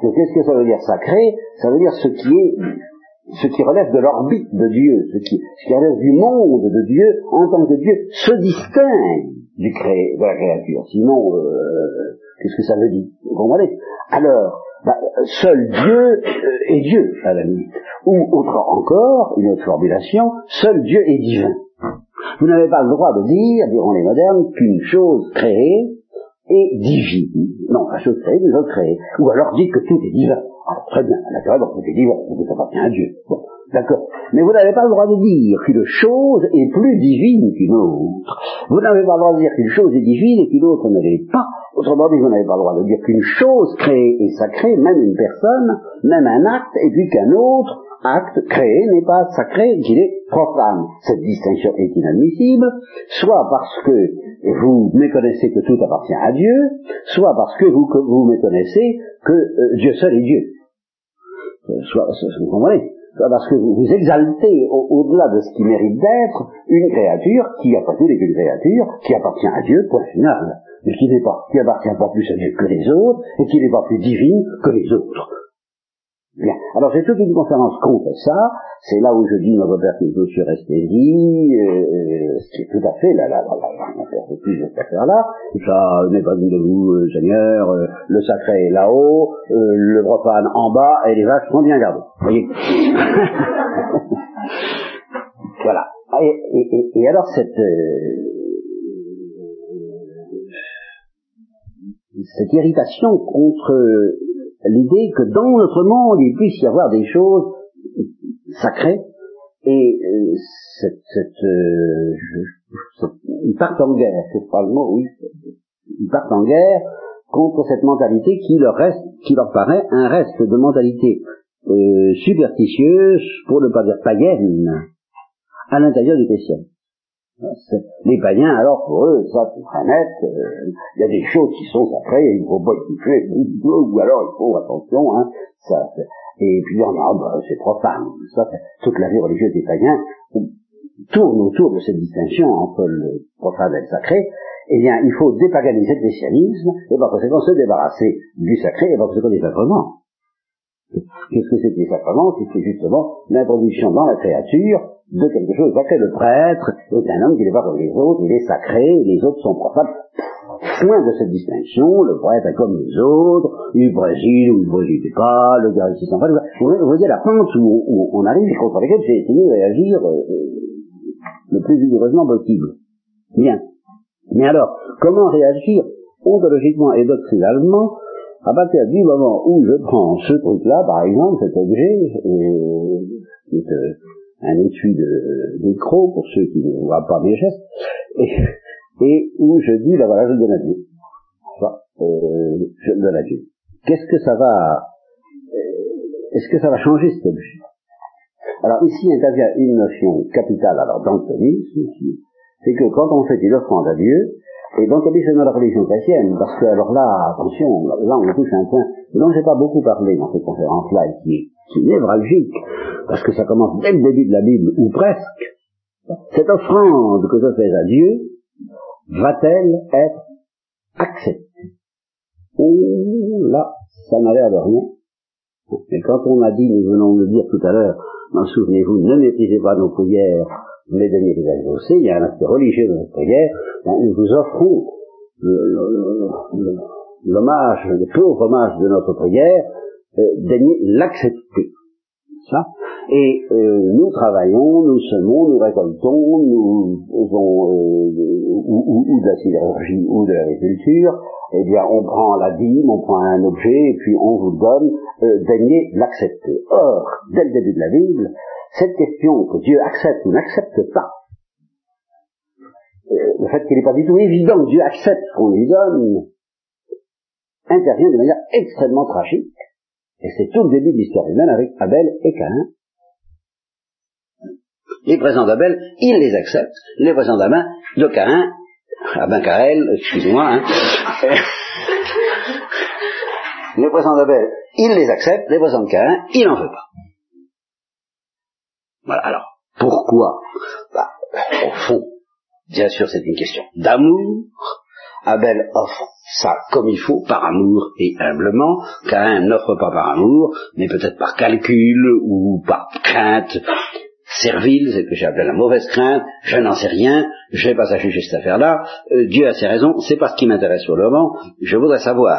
Qu'est-ce 0.00 0.34
que 0.34 0.42
ça 0.44 0.54
veut 0.54 0.64
dire 0.64 0.80
sacré? 0.80 1.34
Ça 1.56 1.70
veut 1.70 1.78
dire 1.78 1.92
ce 1.92 2.08
qui 2.08 2.28
est 2.28 2.54
ce 3.30 3.46
qui 3.46 3.62
relève 3.62 3.92
de 3.92 3.98
l'orbite 3.98 4.48
de 4.52 4.68
Dieu, 4.68 5.06
ce 5.12 5.18
qui, 5.18 5.36
ce 5.38 5.66
qui 5.66 5.74
relève 5.74 5.98
du 5.98 6.12
monde 6.12 6.62
de 6.62 6.86
Dieu, 6.86 7.22
en 7.30 7.50
tant 7.50 7.66
que 7.66 7.74
Dieu 7.74 7.92
se 8.10 8.32
distingue 8.40 9.34
du 9.58 9.72
cré, 9.72 10.16
de 10.16 10.24
la 10.24 10.34
créature. 10.34 10.86
Sinon, 10.90 11.34
euh, 11.34 12.17
Qu'est-ce 12.40 12.56
que 12.56 12.62
ça 12.62 12.76
veut 12.76 12.90
dire? 12.90 13.06
Vous 13.24 13.36
comprenez? 13.36 13.78
Alors, 14.10 14.62
bah, 14.84 14.96
seul 15.42 15.68
Dieu 15.70 16.22
euh, 16.22 16.72
est 16.74 16.80
Dieu, 16.80 17.14
à 17.24 17.34
la 17.34 17.44
limite. 17.44 17.72
Ou, 18.06 18.16
autre 18.32 18.56
encore, 18.68 19.34
une 19.38 19.50
autre 19.50 19.64
formulation, 19.64 20.30
seul 20.46 20.82
Dieu 20.82 21.00
est 21.06 21.18
divin. 21.18 21.54
Vous 22.40 22.46
n'avez 22.46 22.68
pas 22.68 22.82
le 22.82 22.90
droit 22.90 23.12
de 23.14 23.24
dire, 23.24 23.66
diront 23.70 23.92
les 23.92 24.02
modernes, 24.02 24.52
qu'une 24.52 24.80
chose 24.82 25.30
créée 25.34 25.98
est 26.48 26.78
divine. 26.78 27.48
Non, 27.68 27.88
la 27.88 27.98
chose 27.98 28.18
créée, 28.22 28.38
une 28.38 28.52
chose 28.52 28.68
créée. 28.68 28.98
Ou 29.18 29.30
alors 29.30 29.52
dites 29.54 29.72
que 29.72 29.80
tout 29.80 29.98
est 30.04 30.12
divin. 30.12 30.38
Alors, 30.68 30.86
très 30.90 31.02
bien, 31.02 31.16
naturellement, 31.32 31.68
tout 31.74 31.82
est 31.84 31.94
divin, 31.94 32.14
tout 32.28 32.52
appartient 32.52 32.78
à 32.78 32.90
Dieu. 32.90 33.16
Bon, 33.28 33.42
d'accord. 33.72 34.08
Mais 34.32 34.42
vous 34.42 34.52
n'avez 34.52 34.72
pas 34.72 34.84
le 34.84 34.90
droit 34.90 35.06
de 35.06 35.16
dire 35.22 35.58
qu'une 35.64 35.84
chose 35.84 36.44
est 36.44 36.70
plus 36.72 36.98
divine 36.98 37.52
qu'une 37.54 37.74
autre. 37.74 38.36
Vous 38.68 38.80
n'avez 38.80 39.04
pas 39.04 39.14
le 39.16 39.20
droit 39.20 39.34
de 39.34 39.40
dire 39.40 39.50
qu'une 39.54 39.68
chose 39.68 39.94
est 39.94 40.00
divine 40.00 40.40
et 40.44 40.48
qu'une 40.48 40.64
autre 40.64 40.88
ne 40.90 41.00
l'est 41.00 41.26
pas. 41.32 41.46
Autrement 41.74 42.08
dit, 42.08 42.18
vous 42.18 42.28
n'avez 42.28 42.44
pas 42.44 42.56
le 42.56 42.60
droit 42.60 42.76
de 42.78 42.84
dire 42.84 42.98
qu'une 43.04 43.22
chose 43.22 43.74
créée 43.78 44.16
est 44.20 44.34
sacrée, 44.38 44.76
même 44.76 45.00
une 45.00 45.14
personne, 45.14 45.80
même 46.02 46.26
un 46.26 46.44
acte, 46.46 46.74
et 46.82 46.90
puis 46.90 47.08
qu'un 47.08 47.30
autre 47.32 47.84
acte 48.02 48.40
créé 48.48 48.86
n'est 48.92 49.04
pas 49.04 49.26
sacré, 49.30 49.78
qu'il 49.84 49.98
est 49.98 50.22
profane. 50.28 50.84
Cette 51.02 51.20
distinction 51.20 51.74
est 51.76 51.90
inadmissible, 51.94 52.66
soit 53.20 53.46
parce 53.50 53.82
que 53.86 54.10
vous 54.60 54.90
méconnaissez 54.94 55.52
que 55.52 55.60
tout 55.60 55.82
appartient 55.82 56.14
à 56.14 56.32
Dieu, 56.32 56.54
soit 57.14 57.34
parce 57.36 57.56
que 57.58 57.66
vous, 57.66 57.86
vous 57.86 58.24
méconnaissez 58.24 58.98
que 59.24 59.32
euh, 59.32 59.76
Dieu 59.76 59.92
seul 59.94 60.14
est 60.14 60.22
Dieu. 60.22 60.40
Euh, 61.70 61.82
soit, 61.84 62.06
vous 62.40 62.50
comprenez? 62.50 62.92
Parce 63.18 63.48
que 63.48 63.54
vous, 63.56 63.86
exaltez 63.90 64.68
au-delà 64.70 65.28
de 65.34 65.40
ce 65.40 65.52
qui 65.54 65.64
mérite 65.64 65.98
d'être 65.98 66.50
une 66.68 66.88
créature 66.90 67.44
qui, 67.60 67.74
après 67.76 67.96
tout, 67.96 68.08
est 68.08 68.20
une 68.20 68.34
créature 68.34 68.98
qui 69.02 69.14
appartient 69.14 69.46
à 69.46 69.62
Dieu, 69.62 69.86
point 69.90 70.04
final 70.12 70.62
mais 70.84 70.92
qui 70.94 71.08
n'est 71.08 71.20
pas, 71.20 71.46
qui 71.50 71.58
appartient 71.58 71.88
pas 71.98 72.08
plus 72.08 72.30
à 72.30 72.36
Dieu 72.36 72.54
que 72.56 72.64
les 72.66 72.88
autres, 72.88 73.20
et 73.40 73.46
qui 73.46 73.60
n'est 73.60 73.70
pas 73.70 73.82
plus 73.86 73.98
divine 73.98 74.44
que 74.62 74.70
les 74.70 74.92
autres. 74.92 75.37
Bien. 76.38 76.54
Alors 76.76 76.92
j'ai 76.92 77.02
toute 77.02 77.18
une 77.18 77.34
conférence 77.34 77.74
contre 77.82 78.14
ça, 78.14 78.52
c'est 78.82 79.00
là 79.00 79.12
où 79.12 79.26
je 79.26 79.34
dis 79.42 79.58
Père 79.58 79.98
qui 79.98 80.06
est 80.06 80.14
sur 80.14 80.48
Esthésie, 80.48 81.50
euh, 81.58 82.38
ce 82.38 82.48
qui 82.54 82.62
est 82.62 82.70
tout 82.70 82.86
à 82.86 82.92
fait 83.00 83.12
la, 83.14 83.26
la, 83.28 83.42
la, 83.42 83.42
la, 83.42 84.36
plus 84.40 84.60
de 84.60 84.66
cette 84.68 84.78
affaire-là. 84.78 85.26
Ça 85.66 86.06
n'est 86.12 86.22
pas 86.22 86.34
une 86.38 86.48
de 86.48 86.62
vous, 86.62 86.92
euh, 86.92 87.08
Seigneur, 87.12 87.70
euh, 87.70 87.86
le 88.06 88.22
sacré 88.22 88.66
est 88.66 88.70
là-haut, 88.70 89.34
euh, 89.50 89.56
le 89.74 90.04
profane 90.04 90.46
en 90.54 90.72
bas, 90.72 90.98
et 91.08 91.16
les 91.16 91.24
vaches 91.24 91.48
sont 91.50 91.62
bien 91.62 91.76
gardées. 91.80 92.04
Voyez 92.20 92.46
Voilà. 95.64 95.88
Et, 96.22 96.40
et, 96.54 96.90
et, 96.94 97.08
alors 97.08 97.26
cette 97.34 97.60
cette 102.24 102.52
irritation 102.52 103.18
contre 103.18 103.72
l'idée 104.64 105.10
que 105.16 105.22
dans 105.32 105.56
notre 105.56 105.84
monde 105.84 106.20
il 106.20 106.34
puisse 106.34 106.60
y 106.62 106.66
avoir 106.66 106.90
des 106.90 107.04
choses 107.06 107.52
sacrées 108.60 109.00
et 109.64 110.00
euh, 110.02 110.34
cette, 110.80 111.02
cette, 111.12 111.44
euh, 111.44 112.14
ils 113.44 113.56
partent 113.58 113.80
en 113.80 113.94
guerre, 113.94 114.24
c'est 114.32 114.48
pas 114.50 114.62
le 114.62 114.68
mot, 114.68 114.94
oui, 114.94 115.04
ils 116.00 116.08
partent 116.08 116.32
en 116.32 116.44
guerre 116.44 116.80
contre 117.30 117.64
cette 117.68 117.82
mentalité 117.82 118.38
qui 118.46 118.56
leur 118.58 118.74
reste, 118.74 119.02
qui 119.24 119.34
leur 119.34 119.50
paraît 119.52 119.84
un 119.90 120.08
reste 120.08 120.40
de 120.40 120.56
mentalité 120.56 121.22
euh, 121.66 122.14
superstitieuse, 122.24 123.22
pour 123.46 123.60
ne 123.60 123.68
pas 123.68 123.84
dire 123.84 123.98
païenne, 124.02 124.66
à 125.70 125.80
l'intérieur 125.80 126.16
du 126.16 126.26
chrétien. 126.26 126.56
Les 128.04 128.18
païens, 128.20 128.56
alors 128.56 128.84
pour 128.84 129.06
eux, 129.06 129.24
ça 129.32 129.52
c'est 129.54 129.62
très 129.62 129.84
net, 129.84 130.08
il 130.96 131.00
y 131.00 131.04
a 131.04 131.08
des 131.08 131.22
choses 131.32 131.50
qui 131.56 131.64
sont 131.70 131.86
sacrées, 131.86 132.34
il 132.34 132.42
ne 132.42 132.48
faut 132.48 132.58
pas 132.58 132.72
toucher, 132.86 133.30
ou 133.62 133.98
alors 134.00 134.22
il 134.26 134.34
faut, 134.36 134.56
attention, 134.56 135.14
hein, 135.14 135.30
ça, 135.60 135.88
et 136.40 136.60
puis 136.66 136.82
on 136.82 136.90
a, 136.90 137.14
bah, 137.14 137.38
c'est 137.48 137.56
profane, 137.58 138.06
ça, 138.34 138.48
toute 138.82 138.98
la 138.98 139.08
vie 139.10 139.20
religieuse 139.20 139.52
des 139.52 139.62
païens 139.62 140.02
tourne 141.12 141.40
autour 141.40 141.72
de 141.74 141.78
cette 141.78 141.96
distinction 141.96 142.48
entre 142.50 142.84
le 142.86 143.24
profane 143.38 143.72
et 143.72 143.82
le 143.82 143.86
sacré, 143.86 144.28
eh 144.70 144.78
bien, 144.80 144.98
il 145.04 145.12
faut 145.12 145.32
dépaganiser 145.32 145.94
le 145.94 146.00
christianisme, 146.00 146.72
et 146.90 146.98
par 146.98 147.10
conséquent 147.10 147.40
se 147.40 147.52
débarrasser 147.52 148.18
du 148.36 148.56
sacré, 148.56 148.92
et 148.92 148.96
par 148.96 149.06
conséquent 149.06 149.30
des 149.30 149.40
sacrements. 149.40 150.02
Qu'est-ce 150.90 151.50
que 151.50 151.56
c'est 151.62 151.70
que 151.70 151.78
les 151.78 151.88
sacrements? 151.88 152.34
C'est 152.52 152.62
justement 152.62 153.18
l'introduction 153.30 153.92
dans 153.92 154.06
la 154.06 154.16
créature 154.16 154.97
de 155.12 155.26
quelque 155.28 155.54
chose 155.56 155.72
sacré. 155.72 155.96
Le 155.98 156.10
prêtre 156.12 156.70
est 156.92 157.10
un 157.10 157.22
homme 157.26 157.36
qui 157.36 157.44
n'est 157.44 157.52
pas 157.52 157.62
comme 157.62 157.78
les 157.78 157.90
autres, 157.92 158.20
il 158.24 158.32
est 158.32 158.46
sacré, 158.46 158.84
les 159.04 159.24
autres 159.24 159.40
sont 159.40 159.54
profanes. 159.54 159.88
Point 160.80 161.06
de 161.06 161.12
cette 161.18 161.30
distinction, 161.30 162.02
le 162.02 162.18
prêtre 162.18 162.46
est 162.46 162.54
comme 162.54 162.76
les 162.76 162.98
autres, 162.98 163.72
il 163.74 163.92
Brésil 163.94 164.52
ou 164.52 164.62
il 164.62 164.68
Brésil 164.68 165.00
pas, 165.14 165.58
le 165.62 165.72
gars 165.72 165.90
ici 165.90 166.06
va. 166.10 166.42
Vous 166.60 166.86
voyez 166.86 167.06
la 167.06 167.18
pente 167.18 167.54
où, 167.56 168.10
on 168.12 168.24
arrive 168.24 168.58
contre 168.58 168.80
laquelle 168.80 169.02
j'ai 169.06 169.22
essayé 169.22 169.44
de 169.44 169.50
réagir 169.50 170.00
euh, 170.04 170.22
le 171.52 171.60
plus 171.60 171.78
vigoureusement 171.78 172.26
possible. 172.26 172.74
Bien. 173.36 173.60
Mais 174.32 174.46
alors, 174.46 174.76
comment 175.00 175.28
réagir 175.28 175.84
ontologiquement 176.24 176.92
et 176.92 177.04
doctrinalement 177.04 177.96
à 178.44 178.54
partir 178.54 178.86
du 178.86 179.02
moment 179.02 179.42
où 179.46 179.64
je 179.64 179.82
prends 179.82 180.16
ce 180.18 180.32
truc-là, 180.34 180.84
par 180.86 181.02
exemple, 181.04 181.36
cet 181.40 181.56
objet, 181.56 182.12
euh, 182.24 183.00
est 183.52 183.72
euh, 183.72 183.94
un 184.42 184.58
étui 184.64 184.94
de 184.94 185.58
micro, 185.62 186.12
pour 186.12 186.24
ceux 186.34 186.46
qui 186.46 186.62
ne 186.64 186.80
voient 186.80 187.06
pas 187.06 187.20
mes 187.20 187.36
gestes, 187.36 187.62
et, 188.18 188.30
et 189.04 189.32
où 189.38 189.60
je 189.60 189.72
dis, 189.82 189.96
ben 189.96 190.06
voilà, 190.06 190.28
je 190.28 190.32
le 190.32 190.38
donne 190.38 190.52
à 190.52 190.58
Dieu. 190.58 190.76
euh, 192.00 192.58
je 192.84 192.92
le 192.92 193.00
donne 193.00 193.16
à 193.16 193.22
Dieu. 193.22 193.38
Qu'est-ce 193.86 194.06
que 194.10 194.18
ça 194.18 194.34
va, 194.34 194.82
euh, 195.54 196.36
est-ce 196.36 196.48
que 196.50 196.58
ça 196.60 196.70
va 196.70 196.78
changer 196.78 197.10
cet 197.10 197.26
objet? 197.26 197.58
Alors 198.62 198.82
ici 198.84 199.12
intervient 199.12 199.54
une 199.56 199.76
notion 199.76 200.24
capitale, 200.32 200.78
alors 200.80 201.02
dans 201.04 201.14
le 201.14 201.26
thomisme, 201.26 201.90
c'est 202.64 202.74
que 202.74 202.88
quand 202.90 203.08
on 203.12 203.24
fait 203.24 203.38
une 203.40 203.54
offrande 203.54 203.86
à 203.86 203.94
Dieu, 203.94 204.38
et 204.76 204.86
donc, 204.86 205.02
c'est 205.02 205.34
dans 205.34 205.44
la 205.44 205.52
religion 205.52 205.84
chrétienne, 205.86 206.36
parce 206.38 206.60
que, 206.60 206.66
alors 206.66 206.92
là, 206.92 207.32
attention, 207.32 207.86
là, 207.86 208.18
on 208.18 208.34
touche 208.34 208.52
un 208.52 208.64
point 208.66 208.84
dont 209.14 209.30
j'ai 209.32 209.42
pas 209.42 209.54
beaucoup 209.54 209.82
parlé 209.82 210.16
dans 210.16 210.32
cette 210.32 210.42
conférence-là, 210.42 211.06
et 211.06 211.22
qui 211.22 211.34
est, 211.34 211.48
qui 211.72 211.80
est 211.80 211.86
névralgique, 211.86 212.54
parce 213.06 213.22
que 213.22 213.32
ça 213.32 213.44
commence 213.44 213.80
dès 213.80 213.92
le 213.92 214.02
début 214.02 214.26
de 214.26 214.32
la 214.32 214.42
Bible, 214.42 214.72
ou 214.76 214.90
presque. 214.90 215.56
Cette 216.34 216.48
offrande 216.48 217.22
que 217.30 217.38
je 217.38 217.54
fais 217.54 217.70
à 217.72 217.84
Dieu, 217.84 218.20
va-t-elle 219.10 219.74
être 219.92 220.22
acceptée? 220.96 221.44
Oh 222.58 222.74
là, 223.50 223.72
ça 224.10 224.18
n'a 224.20 224.32
l'air 224.32 224.50
de 224.50 224.56
rien. 224.56 224.82
Et 225.90 226.00
quand 226.00 226.20
on 226.26 226.40
a 226.42 226.50
dit, 226.52 226.68
nous 226.68 226.90
venons 226.90 227.14
de 227.14 227.22
le 227.22 227.28
dire 227.28 227.44
tout 227.50 227.66
à 227.66 227.72
l'heure, 227.72 227.96
souvenez-vous, 228.54 228.98
ne 228.98 229.16
méprisez 229.16 229.60
pas 229.62 229.76
nos 229.76 229.90
prières, 229.90 230.46
mais 230.90 231.08
daignez 231.08 231.34
les 231.34 231.46
exaucer, 231.60 231.94
il 231.94 232.06
y 232.06 232.10
a 232.10 232.16
un 232.16 232.22
aspect 232.24 232.46
religieux 232.46 232.88
de 232.88 232.94
notre 232.94 233.12
prière, 233.12 233.50
nous 233.84 234.14
vous 234.14 234.32
offrons 234.32 234.86
l'hommage, 237.24 237.86
le, 237.88 238.06
pauvre 238.14 238.42
hommage 238.42 238.78
de 238.80 238.88
notre 238.88 239.12
prière, 239.14 239.64
euh, 240.18 240.22
daignez 240.48 240.78
l'accepter. 240.82 241.72
Ça. 242.50 242.64
Et 243.10 243.42
euh, 243.50 243.92
nous 243.94 244.10
travaillons, 244.10 244.82
nous 244.82 244.98
semons, 245.00 245.48
nous 245.48 245.58
récoltons, 245.58 246.38
nous 246.46 247.06
faisons 247.08 247.72
euh, 247.72 248.28
ou, 248.68 249.04
ou, 249.08 249.20
de 249.20 249.26
la 249.26 249.36
sidérurgie 249.36 250.06
ou 250.08 250.26
de 250.26 250.32
l'agriculture, 250.32 251.12
eh 251.52 251.64
bien 251.64 251.84
on 251.90 252.02
prend 252.02 252.36
la 252.36 252.52
dîme, 252.56 252.88
on 252.88 253.00
prend 253.00 253.22
un 253.22 253.42
objet 253.44 253.90
et 253.90 253.96
puis 253.98 254.14
on 254.20 254.36
vous 254.36 254.58
donne, 254.58 254.90
euh, 255.22 255.44
daignez 255.46 255.90
l'accepter. 255.94 256.62
Or, 256.70 257.08
dès 257.34 257.44
le 257.44 257.52
début 257.52 257.72
de 257.72 257.80
la 257.80 257.90
Bible, 257.90 258.30
cette 258.78 258.94
question 258.96 259.44
que 259.46 259.58
Dieu 259.58 259.80
accepte 259.80 260.26
ou 260.26 260.32
n'accepte 260.32 260.92
pas, 260.92 261.10
euh, 263.10 263.14
le 263.40 263.48
fait 263.48 263.66
qu'il 263.66 263.76
n'est 263.78 263.84
pas 263.84 263.94
du 263.94 264.06
tout 264.06 264.18
évident 264.18 264.64
que 264.64 264.70
Dieu 264.70 264.82
accepte 264.82 265.22
ce 265.32 265.36
qu'on 265.38 265.50
lui 265.50 265.66
donne, 265.66 266.26
intervient 267.70 268.10
de 268.10 268.16
manière 268.16 268.36
extrêmement 268.52 269.06
tragique. 269.06 269.54
Et 270.20 270.28
c'est 270.36 270.50
tout 270.52 270.64
le 270.64 270.70
début 270.70 270.92
de 270.92 270.96
l'histoire 270.96 271.28
humaine 271.28 271.48
avec 271.48 271.70
Abel 271.78 272.06
et 272.22 272.32
Cain. 272.32 272.66
Les 275.06 275.18
présents 275.18 275.46
d'Abel, 275.46 275.78
il 275.98 276.18
les 276.18 276.34
accepte. 276.34 276.74
Les 276.98 277.14
présents 277.14 277.36
d'Abel, 277.36 277.64
de 277.96 278.08
Cain, 278.08 278.52
ben 279.28 279.40
Caël, 279.40 279.88
excusez-moi, 279.94 280.44
hein. 280.44 280.64
les 283.76 283.90
présents 283.90 284.16
d'Abel, 284.16 284.50
il 284.76 284.94
les 284.94 285.08
accepte. 285.08 285.48
Les 285.50 285.58
présents 285.58 285.84
de 285.84 285.90
Cain, 285.90 286.26
il 286.34 286.46
n'en 286.46 286.60
veut 286.60 286.68
pas. 286.68 286.84
Voilà, 289.04 289.22
alors, 289.22 289.60
pourquoi? 289.78 290.40
Bah, 290.92 291.08
Au 291.66 291.70
fond, 291.86 292.02
bien 292.68 292.88
sûr, 292.88 293.08
c'est 293.08 293.22
une 293.24 293.36
question 293.36 293.62
d'amour. 293.76 294.46
Abel 295.24 295.68
offre 295.74 296.08
ça 296.40 296.54
comme 296.70 296.88
il 296.88 296.98
faut, 296.98 297.22
par 297.26 297.44
amour 297.44 297.92
et 297.98 298.14
humblement. 298.20 298.82
Cain 299.08 299.40
n'offre 299.40 299.74
pas 299.76 299.90
par 299.90 300.10
amour, 300.10 300.54
mais 300.76 300.86
peut-être 300.86 301.18
par 301.18 301.34
calcul 301.36 302.10
ou 302.22 302.62
par 302.66 302.88
crainte 303.02 303.58
servile, 304.40 304.90
c'est 304.92 305.04
ce 305.04 305.08
que 305.08 305.14
j'ai 305.14 305.26
appelé 305.26 305.44
la 305.44 305.52
mauvaise 305.52 305.86
crainte, 305.88 306.22
je 306.42 306.58
n'en 306.58 306.74
sais 306.74 306.88
rien, 306.88 307.26
je 307.50 307.68
vais 307.68 307.74
pas 307.74 307.90
à 307.92 307.96
juger 307.96 308.20
cette 308.20 308.40
affaire-là, 308.40 308.84
euh, 309.10 309.26
Dieu 309.26 309.46
a 309.46 309.54
ses 309.54 309.66
raisons, 309.66 309.98
c'est 310.00 310.16
pas 310.16 310.28
ce 310.28 310.36
qui 310.36 310.46
m'intéresse 310.46 310.84
pour 310.84 310.96
le 310.96 311.04
moment, 311.04 311.34
je 311.62 311.76
voudrais 311.76 311.98
savoir 311.98 312.38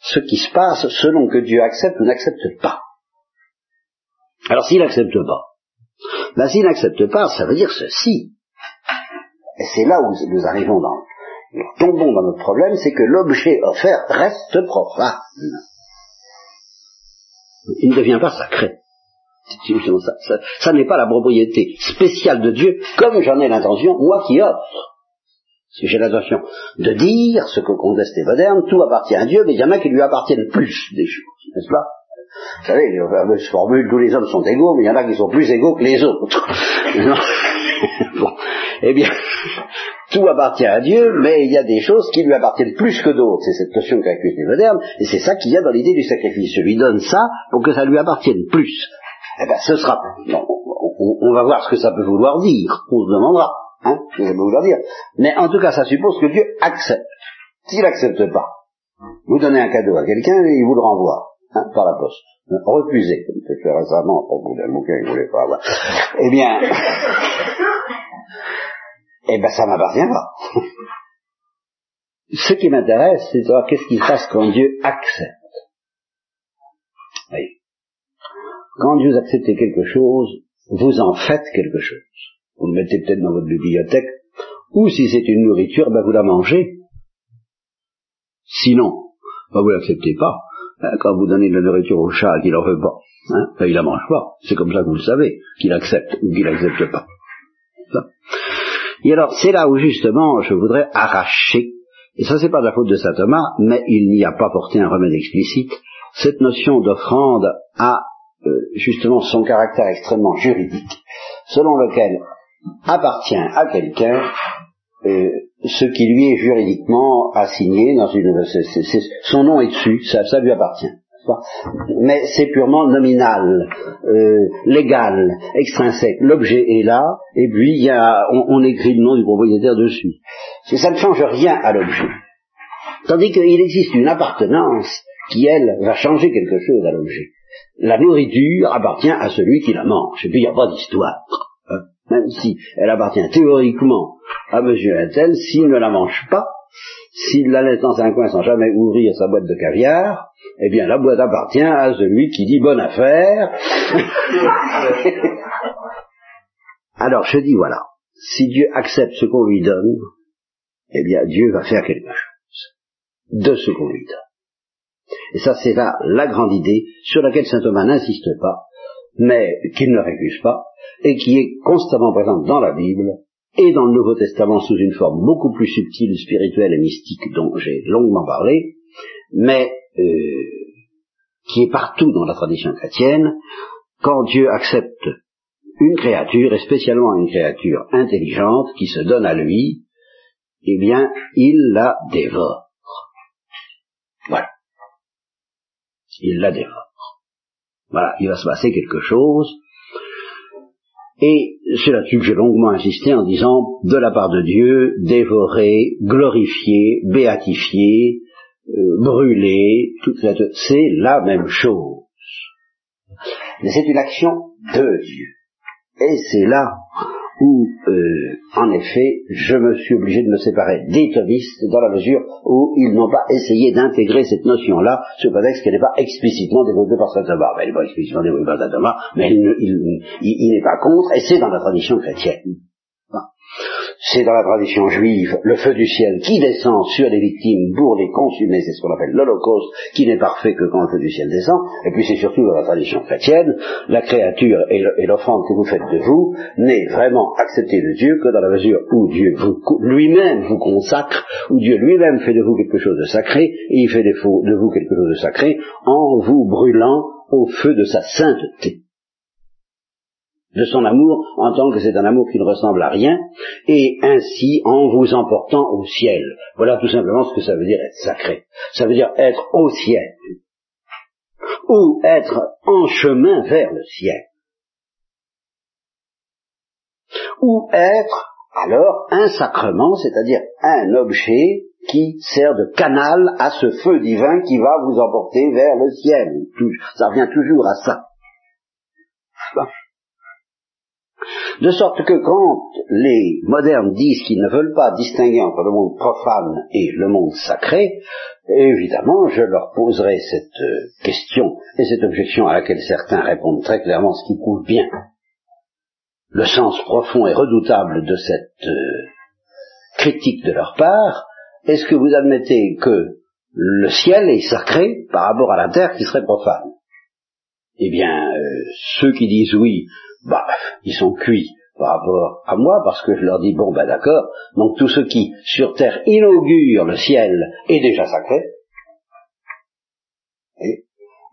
ce 0.00 0.18
qui 0.18 0.36
se 0.36 0.52
passe 0.52 0.88
selon 0.88 1.28
que 1.28 1.38
Dieu 1.38 1.62
accepte 1.62 2.00
ou 2.00 2.04
n'accepte 2.04 2.60
pas. 2.60 2.80
Alors 4.48 4.64
s'il 4.64 4.80
n'accepte 4.80 5.14
pas, 5.14 5.44
ben, 6.36 6.48
s'il 6.48 6.64
n'accepte 6.64 7.06
pas, 7.10 7.28
ça 7.28 7.46
veut 7.46 7.54
dire 7.54 7.70
ceci. 7.70 8.32
Et 9.58 9.64
c'est 9.74 9.84
là 9.84 10.00
où 10.00 10.12
nous 10.28 10.46
arrivons 10.46 10.80
dans, 10.80 11.02
nous 11.52 11.64
tombons 11.78 12.12
dans 12.12 12.22
notre 12.22 12.42
problème, 12.42 12.76
c'est 12.76 12.92
que 12.92 13.02
l'objet 13.02 13.60
offert 13.62 14.04
reste 14.08 14.66
profane. 14.66 15.18
Il 17.82 17.90
ne 17.90 17.96
devient 17.96 18.18
pas 18.20 18.30
sacré. 18.30 18.78
Ça, 19.46 20.12
ça, 20.28 20.38
ça 20.60 20.72
n'est 20.72 20.86
pas 20.86 20.96
la 20.96 21.06
propriété 21.06 21.74
spéciale 21.80 22.40
de 22.40 22.52
Dieu, 22.52 22.78
comme 22.98 23.20
j'en 23.20 23.40
ai 23.40 23.48
l'intention, 23.48 23.98
moi 23.98 24.22
qui 24.26 24.40
offre. 24.40 24.90
Si 25.70 25.86
j'ai 25.86 25.98
l'intention 25.98 26.38
de 26.78 26.92
dire 26.92 27.48
ce 27.48 27.60
que 27.60 27.72
conteste 27.76 28.16
les 28.16 28.24
modernes, 28.24 28.62
tout 28.68 28.80
appartient 28.82 29.16
à 29.16 29.26
Dieu, 29.26 29.44
mais 29.46 29.54
il 29.54 29.60
y 29.60 29.64
en 29.64 29.70
a 29.70 29.78
qui 29.78 29.88
lui 29.88 30.02
appartiennent 30.02 30.48
plus 30.52 30.92
des 30.94 31.06
choses, 31.06 31.54
n'est-ce 31.54 31.68
pas? 31.68 31.86
Vous 32.60 32.66
savez, 32.66 32.82
la 32.96 33.08
fameuse 33.08 33.48
formule, 33.48 33.88
tous 33.90 33.98
les 33.98 34.14
hommes 34.14 34.26
sont 34.26 34.42
égaux, 34.42 34.74
mais 34.76 34.84
il 34.84 34.86
y 34.86 34.90
en 34.90 34.96
a 34.96 35.04
qui 35.04 35.14
sont 35.14 35.28
plus 35.28 35.50
égaux 35.50 35.74
que 35.74 35.82
les 35.82 36.02
autres. 36.04 36.46
bon. 38.20 38.30
Eh 38.82 38.92
bien, 38.92 39.08
tout 40.12 40.26
appartient 40.26 40.66
à 40.66 40.80
Dieu, 40.80 41.12
mais 41.22 41.44
il 41.44 41.52
y 41.52 41.58
a 41.58 41.64
des 41.64 41.80
choses 41.80 42.10
qui 42.12 42.22
lui 42.22 42.32
appartiennent 42.34 42.74
plus 42.74 43.00
que 43.02 43.10
d'autres. 43.10 43.42
C'est 43.44 43.64
cette 43.64 43.74
notion 43.74 44.00
qu'accuse 44.00 44.34
les 44.36 44.46
modernes, 44.46 44.78
et 44.98 45.04
c'est 45.04 45.18
ça 45.18 45.36
qu'il 45.36 45.52
y 45.52 45.56
a 45.56 45.62
dans 45.62 45.70
l'idée 45.70 45.94
du 45.94 46.02
sacrifice. 46.02 46.54
Je 46.56 46.62
lui 46.62 46.76
donne 46.76 47.00
ça 47.00 47.28
pour 47.50 47.62
que 47.62 47.72
ça 47.72 47.84
lui 47.84 47.98
appartienne 47.98 48.44
plus. 48.50 48.88
Eh 49.42 49.46
bien, 49.46 49.56
ce 49.58 49.76
sera... 49.76 49.98
on, 50.26 51.34
va 51.34 51.42
voir 51.44 51.64
ce 51.64 51.70
que 51.70 51.76
ça 51.76 51.92
peut 51.92 52.04
vouloir 52.04 52.40
dire. 52.40 52.84
On 52.90 53.04
se 53.04 53.12
demandera. 53.12 53.52
Hein, 53.82 53.98
ce 54.12 54.16
que 54.18 54.24
ça 54.24 54.32
peut 54.32 54.36
vouloir 54.36 54.62
dire. 54.62 54.76
Mais 55.16 55.34
en 55.36 55.48
tout 55.48 55.60
cas, 55.60 55.72
ça 55.72 55.84
suppose 55.84 56.20
que 56.20 56.26
Dieu 56.26 56.44
accepte. 56.60 57.06
S'il 57.66 57.82
n'accepte 57.82 58.30
pas, 58.32 58.46
vous 59.26 59.38
donnez 59.38 59.60
un 59.60 59.70
cadeau 59.70 59.96
à 59.96 60.04
quelqu'un 60.04 60.44
et 60.44 60.58
il 60.58 60.64
vous 60.66 60.74
le 60.74 60.82
renvoie 60.82 61.29
hein, 61.54 61.64
par 61.74 61.84
la 61.84 61.98
poste. 61.98 62.22
Refusé, 62.64 63.24
comme 63.26 63.40
c'est 63.46 63.62
fait 63.62 63.72
récemment 63.72 64.26
au 64.28 64.42
bout 64.42 64.56
d'un 64.56 64.72
bouquin 64.72 64.98
qu'il 64.98 65.06
ne 65.06 65.10
voulait 65.10 65.30
pas 65.30 65.42
avoir. 65.42 65.60
Eh 66.18 66.30
bien, 66.30 66.60
eh 69.28 69.38
ben 69.38 69.48
ça 69.50 69.66
m'appartient 69.66 70.00
pas. 70.00 70.60
Ce 72.32 72.54
qui 72.54 72.70
m'intéresse, 72.70 73.28
c'est 73.32 73.40
de 73.40 73.44
savoir 73.44 73.66
qu'est-ce 73.66 73.86
qui 73.86 73.98
se 73.98 74.06
passe 74.06 74.26
quand 74.32 74.50
Dieu 74.50 74.78
accepte. 74.82 75.36
Oui. 77.32 77.60
Quand 78.78 78.96
Dieu 78.96 79.16
accepte 79.16 79.46
quelque 79.46 79.84
chose, 79.84 80.42
vous 80.70 81.00
en 81.00 81.14
faites 81.14 81.44
quelque 81.54 81.78
chose. 81.78 81.98
Vous 82.56 82.66
le 82.68 82.82
mettez 82.82 83.00
peut-être 83.00 83.20
dans 83.20 83.32
votre 83.32 83.46
bibliothèque, 83.46 84.08
ou 84.72 84.88
si 84.88 85.08
c'est 85.08 85.26
une 85.26 85.46
nourriture, 85.46 85.90
ben 85.90 86.02
vous 86.04 86.12
la 86.12 86.22
mangez. 86.22 86.78
Sinon, 88.44 89.12
ben 89.52 89.62
vous 89.62 89.68
l'acceptez 89.68 90.14
pas. 90.18 90.36
Hein, 90.82 90.96
quand 91.00 91.14
vous 91.16 91.26
donnez 91.26 91.50
de 91.50 91.54
la 91.54 91.60
nourriture 91.60 91.98
au 91.98 92.10
chat 92.10 92.38
et 92.38 92.42
qu'il 92.42 92.52
veut 92.52 92.80
pas, 92.80 92.98
hein, 93.34 93.46
ben 93.58 93.66
il 93.66 93.74
la 93.74 93.82
mange 93.82 94.00
pas. 94.08 94.36
C'est 94.42 94.54
comme 94.54 94.72
ça 94.72 94.80
que 94.80 94.86
vous 94.86 94.94
le 94.94 95.02
savez, 95.02 95.40
qu'il 95.60 95.72
accepte 95.72 96.18
ou 96.22 96.32
qu'il 96.32 96.44
n'accepte 96.44 96.90
pas. 96.90 97.06
Et 99.04 99.12
alors, 99.12 99.32
c'est 99.32 99.52
là 99.52 99.68
où 99.68 99.76
justement 99.78 100.40
je 100.42 100.54
voudrais 100.54 100.88
arracher, 100.92 101.72
et 102.16 102.24
ça 102.24 102.38
c'est 102.38 102.50
pas 102.50 102.60
de 102.60 102.66
la 102.66 102.72
faute 102.72 102.88
de 102.88 102.96
saint 102.96 103.14
Thomas, 103.14 103.54
mais 103.58 103.82
il 103.88 104.10
n'y 104.10 104.24
a 104.24 104.32
pas 104.32 104.50
porté 104.50 104.78
un 104.78 104.88
remède 104.88 105.12
explicite, 105.12 105.72
cette 106.14 106.40
notion 106.40 106.80
d'offrande 106.80 107.46
a 107.78 108.00
euh, 108.46 108.50
justement 108.74 109.20
son 109.20 109.42
caractère 109.42 109.86
extrêmement 109.86 110.34
juridique, 110.36 111.02
selon 111.46 111.76
lequel 111.76 112.18
appartient 112.84 113.36
à 113.36 113.66
quelqu'un 113.66 114.22
euh, 115.06 115.30
ce 115.64 115.84
qui 115.84 116.06
lui 116.06 116.32
est 116.32 116.36
juridiquement 116.36 117.30
assigné 117.32 117.94
dans 117.94 118.08
une, 118.08 118.42
son 119.22 119.44
nom 119.44 119.60
est 119.60 119.66
dessus, 119.66 120.02
ça, 120.04 120.40
lui 120.40 120.50
appartient. 120.50 120.90
Mais 122.00 122.22
c'est 122.34 122.46
purement 122.46 122.88
nominal, 122.88 123.68
euh, 124.04 124.48
légal, 124.64 125.28
extrinsèque. 125.54 126.16
L'objet 126.20 126.64
est 126.66 126.82
là, 126.82 127.02
et 127.36 127.48
puis 127.52 127.78
y 127.78 127.90
a, 127.90 128.24
on, 128.32 128.62
écrit 128.64 128.94
le 128.94 129.02
nom 129.02 129.16
du 129.16 129.22
propriétaire 129.22 129.76
dessus. 129.76 130.14
Ça 130.64 130.90
ne 130.90 130.96
change 130.96 131.22
rien 131.22 131.56
à 131.62 131.72
l'objet. 131.72 132.08
Tandis 133.06 133.32
qu'il 133.32 133.60
existe 133.60 133.94
une 133.94 134.08
appartenance 134.08 134.88
qui, 135.30 135.46
elle, 135.46 135.76
va 135.82 135.94
changer 135.94 136.32
quelque 136.32 136.58
chose 136.58 136.84
à 136.86 136.92
l'objet. 136.92 137.28
La 137.78 137.98
nourriture 137.98 138.72
appartient 138.72 139.10
à 139.10 139.28
celui 139.28 139.60
qui 139.60 139.74
la 139.74 139.84
mange, 139.84 140.24
et 140.24 140.30
puis 140.30 140.40
il 140.40 140.42
n'y 140.42 140.48
a 140.48 140.54
pas 140.54 140.68
d'histoire. 140.68 141.22
Même 142.10 142.28
si 142.28 142.58
elle 142.76 142.90
appartient 142.90 143.28
théoriquement 143.30 144.16
à 144.50 144.60
monsieur 144.62 144.98
Intel, 144.98 145.34
s'il 145.34 145.68
ne 145.68 145.78
la 145.78 145.90
mange 145.90 146.26
pas, 146.30 146.44
s'il 147.12 147.50
la 147.50 147.62
laisse 147.62 147.80
dans 147.80 147.98
un 148.00 148.12
coin 148.12 148.28
sans 148.28 148.42
jamais 148.42 148.70
ouvrir 148.74 149.14
sa 149.14 149.28
boîte 149.28 149.44
de 149.44 149.54
caviar, 149.60 150.30
eh 150.58 150.70
bien 150.70 150.86
la 150.86 150.98
boîte 150.98 151.20
appartient 151.20 151.62
à 151.62 151.94
celui 151.94 152.30
qui 152.30 152.46
dit 152.46 152.60
bonne 152.60 152.80
affaire. 152.80 153.50
Alors 156.96 157.24
je 157.24 157.38
dis 157.38 157.54
voilà, 157.54 157.80
si 158.14 158.48
Dieu 158.48 158.68
accepte 158.74 159.14
ce 159.14 159.26
qu'on 159.26 159.44
lui 159.44 159.62
donne, 159.62 159.96
eh 160.90 161.04
bien 161.04 161.24
Dieu 161.26 161.52
va 161.52 161.62
faire 161.62 161.84
quelque 161.84 162.08
chose 162.08 162.74
de 163.32 163.54
ce 163.54 163.70
qu'on 163.70 163.88
lui 163.88 164.04
donne. 164.04 164.16
Et 165.34 165.38
ça, 165.38 165.54
c'est 165.62 165.74
là 165.74 165.94
la 166.04 166.26
grande 166.26 166.52
idée 166.52 166.84
sur 167.04 167.22
laquelle 167.22 167.46
saint 167.46 167.60
Thomas 167.60 167.84
n'insiste 167.84 168.28
pas, 168.40 168.66
mais 169.18 169.60
qu'il 169.76 169.90
ne 169.90 170.00
récuse 170.00 170.40
pas, 170.42 170.64
et 171.02 171.16
qui 171.16 171.38
est 171.38 171.58
constamment 171.64 172.12
présente 172.12 172.46
dans 172.46 172.60
la 172.60 172.72
Bible 172.72 173.18
et 173.56 173.72
dans 173.72 173.84
le 173.84 173.92
Nouveau 173.92 174.14
Testament 174.14 174.60
sous 174.60 174.76
une 174.76 174.92
forme 174.92 175.24
beaucoup 175.24 175.52
plus 175.52 175.66
subtile, 175.66 176.16
spirituelle 176.16 176.72
et 176.72 176.78
mystique 176.78 177.32
dont 177.34 177.56
j'ai 177.56 177.82
longuement 177.86 178.24
parlé, 178.24 178.76
mais 179.32 179.70
euh, 179.98 180.02
qui 181.48 181.64
est 181.64 181.70
partout 181.70 182.12
dans 182.12 182.24
la 182.24 182.34
tradition 182.34 182.72
chrétienne, 182.74 183.32
quand 184.02 184.24
Dieu 184.24 184.48
accepte 184.48 185.08
une 185.80 185.96
créature, 185.96 186.52
et 186.52 186.58
spécialement 186.58 187.16
une 187.16 187.28
créature 187.28 187.86
intelligente 187.92 188.68
qui 188.76 188.86
se 188.86 189.00
donne 189.00 189.24
à 189.24 189.34
lui, 189.34 189.84
eh 190.62 190.78
bien, 190.78 191.10
il 191.34 191.72
la 191.72 191.96
dévore. 192.12 192.70
Voilà. 194.28 194.48
Il 196.20 196.38
la 196.38 196.52
dévore. 196.52 196.89
Voilà, 197.90 198.14
il 198.20 198.28
va 198.28 198.36
se 198.36 198.44
passer 198.44 198.72
quelque 198.72 199.00
chose. 199.00 199.48
Et 201.22 201.58
c'est 201.84 201.90
là-dessus 201.90 202.18
que 202.18 202.24
j'ai 202.24 202.34
longuement 202.34 202.70
insisté 202.70 203.14
en 203.14 203.24
disant, 203.24 203.80
de 203.84 203.96
la 203.96 204.10
part 204.10 204.30
de 204.30 204.42
Dieu, 204.42 204.94
dévorer, 205.02 205.96
glorifier, 206.02 207.02
béatifier, 207.04 208.22
euh, 208.68 209.02
brûler, 209.02 209.92
toute 210.02 210.18
cette, 210.18 210.54
c'est 210.54 210.88
la 210.96 211.20
même 211.20 211.46
chose. 211.46 212.04
Mais 213.62 213.70
c'est 213.70 213.86
une 213.86 213.98
action 213.98 214.30
de 214.74 215.02
Dieu. 215.02 215.26
Et 216.00 216.16
c'est 216.30 216.46
là 216.46 216.79
où, 217.40 217.66
euh, 217.88 218.36
en 218.56 218.70
effet, 218.72 219.22
je 219.30 219.56
me 219.56 219.74
suis 219.76 219.94
obligé 219.94 220.22
de 220.22 220.28
me 220.28 220.36
séparer 220.36 220.84
des 220.88 221.10
thomistes 221.12 221.64
dans 221.70 221.80
la 221.80 221.94
mesure 221.94 222.20
où 222.44 222.74
ils 222.76 222.94
n'ont 222.94 223.10
pas 223.10 223.24
essayé 223.30 223.72
d'intégrer 223.72 224.24
cette 224.24 224.44
notion-là 224.44 225.02
sous 225.18 225.30
prétexte 225.30 225.64
qu'elle 225.64 225.72
n'est 225.72 225.80
pas 225.80 225.94
explicitement 225.96 226.64
développée 226.64 226.98
par 226.98 227.08
saint 227.10 227.24
Thomas. 227.24 227.54
Ben, 227.56 227.62
elle 227.62 227.68
n'est 227.68 227.74
pas 227.74 227.84
explicitement 227.84 228.22
développée 228.22 228.46
par 228.46 228.58
saint 228.58 228.70
Thomas, 228.70 228.96
mais 229.16 229.32
il 229.32 230.50
n'est 230.52 230.62
pas 230.62 230.76
contre, 230.82 231.16
et 231.16 231.20
c'est 231.20 231.40
dans 231.40 231.48
la 231.48 231.60
tradition 231.60 231.98
chrétienne 231.98 232.60
c'est 234.00 234.24
dans 234.24 234.32
la 234.32 234.42
tradition 234.42 234.88
juive 234.88 235.38
le 235.42 235.56
feu 235.56 235.74
du 235.74 235.86
ciel 235.86 236.20
qui 236.20 236.40
descend 236.40 236.84
sur 236.96 237.08
les 237.08 237.20
victimes 237.20 237.74
pour 237.76 237.96
les 237.96 238.10
consumer, 238.10 238.62
c'est 238.62 238.72
ce 238.72 238.80
qu'on 238.80 238.94
appelle 238.94 239.12
l'Holocauste, 239.12 239.68
qui 239.94 240.06
n'est 240.06 240.18
parfait 240.18 240.54
que 240.54 240.64
quand 240.70 240.80
le 240.82 240.88
feu 240.88 240.98
du 240.98 241.10
ciel 241.10 241.28
descend, 241.28 241.60
et 241.84 241.90
puis 241.92 242.04
c'est 242.04 242.16
surtout 242.16 242.42
dans 242.46 242.54
la 242.54 242.62
tradition 242.62 243.00
chrétienne, 243.00 243.56
la 243.88 244.00
créature 244.00 244.60
et 244.70 245.06
l'offrande 245.06 245.42
que 245.46 245.54
vous 245.54 245.64
faites 245.64 245.82
de 245.92 245.98
vous 245.98 246.34
n'est 246.56 246.86
vraiment 246.86 247.34
acceptée 247.34 247.82
de 247.82 247.92
Dieu 247.98 248.18
que 248.22 248.32
dans 248.32 248.40
la 248.40 248.50
mesure 248.50 248.80
où 248.90 249.08
Dieu 249.08 249.34
lui-même 249.80 250.44
vous 250.48 250.58
consacre, 250.58 251.26
où 251.50 251.58
Dieu 251.58 251.76
lui-même 251.76 252.20
fait 252.20 252.34
de 252.34 252.42
vous 252.42 252.56
quelque 252.56 252.78
chose 252.78 252.96
de 252.98 253.06
sacré, 253.06 253.44
et 253.44 253.76
il 253.80 253.88
fait 253.88 254.02
de 254.02 254.14
vous 254.22 254.70
quelque 254.70 254.94
chose 254.94 255.10
de 255.10 255.20
sacré 255.20 255.58
en 255.84 256.20
vous 256.20 256.48
brûlant 256.48 257.04
au 257.30 257.46
feu 257.46 257.74
de 257.74 257.84
sa 257.84 258.00
sainteté 258.00 258.80
de 260.54 260.64
son 260.64 260.84
amour 260.84 261.24
en 261.36 261.54
tant 261.54 261.70
que 261.70 261.78
c'est 261.78 261.96
un 261.96 262.04
amour 262.04 262.26
qui 262.30 262.38
ne 262.38 262.44
ressemble 262.44 262.82
à 262.82 262.88
rien, 262.88 263.18
et 263.68 263.98
ainsi 264.02 264.62
en 264.64 264.88
vous 264.88 265.14
emportant 265.14 265.64
au 265.70 265.84
ciel. 265.84 266.22
Voilà 266.56 266.78
tout 266.78 266.88
simplement 266.88 267.24
ce 267.24 267.34
que 267.34 267.42
ça 267.42 267.54
veut 267.54 267.64
dire 267.64 267.78
être 267.80 268.04
sacré. 268.04 268.44
Ça 268.74 268.86
veut 268.86 268.94
dire 268.94 269.10
être 269.16 269.48
au 269.52 269.68
ciel, 269.68 270.16
ou 271.68 272.00
être 272.04 272.40
en 272.66 272.86
chemin 272.86 273.42
vers 273.42 273.72
le 273.72 273.82
ciel, 273.84 274.22
ou 277.40 277.68
être 277.72 278.26
alors 278.54 279.06
un 279.10 279.28
sacrement, 279.28 279.94
c'est-à-dire 279.94 280.40
un 280.62 280.94
objet 280.94 281.70
qui 281.88 282.20
sert 282.20 282.54
de 282.54 282.72
canal 282.76 283.36
à 283.38 283.50
ce 283.50 283.70
feu 283.82 284.00
divin 284.00 284.42
qui 284.42 284.58
va 284.58 284.76
vous 284.84 284.98
emporter 284.98 285.50
vers 285.52 285.76
le 285.76 285.90
ciel. 285.90 286.28
Ça 286.96 287.08
revient 287.08 287.28
toujours 287.32 287.66
à 287.66 287.74
ça. 287.84 288.04
De 291.60 291.70
sorte 291.70 292.04
que 292.04 292.22
quand 292.24 292.70
les 292.88 293.40
modernes 293.42 293.92
disent 293.92 294.22
qu'ils 294.26 294.42
ne 294.42 294.48
veulent 294.48 294.74
pas 294.74 294.92
distinguer 294.96 295.40
entre 295.40 295.62
le 295.62 295.70
monde 295.70 295.96
profane 295.96 296.66
et 296.72 296.90
le 296.96 297.08
monde 297.08 297.32
sacré, 297.46 298.00
évidemment, 298.48 299.28
je 299.28 299.42
leur 299.42 299.72
poserai 299.74 300.18
cette 300.18 300.60
euh, 300.62 301.04
question 301.04 301.56
et 301.78 301.84
cette 301.84 302.02
objection 302.02 302.46
à 302.46 302.54
laquelle 302.54 302.80
certains 302.80 303.20
répondent 303.20 303.62
très 303.62 303.82
clairement, 303.82 304.12
ce 304.12 304.26
qui 304.26 304.38
prouve 304.38 304.64
bien 304.64 304.86
le 306.30 306.44
sens 306.44 306.80
profond 306.84 307.26
et 307.26 307.34
redoutable 307.34 308.06
de 308.06 308.16
cette 308.16 308.68
euh, 308.68 309.06
critique 309.98 310.44
de 310.44 310.52
leur 310.52 310.74
part. 310.76 311.26
Est-ce 311.64 311.86
que 311.86 311.96
vous 311.96 312.14
admettez 312.14 312.76
que 312.80 313.18
le 313.52 313.88
ciel 313.90 314.28
est 314.28 314.48
sacré 314.48 315.06
par 315.12 315.26
rapport 315.26 315.50
à 315.50 315.56
la 315.56 315.68
terre 315.68 315.96
qui 315.96 316.04
serait 316.04 316.22
profane? 316.22 316.70
Eh 317.78 317.90
bien, 317.90 318.32
euh, 318.32 318.40
ceux 319.00 319.12
qui 319.12 319.26
disent 319.26 319.54
oui 319.54 319.86
bah, 320.24 320.46
ils 320.84 320.94
sont 320.94 321.12
cuits 321.12 321.50
par 321.78 321.98
rapport 321.98 322.42
à 322.46 322.56
moi, 322.56 322.82
parce 322.84 323.02
que 323.06 323.16
je 323.16 323.22
leur 323.22 323.40
dis, 323.40 323.54
bon, 323.54 323.72
ben 323.72 323.86
d'accord, 323.86 324.28
donc 324.56 324.76
tout 324.76 324.88
ce 324.88 325.00
qui, 325.00 325.32
sur 325.44 325.72
terre, 325.74 326.02
inaugure 326.06 326.84
le 326.84 326.96
ciel 326.96 327.32
est 327.68 327.80
déjà 327.80 328.04
sacré, 328.04 328.42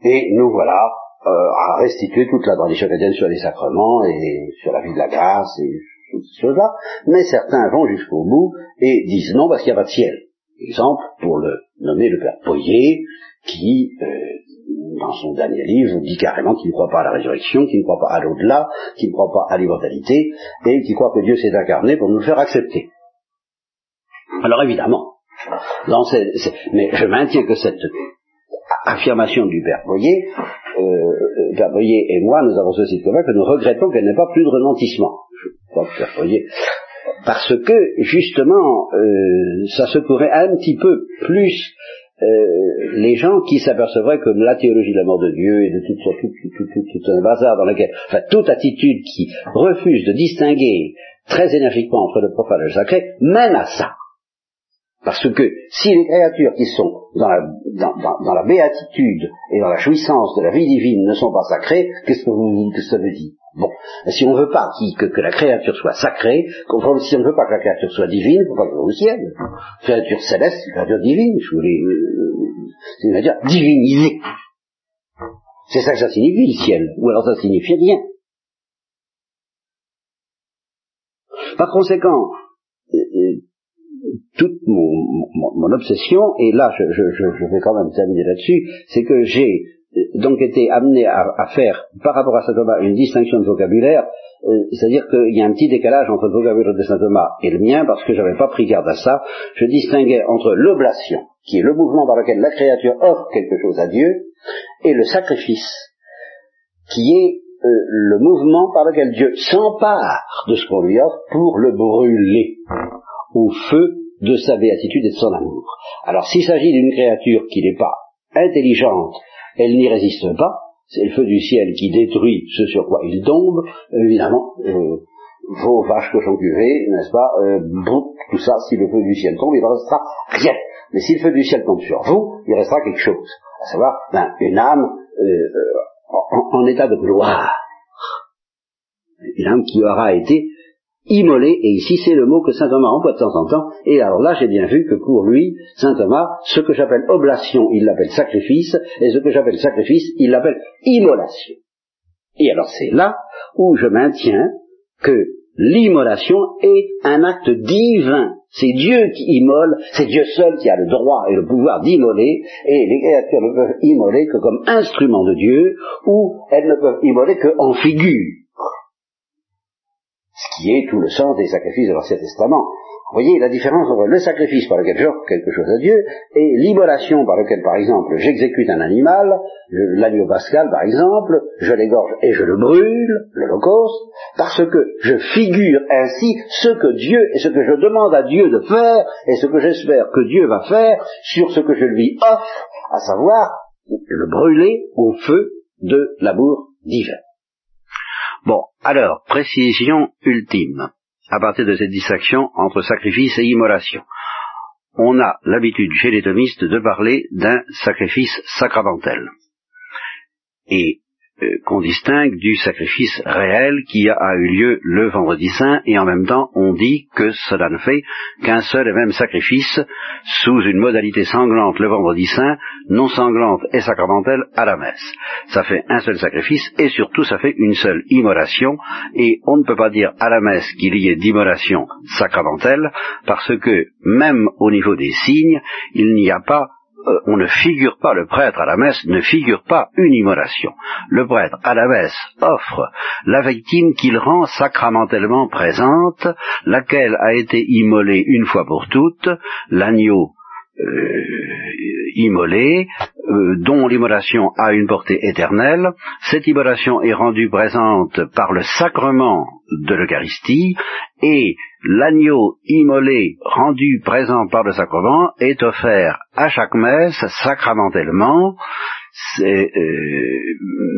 et, 0.04 0.32
nous 0.32 0.52
voilà 0.52 0.80
euh, 1.26 1.30
à 1.30 1.82
restituer 1.82 2.28
toute 2.30 2.46
la 2.46 2.56
tradition 2.56 2.88
chrétienne 2.88 3.14
sur 3.14 3.28
les 3.28 3.40
sacrements 3.40 4.06
et 4.06 4.52
sur 4.62 4.72
la 4.72 4.82
vie 4.82 4.94
de 4.94 4.98
la 4.98 5.08
grâce 5.08 5.60
et 5.60 5.72
toutes 6.12 6.24
ces 6.24 6.42
choses-là, 6.42 6.74
mais 7.08 7.24
certains 7.24 7.70
vont 7.72 7.88
jusqu'au 7.88 8.24
bout 8.24 8.54
et 8.80 9.04
disent 9.08 9.34
non 9.36 9.50
parce 9.50 9.64
qu'il 9.64 9.74
n'y 9.74 9.80
a 9.80 9.82
pas 9.82 9.88
de 9.88 9.92
ciel. 9.92 10.14
Exemple, 10.60 11.04
pour 11.22 11.38
le 11.38 11.56
nommer 11.82 12.10
le 12.10 12.20
père 12.20 12.38
Poyer, 12.44 13.04
qui 13.46 13.92
euh, 14.02 14.06
dans 15.00 15.12
son 15.14 15.34
dernier 15.34 15.64
livre, 15.64 16.00
dit 16.02 16.18
carrément 16.18 16.56
qu'il 16.56 16.70
ne 16.70 16.74
croit 16.74 16.90
pas 16.90 17.02
à 17.02 17.04
la 17.04 17.12
résurrection, 17.12 17.66
qu'il 17.66 17.80
ne 17.80 17.84
croit 17.84 18.00
pas 18.00 18.16
à 18.16 18.20
l'au-delà, 18.22 18.68
qu'il 18.98 19.10
ne 19.10 19.14
croit 19.14 19.32
pas 19.32 19.54
à 19.54 19.58
l'immortalité, 19.58 20.32
et 20.66 20.82
qu'il 20.82 20.96
croit 20.96 21.12
que 21.14 21.24
Dieu 21.24 21.36
s'est 21.36 21.56
incarné 21.56 21.98
pour 21.98 22.10
nous 22.10 22.22
faire 22.22 22.40
accepter. 22.40 22.90
Alors 24.44 24.64
évidemment, 24.64 25.14
mais 26.74 26.90
je 26.94 27.06
maintiens 27.06 27.46
que 27.46 27.56
cette 27.56 27.80
affirmation 28.86 29.46
du 29.46 29.62
Père 29.64 29.84
Boyer, 29.86 30.28
euh, 30.80 31.56
Père 31.56 31.72
Boyer 31.72 32.06
et 32.10 32.22
moi, 32.22 32.42
nous 32.44 32.58
avons 32.60 32.74
ceci 32.74 33.00
de 33.00 33.04
commun 33.04 33.24
que 33.24 33.32
nous 33.32 33.44
regrettons 33.44 33.90
qu'elle 33.90 34.06
n'ait 34.06 34.16
pas 34.16 34.28
plus 34.34 34.44
de 34.44 34.50
retentissement. 34.50 35.20
Je 35.44 35.72
crois 35.72 35.86
que 35.86 35.98
Père 35.98 36.14
Boyer, 36.18 36.46
parce 37.26 37.54
que 37.66 37.74
justement, 38.00 38.90
euh, 38.94 39.66
ça 39.76 39.88
se 39.88 40.00
pourrait 40.00 40.32
un 40.32 40.56
petit 40.56 40.78
peu 40.78 41.08
plus 41.26 41.74
euh, 42.22 42.98
les 42.98 43.16
gens 43.16 43.42
qui 43.42 43.60
s'apercevraient 43.60 44.20
que 44.20 44.32
la 44.32 44.56
théologie 44.56 44.92
de 44.92 44.98
la 44.98 45.04
mort 45.04 45.20
de 45.20 45.32
Dieu 45.32 45.66
et 45.66 45.70
de 45.70 45.82
tout, 45.86 45.94
tout, 46.58 47.12
un 47.12 47.22
bazar 47.22 47.56
dans 47.58 47.66
lequel, 47.66 47.92
enfin 48.08 48.22
toute 48.32 48.50
attitude 48.50 49.04
qui 49.04 49.30
refuse 49.54 50.06
de 50.06 50.14
distinguer 50.14 50.96
très 51.28 51.56
énergiquement 51.56 52.06
entre 52.06 52.22
le 52.22 52.32
profane 52.32 52.62
et 52.62 52.70
le 52.70 52.74
sacré, 52.74 53.14
mène 53.22 53.56
à 53.56 53.66
ça. 53.66 53.92
Parce 55.04 55.30
que 55.30 55.52
si 55.70 55.90
les 55.90 56.06
créatures 56.06 56.54
qui 56.56 56.66
sont 56.66 56.92
dans 57.16 57.30
la, 57.30 57.40
dans, 57.76 58.34
la 58.34 58.44
béatitude 58.44 59.30
et 59.54 59.60
dans 59.60 59.70
la 59.70 59.78
jouissance 59.78 60.36
de 60.38 60.44
la 60.44 60.52
vie 60.52 60.66
divine 60.66 61.06
ne 61.06 61.14
sont 61.14 61.32
pas 61.32 61.44
sacrées, 61.48 61.88
qu'est-ce 62.06 62.26
que, 62.26 62.30
vous, 62.32 62.72
que 62.76 62.82
ça 62.82 62.98
veut 62.98 63.12
dire? 63.12 63.32
Bon, 63.58 63.72
si 64.08 64.24
on 64.26 64.36
ne 64.36 64.40
veut 64.42 64.52
pas 64.52 64.70
que, 65.00 65.22
la 65.22 65.32
créature 65.32 65.76
soit 65.76 65.94
sacrée, 65.94 66.46
si 66.48 67.16
on 67.16 67.20
ne 67.20 67.26
veut 67.26 67.36
pas 67.36 67.48
que 67.48 67.54
la 67.54 67.60
créature 67.60 67.92
soit 67.92 68.08
divine, 68.08 68.42
il 68.44 68.48
faut 68.48 68.56
pas 68.56 68.68
qu'elle 68.68 68.78
au 68.78 68.92
ciel. 68.92 69.20
Créature 69.82 70.22
céleste, 70.22 70.64
créature 70.74 71.00
divine, 71.02 71.36
je 71.42 71.56
voulais, 71.56 71.80
euh, 71.82 72.38
c'est-à-dire 73.02 73.34
divinisée. 73.48 74.20
C'est 75.70 75.82
ça 75.82 75.94
que 75.94 75.98
ça 75.98 76.10
signifie 76.10 76.54
le 76.54 76.66
ciel, 76.66 76.88
ou 76.98 77.10
alors 77.10 77.26
ça 77.26 77.42
signifie 77.42 77.74
rien. 77.74 77.98
Par 81.58 81.72
conséquent, 81.72 82.30
euh, 82.94 82.98
euh, 82.98 83.42
toute 84.38 84.62
mon, 84.68 85.72
obsession, 85.74 86.22
et 86.38 86.52
là 86.54 86.72
je, 86.78 86.84
je 86.92 87.46
vais 87.46 87.60
quand 87.62 87.74
même 87.74 87.92
terminer 87.94 88.24
là-dessus, 88.24 88.70
c'est 88.90 89.04
que 89.04 89.24
j'ai 89.24 89.77
donc 90.16 90.42
été 90.42 90.70
amené 90.70 91.06
à, 91.06 91.48
faire, 91.56 91.86
par 92.04 92.14
rapport 92.14 92.36
à 92.36 92.42
saint 92.42 92.54
Thomas, 92.54 92.80
une 92.82 92.96
distinction 92.96 93.40
de 93.40 93.46
vocabulaire, 93.46 94.06
euh, 94.44 94.64
c'est-à-dire 94.72 95.08
qu'il 95.10 95.36
y 95.36 95.42
a 95.42 95.46
un 95.46 95.54
petit 95.54 95.70
décalage 95.70 96.10
entre 96.10 96.28
le 96.28 96.34
vocabulaire 96.34 96.74
de 96.74 96.84
saint 96.84 97.00
Thomas 97.00 97.30
et 97.42 97.50
le 97.50 97.60
mien, 97.60 97.86
parce 97.86 98.04
que 98.04 98.14
je 98.14 98.22
n'avais 98.22 98.38
pas 98.38 98.48
pris 98.48 98.66
garde 98.66 98.88
à 98.88 98.96
ça. 98.96 99.22
Je 99.56 99.66
distinguais 99.66 100.24
entre 100.28 100.54
l'oblation, 100.56 101.22
qui 101.46 101.60
est 101.60 101.64
le 101.64 101.74
mouvement 101.74 102.06
par 102.06 102.16
lequel 102.18 102.40
la 102.40 102.52
créature 102.52 102.96
offre 103.02 103.28
quelque 103.34 103.56
chose 103.62 103.80
à 103.80 103.88
Dieu, 103.88 104.08
et 104.84 104.94
le 104.94 105.04
sacrifice, 105.04 105.68
qui 106.94 107.02
est 107.02 107.42
euh, 107.66 107.70
le 107.90 108.20
mouvement 108.20 108.72
par 108.74 108.86
lequel 108.86 109.12
Dieu 109.12 109.32
s'empare 109.36 110.24
de 110.48 110.56
ce 110.56 110.68
qu'on 110.68 110.82
lui 110.82 111.00
offre 111.00 111.20
pour 111.32 111.58
le 111.58 111.72
brûler 111.72 112.58
au 113.34 113.50
feu 113.70 113.96
de 114.22 114.36
sa 114.36 114.58
béatitude 114.58 115.06
et 115.06 115.10
de 115.10 115.20
son 115.20 115.34
amour. 115.34 115.66
Alors 116.04 116.26
s'il 116.28 116.44
s'agit 116.44 116.72
d'une 116.72 116.92
créature 116.92 117.44
qui 117.50 117.62
n'est 117.62 117.78
pas 117.78 117.94
intelligente 118.36 119.16
elle 119.58 119.78
n'y 119.78 119.90
résiste 119.90 120.36
pas, 120.38 120.68
c'est 120.88 121.04
le 121.04 121.12
feu 121.12 121.26
du 121.26 121.40
ciel 121.40 121.74
qui 121.74 121.92
détruit 121.92 122.46
ce 122.56 122.66
sur 122.68 122.86
quoi 122.88 123.00
il 123.04 123.24
tombe, 123.24 123.64
évidemment, 123.92 124.54
euh, 124.66 124.98
vos 125.64 125.84
vaches 125.84 126.12
cochons 126.12 126.38
cuvées, 126.38 126.88
n'est-ce 126.90 127.12
pas, 127.12 127.30
euh, 127.42 127.60
tout 128.32 128.38
ça, 128.38 128.54
si 128.70 128.78
le 128.78 128.88
feu 128.88 129.02
du 129.02 129.16
ciel 129.16 129.36
tombe, 129.38 129.56
il 129.56 129.62
ne 129.62 129.68
restera 129.68 130.00
rien. 130.30 130.54
Mais 130.94 131.00
si 131.00 131.16
le 131.16 131.20
feu 131.20 131.32
du 131.32 131.44
ciel 131.44 131.64
tombe 131.66 131.82
sur 131.82 132.02
vous, 132.04 132.42
il 132.48 132.54
restera 132.54 132.82
quelque 132.82 133.00
chose, 133.00 133.30
à 133.64 133.66
savoir 133.72 133.98
ben, 134.14 134.34
une 134.40 134.58
âme 134.58 134.88
euh, 135.20 136.14
en, 136.52 136.66
état 136.68 136.88
de 136.88 136.96
gloire. 136.96 137.54
Une 139.38 139.48
âme 139.48 139.64
qui 139.64 139.84
aura 139.84 140.14
été 140.14 140.48
immolée, 141.10 141.58
et 141.62 141.70
ici 141.70 141.98
c'est 141.98 142.16
le 142.16 142.26
mot 142.26 142.42
que 142.42 142.52
saint 142.52 142.70
Thomas 142.70 142.90
emploie 142.90 143.14
de 143.14 143.18
temps 143.18 143.36
en 143.36 143.46
temps, 143.48 143.70
et 143.86 144.02
alors 144.02 144.22
là 144.22 144.36
j'ai 144.40 144.48
bien 144.48 144.66
vu 144.66 144.86
que 144.90 144.96
pour 144.96 145.24
lui, 145.24 145.56
saint 145.76 145.96
Thomas, 145.96 146.28
ce 146.46 146.62
que 146.62 146.74
j'appelle 146.74 147.06
oblation, 147.10 147.70
il 147.72 147.86
l'appelle 147.86 148.10
sacrifice, 148.10 148.76
et 149.02 149.10
ce 149.10 149.20
que 149.20 149.30
j'appelle 149.32 149.58
sacrifice, 149.58 150.12
il 150.18 150.32
l'appelle 150.32 150.58
immolation. 150.84 151.56
Et 152.40 152.52
alors 152.52 152.68
c'est 152.70 152.92
là 152.94 153.16
où 153.56 153.76
je 153.76 153.88
maintiens 153.88 154.50
que 155.02 155.38
l'immolation 155.58 156.38
est 156.62 156.88
un 157.04 157.24
acte 157.24 157.50
divin. 157.50 158.36
C'est 158.50 158.72
Dieu 158.78 159.10
qui 159.14 159.24
immole, 159.38 159.76
c'est 159.92 160.06
Dieu 160.06 160.24
seul 160.36 160.56
qui 160.58 160.70
a 160.70 160.78
le 160.78 160.88
droit 160.88 161.26
et 161.30 161.36
le 161.36 161.46
pouvoir 161.46 161.82
d'immoler, 161.82 162.42
et 162.66 162.88
les 162.88 163.02
créatures 163.02 163.42
ne 163.42 163.54
peuvent 163.54 163.76
immoler 163.82 164.26
que 164.28 164.38
comme 164.38 164.64
instrument 164.68 165.24
de 165.26 165.34
Dieu, 165.36 165.76
ou 166.06 166.36
elles 166.52 166.68
ne 166.68 166.76
peuvent 166.76 167.00
immoler 167.04 167.38
qu'en 167.38 167.74
figure. 167.74 168.47
Ce 170.38 170.62
qui 170.62 170.70
est 170.72 170.88
tout 170.90 171.00
le 171.00 171.10
sens 171.10 171.36
des 171.36 171.48
sacrifices 171.48 171.90
de 171.90 171.94
l'Ancien 171.94 172.18
Testament. 172.18 172.64
Vous 173.10 173.22
voyez 173.22 173.40
la 173.40 173.48
différence 173.48 173.90
entre 173.90 174.06
le 174.06 174.20
sacrifice 174.20 174.68
par 174.68 174.78
lequel 174.78 174.98
j'offre 174.98 175.24
quelque 175.30 175.50
chose 175.52 175.70
à 175.70 175.78
Dieu 175.78 175.96
et 176.36 176.58
l'immolation 176.58 177.26
par 177.26 177.38
lequel, 177.38 177.64
par 177.64 177.76
exemple, 177.78 178.18
j'exécute 178.18 178.70
un 178.70 178.82
animal, 178.82 179.40
l'agneau 179.70 180.28
pascal 180.28 180.70
par 180.70 180.82
exemple, 180.82 181.42
je 181.60 181.74
l'égorge 181.74 182.12
et 182.22 182.34
je 182.34 182.44
le 182.44 182.58
brûle, 182.58 183.30
l'holocauste, 183.32 184.12
parce 184.38 184.58
que 184.58 184.86
je 185.04 185.18
figure 185.34 185.80
ainsi 185.90 186.36
ce 186.50 186.68
que 186.68 186.98
Dieu 186.98 187.30
et 187.34 187.40
ce 187.40 187.48
que 187.48 187.64
je 187.64 187.82
demande 187.82 188.14
à 188.14 188.24
Dieu 188.24 188.50
de 188.50 188.60
faire 188.68 189.06
et 189.28 189.36
ce 189.38 189.48
que 189.48 189.60
j'espère 189.60 190.12
que 190.14 190.28
Dieu 190.28 190.46
va 190.48 190.64
faire 190.68 191.04
sur 191.24 191.50
ce 191.52 191.62
que 191.62 191.76
je 191.76 191.86
lui 191.86 192.20
offre, 192.22 192.68
à 192.92 193.00
savoir 193.00 193.72
le 193.88 194.30
brûler 194.30 194.90
au 194.98 195.14
feu 195.14 195.52
de 195.82 196.18
l'amour 196.20 196.72
divin. 196.84 197.18
Bon, 198.46 198.64
alors, 198.84 199.24
précision 199.28 200.10
ultime 200.22 200.92
à 201.30 201.40
partir 201.40 201.66
de 201.66 201.76
cette 201.76 201.90
distinction 201.90 202.50
entre 202.56 202.82
sacrifice 202.82 203.38
et 203.38 203.46
immolation. 203.46 204.04
On 204.94 205.20
a 205.20 205.38
l'habitude 205.44 205.92
chez 205.94 206.12
les 206.12 206.24
thomistes 206.24 206.64
de 206.64 206.80
parler 206.80 207.28
d'un 207.32 207.62
sacrifice 207.84 208.42
sacramentel. 208.58 209.30
Et 210.68 211.02
qu'on 211.66 211.82
distingue 211.82 212.36
du 212.38 212.56
sacrifice 212.56 213.22
réel 213.26 213.84
qui 213.88 214.10
a 214.10 214.36
eu 214.36 214.48
lieu 214.48 214.80
le 214.84 215.10
vendredi 215.10 215.50
saint, 215.50 215.82
et 215.86 215.98
en 216.00 216.06
même 216.06 216.26
temps 216.26 216.50
on 216.56 216.74
dit 216.74 217.08
que 217.16 217.30
cela 217.50 217.70
ne 217.70 217.78
fait 217.78 218.04
qu'un 218.44 218.62
seul 218.62 218.88
et 218.88 218.94
même 218.94 219.12
sacrifice 219.12 219.80
sous 220.44 220.62
une 220.62 220.78
modalité 220.78 221.26
sanglante 221.26 221.80
le 221.80 221.90
vendredi 221.90 222.26
saint, 222.26 222.58
non 222.90 223.08
sanglante 223.08 223.62
et 223.74 223.82
sacramentelle 223.82 224.46
à 224.56 224.66
la 224.66 224.78
messe. 224.78 225.14
Ça 225.48 225.64
fait 225.64 225.84
un 225.90 226.00
seul 226.00 226.18
sacrifice 226.18 226.74
et 226.78 226.90
surtout 226.90 227.24
ça 227.24 227.38
fait 227.38 227.54
une 227.58 227.74
seule 227.74 228.04
immolation, 228.10 228.78
et 229.16 229.40
on 229.46 229.58
ne 229.58 229.64
peut 229.64 229.76
pas 229.76 229.90
dire 229.90 230.14
à 230.20 230.30
la 230.30 230.42
messe 230.42 230.72
qu'il 230.80 230.96
y 230.96 231.10
ait 231.10 231.16
d'immolation 231.16 231.88
sacramentelle, 232.18 232.92
parce 233.26 233.56
que 233.60 233.86
même 234.04 234.48
au 234.60 234.72
niveau 234.72 234.96
des 234.96 235.12
signes, 235.26 235.62
il 235.94 236.14
n'y 236.16 236.32
a 236.32 236.40
pas 236.40 236.68
euh, 237.06 237.20
on 237.28 237.38
ne 237.38 237.46
figure 237.46 237.98
pas, 238.02 238.14
le 238.14 238.26
prêtre 238.26 238.60
à 238.60 238.66
la 238.66 238.78
messe 238.78 239.06
ne 239.06 239.22
figure 239.22 239.64
pas 239.64 239.90
une 239.98 240.14
immolation. 240.14 240.74
Le 241.10 241.28
prêtre 241.28 241.58
à 241.64 241.76
la 241.76 241.88
messe 241.88 242.18
offre 242.42 242.92
la 243.26 243.42
victime 243.42 243.94
qu'il 243.94 244.18
rend 244.18 244.46
sacramentellement 244.46 245.48
présente, 245.48 246.28
laquelle 246.66 247.16
a 247.20 247.34
été 247.34 247.64
immolée 247.68 248.24
une 248.26 248.46
fois 248.46 248.66
pour 248.66 248.88
toutes, 248.88 249.30
l'agneau 249.70 250.37
immolé, 252.18 252.88
euh, 253.30 253.56
dont 253.60 253.88
l'immolation 253.88 254.50
a 254.58 254.74
une 254.74 254.88
portée 254.88 255.20
éternelle. 255.22 255.92
Cette 256.32 256.48
immolation 256.48 257.02
est 257.02 257.14
rendue 257.14 257.50
présente 257.50 258.20
par 258.36 258.52
le 258.54 258.62
sacrement 258.80 259.48
de 259.72 259.96
l'Eucharistie 259.96 260.76
et 261.22 261.56
l'agneau 261.84 262.58
immolé 262.66 263.36
rendu 263.42 264.02
présent 264.04 264.48
par 264.48 264.64
le 264.64 264.72
sacrement 264.72 265.32
est 265.40 265.62
offert 265.62 266.20
à 266.36 266.50
chaque 266.50 266.74
messe 266.74 267.24
sacramentellement 267.44 268.56
euh, 269.40 269.66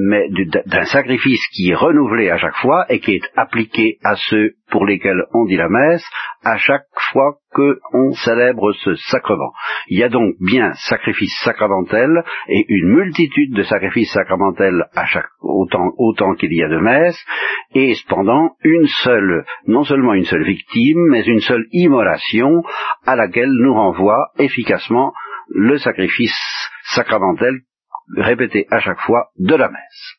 mais 0.07 0.27
d'un 0.65 0.85
sacrifice 0.85 1.41
qui 1.53 1.69
est 1.69 1.75
renouvelé 1.75 2.29
à 2.29 2.37
chaque 2.37 2.55
fois 2.57 2.85
et 2.89 2.99
qui 2.99 3.15
est 3.15 3.29
appliqué 3.35 3.97
à 4.03 4.15
ceux 4.15 4.51
pour 4.71 4.85
lesquels 4.85 5.23
on 5.33 5.45
dit 5.45 5.57
la 5.57 5.69
messe 5.69 6.05
à 6.43 6.57
chaque 6.57 6.85
fois 7.11 7.35
qu'on 7.51 8.11
célèbre 8.13 8.71
ce 8.83 8.95
sacrement. 8.95 9.51
Il 9.87 9.99
y 9.99 10.03
a 10.03 10.09
donc 10.09 10.35
bien 10.39 10.71
sacrifice 10.73 11.33
sacramentel 11.43 12.23
et 12.47 12.65
une 12.67 12.93
multitude 12.93 13.55
de 13.55 13.63
sacrifices 13.63 14.13
sacramentels 14.13 14.85
à 14.95 15.05
chaque 15.05 15.29
autant, 15.41 15.91
autant 15.97 16.35
qu'il 16.35 16.53
y 16.53 16.63
a 16.63 16.69
de 16.69 16.77
messes, 16.77 17.25
et 17.73 17.93
cependant 17.95 18.51
une 18.63 18.87
seule, 19.03 19.45
non 19.67 19.83
seulement 19.83 20.13
une 20.13 20.25
seule 20.25 20.45
victime, 20.45 21.07
mais 21.09 21.23
une 21.23 21.41
seule 21.41 21.65
immolation 21.71 22.63
à 23.05 23.15
laquelle 23.15 23.51
nous 23.51 23.73
renvoie 23.73 24.29
efficacement 24.37 25.13
le 25.49 25.77
sacrifice 25.77 26.37
sacramentel 26.95 27.61
répété 28.15 28.65
à 28.69 28.79
chaque 28.79 29.01
fois 29.01 29.29
de 29.37 29.55
la 29.55 29.69
messe. 29.69 30.18